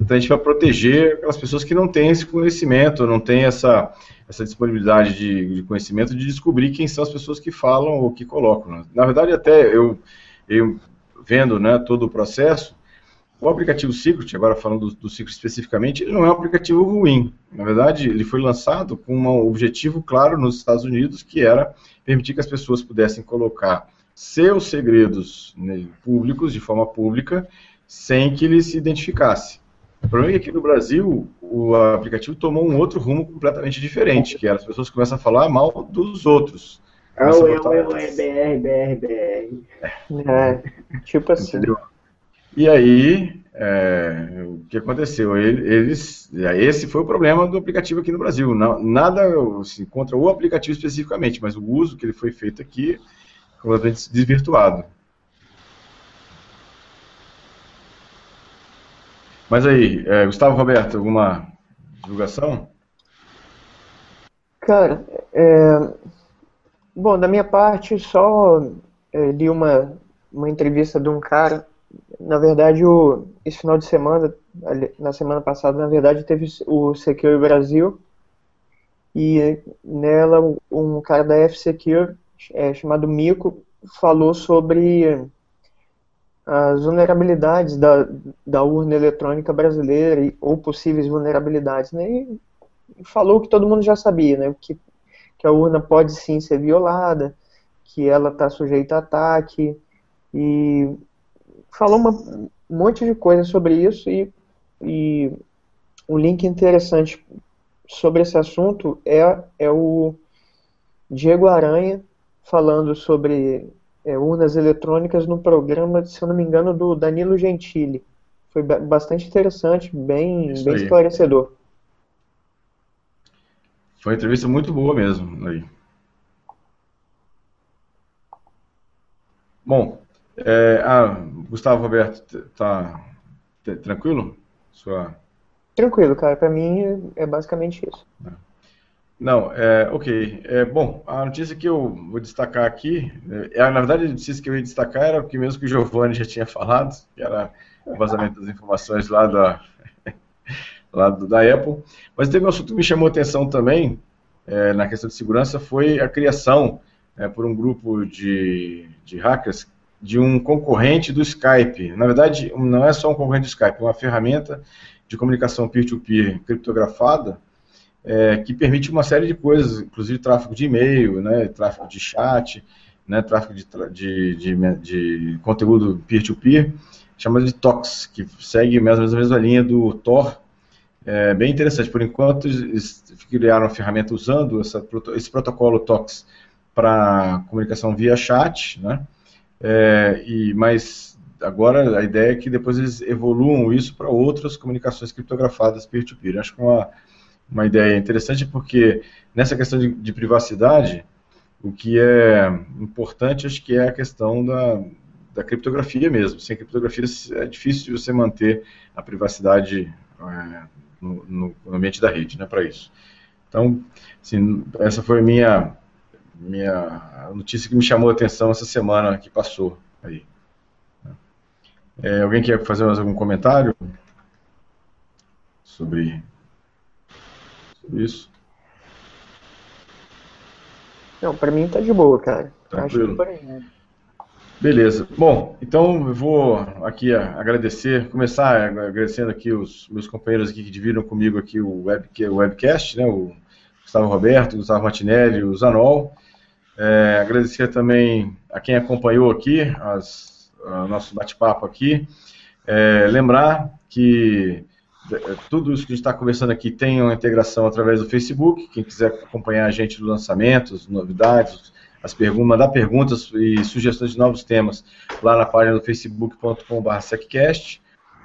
então 0.00 0.16
a 0.16 0.20
gente 0.20 0.28
vai 0.28 0.38
proteger 0.38 1.14
aquelas 1.14 1.36
pessoas 1.36 1.64
que 1.64 1.74
não 1.74 1.88
têm 1.88 2.10
esse 2.10 2.26
conhecimento, 2.26 3.06
não 3.06 3.18
têm 3.18 3.44
essa, 3.44 3.92
essa 4.28 4.44
disponibilidade 4.44 5.16
de, 5.16 5.56
de 5.56 5.62
conhecimento 5.62 6.14
de 6.14 6.26
descobrir 6.26 6.70
quem 6.70 6.86
são 6.86 7.02
as 7.02 7.10
pessoas 7.10 7.40
que 7.40 7.50
falam 7.50 7.92
ou 7.92 8.12
que 8.12 8.24
colocam. 8.24 8.72
Né? 8.72 8.84
Na 8.94 9.04
verdade, 9.06 9.32
até 9.32 9.74
eu, 9.74 9.98
eu 10.48 10.78
vendo 11.26 11.58
né, 11.58 11.78
todo 11.78 12.04
o 12.04 12.10
processo, 12.10 12.76
o 13.40 13.48
aplicativo 13.48 13.92
Secret, 13.92 14.34
agora 14.34 14.54
falando 14.54 14.88
do, 14.88 14.94
do 14.94 15.10
Secret 15.10 15.32
especificamente, 15.32 16.02
ele 16.02 16.12
não 16.12 16.24
é 16.24 16.28
um 16.28 16.32
aplicativo 16.32 16.82
ruim. 16.82 17.32
Na 17.52 17.64
verdade, 17.64 18.08
ele 18.08 18.24
foi 18.24 18.40
lançado 18.40 18.96
com 18.96 19.16
um 19.16 19.46
objetivo 19.46 20.02
claro 20.02 20.38
nos 20.38 20.56
Estados 20.56 20.84
Unidos, 20.84 21.22
que 21.22 21.40
era 21.40 21.74
permitir 22.04 22.34
que 22.34 22.40
as 22.40 22.46
pessoas 22.46 22.82
pudessem 22.82 23.22
colocar 23.22 23.88
seus 24.14 24.68
segredos 24.68 25.54
né, 25.56 25.86
públicos, 26.02 26.52
de 26.52 26.60
forma 26.60 26.86
pública, 26.86 27.46
sem 27.86 28.34
que 28.34 28.46
ele 28.46 28.62
se 28.62 28.78
identificasse. 28.78 29.60
O 30.02 30.08
problema 30.08 30.34
é 30.34 30.38
que 30.38 30.44
aqui 30.44 30.52
no 30.52 30.60
Brasil 30.60 31.28
o 31.40 31.74
aplicativo 31.74 32.36
tomou 32.36 32.68
um 32.68 32.76
outro 32.78 33.00
rumo 33.00 33.26
completamente 33.26 33.80
diferente, 33.80 34.36
que 34.38 34.46
era 34.46 34.56
as 34.56 34.64
pessoas 34.64 34.90
começam 34.90 35.16
a 35.16 35.20
falar 35.20 35.48
mal 35.48 35.70
dos 35.90 36.26
outros. 36.26 36.80
Ah, 37.16 37.34
oi, 37.34 37.58
oi, 37.58 37.82
oi, 37.82 38.10
BR, 38.12 38.60
BR, 38.60 39.00
BR. 39.00 40.30
É, 40.30 40.62
tipo 41.04 41.32
assim. 41.32 41.56
Entendeu? 41.56 41.78
E 42.54 42.68
aí, 42.68 43.40
é, 43.54 44.44
o 44.46 44.60
que 44.68 44.76
aconteceu? 44.76 45.36
Eles, 45.36 46.30
esse 46.32 46.86
foi 46.86 47.00
o 47.00 47.06
problema 47.06 47.46
do 47.46 47.56
aplicativo 47.56 48.00
aqui 48.00 48.12
no 48.12 48.18
Brasil. 48.18 48.54
Nada 48.54 49.22
assim, 49.60 49.86
contra 49.86 50.14
o 50.14 50.28
aplicativo 50.28 50.76
especificamente, 50.76 51.40
mas 51.40 51.56
o 51.56 51.64
uso 51.64 51.96
que 51.96 52.04
ele 52.04 52.12
foi 52.12 52.32
feito 52.32 52.60
aqui 52.60 53.00
completamente 53.62 54.12
desvirtuado. 54.12 54.84
Mas 59.48 59.64
aí, 59.64 60.04
é, 60.08 60.26
Gustavo 60.26 60.56
Roberto, 60.56 60.96
alguma 60.96 61.46
divulgação? 62.02 62.68
Cara, 64.60 65.04
é... 65.32 65.78
bom, 66.94 67.16
da 67.16 67.28
minha 67.28 67.44
parte, 67.44 67.98
só 67.98 68.60
é, 69.12 69.30
li 69.30 69.48
uma, 69.48 69.96
uma 70.32 70.50
entrevista 70.50 70.98
de 70.98 71.08
um 71.08 71.20
cara. 71.20 71.66
Na 72.18 72.38
verdade, 72.38 72.84
o, 72.84 73.28
esse 73.44 73.58
final 73.58 73.78
de 73.78 73.86
semana, 73.86 74.34
na 74.98 75.12
semana 75.12 75.40
passada, 75.40 75.78
na 75.78 75.86
verdade, 75.86 76.24
teve 76.24 76.46
o 76.66 76.94
Secure 76.94 77.38
Brasil. 77.38 78.00
E 79.14 79.58
nela, 79.82 80.56
um 80.70 81.00
cara 81.00 81.22
da 81.22 81.36
F-Secure, 81.36 82.16
é, 82.52 82.74
chamado 82.74 83.06
Mico, 83.06 83.62
falou 84.00 84.34
sobre 84.34 85.24
as 86.46 86.84
vulnerabilidades 86.84 87.76
da, 87.76 88.06
da 88.46 88.62
urna 88.62 88.94
eletrônica 88.94 89.52
brasileira 89.52 90.32
ou 90.40 90.56
possíveis 90.56 91.08
vulnerabilidades, 91.08 91.90
né? 91.90 92.08
E 92.08 92.40
falou 93.04 93.40
que 93.40 93.48
todo 93.48 93.68
mundo 93.68 93.82
já 93.82 93.96
sabia, 93.96 94.38
né? 94.38 94.54
Que, 94.60 94.78
que 95.36 95.46
a 95.46 95.50
urna 95.50 95.80
pode 95.80 96.12
sim 96.14 96.40
ser 96.40 96.60
violada, 96.60 97.34
que 97.84 98.08
ela 98.08 98.30
está 98.30 98.48
sujeita 98.48 98.94
a 98.94 98.98
ataque 98.98 99.76
e 100.32 100.96
falou 101.72 101.98
uma, 101.98 102.10
um 102.10 102.48
monte 102.70 103.04
de 103.04 103.14
coisa 103.14 103.42
sobre 103.42 103.74
isso 103.74 104.08
e, 104.08 104.32
e 104.80 105.32
um 106.08 106.16
link 106.16 106.46
interessante 106.46 107.24
sobre 107.88 108.22
esse 108.22 108.38
assunto 108.38 109.00
é, 109.04 109.38
é 109.58 109.70
o 109.70 110.14
Diego 111.10 111.48
Aranha 111.48 112.00
falando 112.44 112.94
sobre 112.94 113.68
é, 114.06 114.16
urnas 114.16 114.54
eletrônicas 114.56 115.26
no 115.26 115.36
programa, 115.36 116.04
se 116.04 116.22
eu 116.22 116.28
não 116.28 116.34
me 116.36 116.44
engano, 116.44 116.72
do 116.72 116.94
Danilo 116.94 117.36
Gentili. 117.36 118.04
Foi 118.50 118.62
bastante 118.62 119.26
interessante, 119.26 119.94
bem, 119.94 120.54
bem 120.62 120.74
esclarecedor. 120.76 121.52
Foi 123.98 124.12
uma 124.12 124.16
entrevista 124.16 124.46
muito 124.46 124.72
boa 124.72 124.94
mesmo 124.94 125.48
aí. 125.48 125.64
Bom, 129.64 130.00
é, 130.36 130.80
ah, 130.84 131.08
Gustavo 131.50 131.82
Roberto, 131.82 132.48
tá, 132.56 133.04
tá 133.64 133.76
tranquilo? 133.76 134.36
Sua... 134.70 135.16
Tranquilo, 135.74 136.14
cara. 136.14 136.36
Para 136.36 136.48
mim 136.48 137.12
é 137.16 137.26
basicamente 137.26 137.84
isso. 137.84 138.06
É. 138.24 138.45
Não, 139.18 139.50
é, 139.52 139.88
ok. 139.90 140.42
É, 140.44 140.64
bom, 140.64 141.02
a 141.06 141.24
notícia 141.24 141.56
que 141.56 141.66
eu 141.66 141.88
vou 142.10 142.20
destacar 142.20 142.66
aqui, 142.66 143.10
é, 143.52 143.58
na 143.70 143.80
verdade 143.80 144.04
a 144.04 144.08
notícia 144.08 144.42
que 144.42 144.50
eu 144.50 144.54
ia 144.54 144.62
destacar 144.62 145.04
era 145.04 145.20
o 145.20 145.26
que 145.26 145.38
mesmo 145.38 145.58
que 145.58 145.64
o 145.64 145.68
Giovanni 145.68 146.14
já 146.14 146.24
tinha 146.24 146.44
falado, 146.44 146.94
que 147.14 147.22
era 147.22 147.50
o 147.86 147.96
vazamento 147.96 148.40
das 148.40 148.50
informações 148.50 149.08
lá 149.08 149.26
da, 149.26 149.60
lá 150.92 151.08
do, 151.08 151.26
da 151.26 151.40
Apple. 151.40 151.82
Mas 152.14 152.28
teve 152.28 152.44
um 152.44 152.48
assunto 152.48 152.68
que 152.68 152.74
me 152.74 152.84
chamou 152.84 153.08
atenção 153.08 153.48
também, 153.48 153.98
é, 154.46 154.74
na 154.74 154.86
questão 154.86 155.08
de 155.08 155.14
segurança, 155.14 155.58
foi 155.58 155.98
a 155.98 156.08
criação 156.08 156.80
é, 157.16 157.26
por 157.26 157.46
um 157.46 157.54
grupo 157.54 158.04
de, 158.04 158.86
de 159.02 159.18
hackers 159.18 159.66
de 160.00 160.18
um 160.18 160.38
concorrente 160.38 161.10
do 161.10 161.22
Skype. 161.22 161.96
Na 161.96 162.04
verdade, 162.04 162.52
não 162.54 162.84
é 162.84 162.92
só 162.92 163.10
um 163.10 163.14
concorrente 163.14 163.46
do 163.46 163.48
Skype, 163.48 163.80
é 163.80 163.82
uma 163.82 163.94
ferramenta 163.94 164.60
de 165.08 165.16
comunicação 165.16 165.68
peer-to-peer 165.68 166.34
-peer 166.34 166.44
criptografada, 166.44 167.40
é, 168.06 168.36
que 168.36 168.54
permite 168.54 168.90
uma 168.90 169.02
série 169.02 169.26
de 169.26 169.34
coisas, 169.34 169.80
inclusive 169.80 170.20
tráfego 170.20 170.54
de 170.54 170.66
e-mail, 170.66 171.20
né, 171.20 171.48
tráfego 171.48 171.88
de 171.88 171.98
chat, 171.98 172.64
né, 173.06 173.20
tráfego 173.20 173.52
de, 173.52 173.66
de, 173.90 174.36
de, 174.36 174.76
de 174.76 175.38
conteúdo 175.42 176.00
peer-to-peer, 176.06 176.66
-peer, 176.66 176.72
chamado 177.18 177.44
de 177.44 177.52
TOX, 177.52 178.06
que 178.06 178.24
segue 178.38 178.78
mais 178.78 178.96
ou 178.96 179.00
menos 179.02 179.14
a 179.14 179.18
mesma 179.18 179.38
linha 179.38 179.64
do 179.64 179.92
Tor. 179.92 180.40
É 181.04 181.34
bem 181.34 181.50
interessante. 181.52 181.88
Por 181.88 182.02
enquanto, 182.02 182.46
eles 182.46 183.02
criaram 183.30 183.64
uma 183.64 183.74
ferramenta 183.74 184.12
usando 184.12 184.60
essa, 184.60 184.84
esse 185.14 185.30
protocolo 185.30 185.80
TOX 185.80 186.26
para 186.74 187.44
comunicação 187.48 187.94
via 187.94 188.16
chat, 188.16 188.80
né? 188.80 189.00
É, 189.60 190.22
e, 190.26 190.52
mas 190.52 191.16
agora 191.40 191.98
a 191.98 192.02
ideia 192.02 192.32
é 192.32 192.34
que 192.34 192.50
depois 192.50 192.76
eles 192.76 193.00
evoluam 193.00 193.72
isso 193.72 193.94
para 193.94 194.08
outras 194.08 194.56
comunicações 194.56 195.12
criptografadas 195.12 195.86
peer-to-peer. 195.86 196.34
-peer. 196.34 196.40
Acho 196.40 196.54
que 196.54 196.60
é 196.60 196.64
uma 196.64 196.88
uma 197.50 197.66
ideia 197.66 197.96
interessante 197.96 198.44
porque 198.44 199.02
nessa 199.34 199.56
questão 199.56 199.78
de, 199.78 199.88
de, 199.88 200.12
privacidade, 200.12 201.04
o 201.62 201.72
que 201.72 201.98
é 201.98 202.48
importante 202.80 203.46
acho 203.46 203.62
que 203.62 203.76
é 203.76 203.88
a 203.88 203.92
questão 203.92 204.44
da, 204.44 204.82
da 205.34 205.44
criptografia 205.44 206.10
mesmo. 206.10 206.40
Sem 206.40 206.56
criptografia 206.56 207.04
é 207.32 207.46
difícil 207.46 207.96
você 207.96 208.12
manter 208.12 208.64
a 208.94 209.02
privacidade 209.02 209.92
é, 210.20 210.62
no, 211.00 211.54
no, 211.64 211.74
ambiente 211.74 212.00
da 212.00 212.10
rede, 212.10 212.38
né, 212.38 212.46
para 212.46 212.64
isso. 212.64 212.90
Então, 213.48 213.82
assim, 214.22 214.64
essa 214.80 215.02
foi 215.02 215.20
a 215.20 215.22
minha, 215.22 215.76
minha 216.34 217.30
notícia 217.34 217.68
que 217.68 217.76
me 217.76 217.82
chamou 217.82 218.10
a 218.10 218.12
atenção 218.12 218.50
essa 218.50 218.64
semana 218.64 219.16
que 219.18 219.30
passou 219.30 219.78
aí. 220.02 220.24
É, 222.02 222.22
alguém 222.22 222.42
quer 222.42 222.62
fazer 222.64 222.84
mais 222.84 222.98
algum 222.98 223.14
comentário 223.14 223.74
sobre 225.64 226.22
isso. 227.92 228.30
Não, 231.20 231.34
pra 231.34 231.50
mim 231.50 231.68
tá 231.68 231.80
de 231.80 231.92
boa, 231.92 232.18
cara. 232.18 232.52
Tranquilo. 232.68 233.20
Acho 233.22 233.76
Beleza. 234.58 235.06
Bom, 235.18 235.56
então 235.60 236.08
eu 236.08 236.14
vou 236.14 236.56
aqui 236.82 237.14
agradecer, 237.14 238.08
começar 238.08 238.68
agradecendo 238.68 239.30
aqui 239.30 239.52
os 239.52 239.86
meus 239.90 240.08
companheiros 240.08 240.50
aqui 240.50 240.64
que 240.64 240.70
dividiram 240.70 241.02
comigo 241.02 241.38
aqui 241.38 241.60
o, 241.60 241.84
web, 241.84 242.08
o 242.30 242.36
webcast, 242.36 242.96
né, 242.96 243.06
o 243.06 243.32
Gustavo 243.82 244.06
Roberto, 244.06 244.54
o 244.54 244.56
Gustavo 244.56 244.82
Martinelli, 244.82 245.44
o 245.44 245.54
Zanol. 245.54 246.14
É, 246.78 247.18
agradecer 247.20 247.68
também 247.68 248.34
a 248.50 248.58
quem 248.58 248.76
acompanhou 248.76 249.30
aqui 249.30 249.60
as, 249.78 250.50
nosso 250.88 251.14
bate-papo 251.14 251.66
aqui. 251.66 252.08
É, 252.66 253.06
lembrar 253.10 253.70
que 253.88 254.64
tudo 255.48 255.72
isso 255.72 255.86
que 255.86 255.92
a 255.92 255.96
gente 255.96 256.00
está 256.00 256.12
conversando 256.12 256.50
aqui 256.52 256.70
tem 256.70 257.00
uma 257.00 257.14
integração 257.14 257.66
através 257.66 258.00
do 258.00 258.08
Facebook. 258.08 258.68
Quem 258.68 258.82
quiser 258.82 259.08
acompanhar 259.08 259.66
a 259.66 259.70
gente 259.70 260.00
no 260.00 260.06
lançamento, 260.06 260.74
as 260.74 260.86
novidades, 260.86 261.72
as 262.02 262.14
perguntas, 262.14 262.46
mandar 262.46 262.68
perguntas 262.68 263.30
e 263.34 263.64
sugestões 263.64 264.12
de 264.12 264.18
novos 264.18 264.44
temas 264.44 264.84
lá 265.22 265.36
na 265.36 265.44
página 265.44 265.76
do 265.76 265.84
facebook.com.br 265.84 267.00
seccast. 267.00 267.82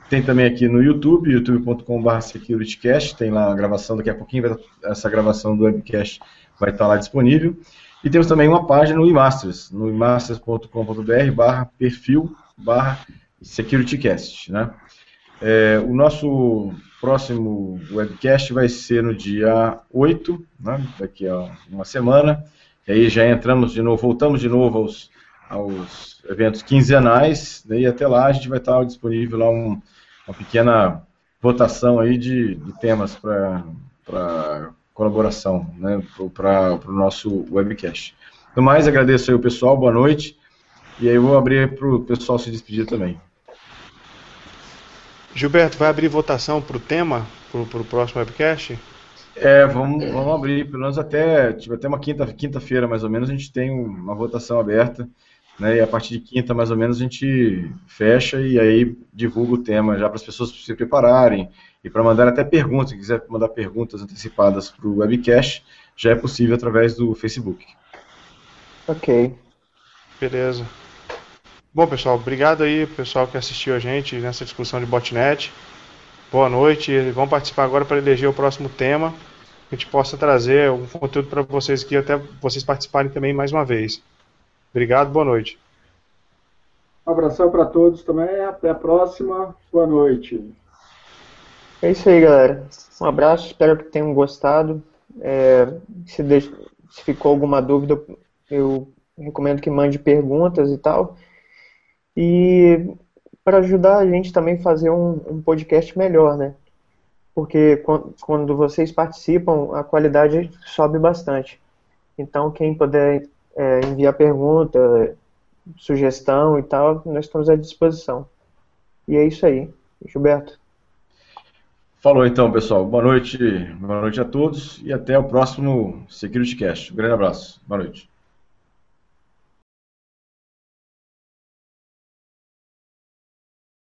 Tem 0.10 0.22
também 0.22 0.46
aqui 0.46 0.68
no 0.68 0.84
YouTube, 0.84 1.32
youtube.com.br 1.32 2.22
securitycast, 2.22 3.16
tem 3.16 3.32
lá 3.32 3.52
a 3.52 3.56
gravação, 3.56 3.96
daqui 3.96 4.10
a 4.10 4.16
pouquinho 4.16 4.60
essa 4.84 5.10
gravação 5.10 5.56
do 5.56 5.64
webcast 5.64 6.20
vai 6.60 6.72
estar 6.72 6.88
lá 6.88 6.98
disponível. 6.98 7.56
E 8.04 8.10
temos 8.10 8.28
também 8.28 8.48
uma 8.48 8.66
página 8.68 9.00
no 9.00 9.08
eMasters, 9.08 9.72
no 9.72 9.88
emasters.com.br 9.88 11.32
barra 11.34 11.66
perfil 11.78 12.36
barra 12.58 13.00
securitycast, 13.42 14.52
né? 14.52 14.70
É, 15.42 15.80
o 15.80 15.94
nosso 15.94 16.72
próximo 17.02 17.82
webcast 17.92 18.54
vai 18.54 18.70
ser 18.70 19.02
no 19.02 19.14
dia 19.14 19.80
8, 19.92 20.46
né, 20.60 20.86
daqui 21.00 21.28
a 21.28 21.50
uma 21.68 21.84
semana. 21.84 22.46
E 22.88 22.92
aí 22.92 23.10
já 23.10 23.28
entramos 23.28 23.74
de 23.74 23.82
novo, 23.82 24.02
voltamos 24.02 24.40
de 24.40 24.48
novo 24.48 24.78
aos, 24.78 25.10
aos 25.50 26.24
eventos 26.30 26.62
quinzenais, 26.62 27.64
né, 27.66 27.80
e 27.80 27.86
até 27.88 28.08
lá 28.08 28.28
a 28.28 28.32
gente 28.32 28.48
vai 28.48 28.60
estar 28.60 28.84
disponível 28.86 29.40
lá 29.40 29.50
um, 29.50 29.82
uma 30.28 30.38
pequena 30.38 31.02
votação 31.42 32.00
aí 32.00 32.20
de, 32.20 32.54
de 32.54 32.80
temas 32.80 33.16
para 33.16 34.70
colaboração, 34.94 35.74
né, 35.78 36.04
para 36.36 36.80
o 36.88 36.92
nosso 36.92 37.48
webcast. 37.50 38.16
No 38.56 38.62
mais, 38.62 38.88
agradeço 38.88 39.32
aí 39.32 39.36
o 39.36 39.40
pessoal, 39.40 39.76
boa 39.76 39.92
noite, 39.92 40.38
e 41.00 41.10
aí 41.10 41.16
eu 41.16 41.24
vou 41.24 41.36
abrir 41.36 41.76
para 41.76 41.88
o 41.88 42.04
pessoal 42.04 42.38
se 42.38 42.52
despedir 42.52 42.86
também. 42.86 43.20
Gilberto, 45.34 45.78
vai 45.78 45.90
abrir 45.90 46.08
votação 46.08 46.62
para 46.62 46.78
o 46.78 46.80
tema, 46.80 47.26
para 47.52 47.82
o 47.82 47.86
próximo 47.86 48.20
webcast? 48.20 48.78
É, 49.36 49.66
vamos, 49.66 50.04
vamos 50.12 50.36
abrir, 50.36 50.66
pelo 50.66 50.82
menos 50.82 50.98
até, 50.98 51.54
tipo, 51.54 51.74
até 51.74 51.88
uma 51.88 52.00
quinta-feira 52.00 52.34
quinta 52.34 52.88
mais 52.88 53.04
ou 53.04 53.10
menos, 53.10 53.30
a 53.30 53.32
gente 53.32 53.52
tem 53.52 53.72
uma 53.72 54.14
votação 54.14 54.60
aberta, 54.60 55.08
né, 55.58 55.78
e 55.78 55.80
a 55.80 55.88
partir 55.88 56.18
de 56.18 56.20
quinta 56.20 56.54
mais 56.54 56.70
ou 56.72 56.78
menos 56.78 56.98
a 56.98 57.00
gente 57.00 57.72
fecha 57.88 58.42
e 58.42 58.60
aí 58.60 58.96
divulga 59.14 59.54
o 59.54 59.64
tema 59.64 59.98
já 59.98 60.08
para 60.10 60.16
as 60.16 60.24
pessoas 60.24 60.50
se 60.50 60.74
prepararem 60.76 61.50
e 61.84 61.90
para 61.90 62.04
mandar 62.04 62.28
até 62.28 62.44
perguntas, 62.44 62.90
se 62.90 62.98
quiser 62.98 63.24
mandar 63.30 63.50
perguntas 63.50 64.02
antecipadas 64.02 64.70
para 64.70 64.88
o 64.88 64.98
webcast, 64.98 65.64
já 65.96 66.12
é 66.12 66.16
possível 66.16 66.56
através 66.56 66.96
do 66.96 67.14
Facebook. 67.16 67.66
Ok. 68.88 69.34
Beleza. 70.20 70.66
Bom, 71.74 71.88
pessoal, 71.88 72.16
obrigado 72.16 72.64
aí, 72.64 72.86
pessoal 72.86 73.26
que 73.26 73.38
assistiu 73.38 73.74
a 73.74 73.80
gente 73.80 74.18
nessa 74.18 74.44
discussão 74.44 74.82
de 74.82 74.86
botnet. 74.86 75.54
Boa 76.30 76.50
noite. 76.50 77.00
Vamos 77.12 77.30
participar 77.30 77.64
agora 77.64 77.86
para 77.86 77.98
eleger 77.98 78.28
o 78.28 78.34
próximo 78.34 78.68
tema. 78.68 79.12
Que 79.70 79.76
a 79.76 79.78
gente 79.78 79.88
possa 79.88 80.18
trazer 80.18 80.70
um 80.70 80.86
conteúdo 80.86 81.30
para 81.30 81.44
vocês 81.44 81.82
aqui, 81.82 81.96
até 81.96 82.18
vocês 82.42 82.62
participarem 82.62 83.10
também 83.10 83.34
mais 83.34 83.54
uma 83.54 83.64
vez. 83.64 84.04
Obrigado, 84.74 85.12
boa 85.12 85.24
noite. 85.24 85.58
Um 87.08 87.12
abração 87.14 87.50
para 87.50 87.66
todos 87.66 88.04
também. 88.04 88.42
Até 88.42 88.70
a 88.70 88.76
próxima. 88.76 89.56
Boa 89.72 89.88
noite. 89.88 90.44
É 91.82 91.90
isso 91.90 92.10
aí, 92.10 92.20
galera. 92.20 92.68
Um 93.00 93.06
abraço, 93.06 93.48
espero 93.48 93.78
que 93.78 93.86
tenham 93.86 94.14
gostado. 94.14 94.84
É, 95.22 95.74
se, 96.06 96.22
de... 96.22 96.42
se 96.42 97.02
ficou 97.02 97.32
alguma 97.32 97.62
dúvida, 97.62 97.98
eu 98.50 98.92
recomendo 99.18 99.62
que 99.62 99.70
mande 99.70 99.98
perguntas 99.98 100.70
e 100.70 100.78
tal. 100.78 101.16
E 102.16 102.94
para 103.44 103.58
ajudar 103.58 103.98
a 103.98 104.06
gente 104.08 104.32
também 104.32 104.56
a 104.56 104.62
fazer 104.62 104.90
um, 104.90 105.20
um 105.30 105.42
podcast 105.42 105.98
melhor, 105.98 106.38
né? 106.38 106.54
Porque 107.34 107.84
quando 108.22 108.56
vocês 108.56 108.92
participam, 108.92 109.74
a 109.74 109.84
qualidade 109.84 110.52
sobe 110.66 111.00
bastante. 111.00 111.60
Então, 112.18 112.52
quem 112.52 112.76
puder 112.76 113.28
é, 113.56 113.82
enviar 113.86 114.14
pergunta, 114.14 115.16
sugestão 115.78 116.60
e 116.60 116.64
tal, 116.64 117.02
nós 117.06 117.26
estamos 117.26 117.50
à 117.50 117.56
disposição. 117.56 118.28
E 119.08 119.16
é 119.16 119.26
isso 119.26 119.46
aí. 119.46 119.70
Gilberto. 120.06 120.60
Falou 122.02 122.26
então, 122.26 122.52
pessoal. 122.52 122.86
Boa 122.86 123.04
noite, 123.04 123.38
boa 123.80 124.02
noite 124.02 124.20
a 124.20 124.26
todos 124.26 124.82
e 124.84 124.92
até 124.92 125.18
o 125.18 125.24
próximo 125.24 126.04
SecurityCast. 126.10 126.92
Um 126.92 126.96
grande 126.96 127.14
abraço. 127.14 127.62
Boa 127.68 127.84
noite. 127.84 128.11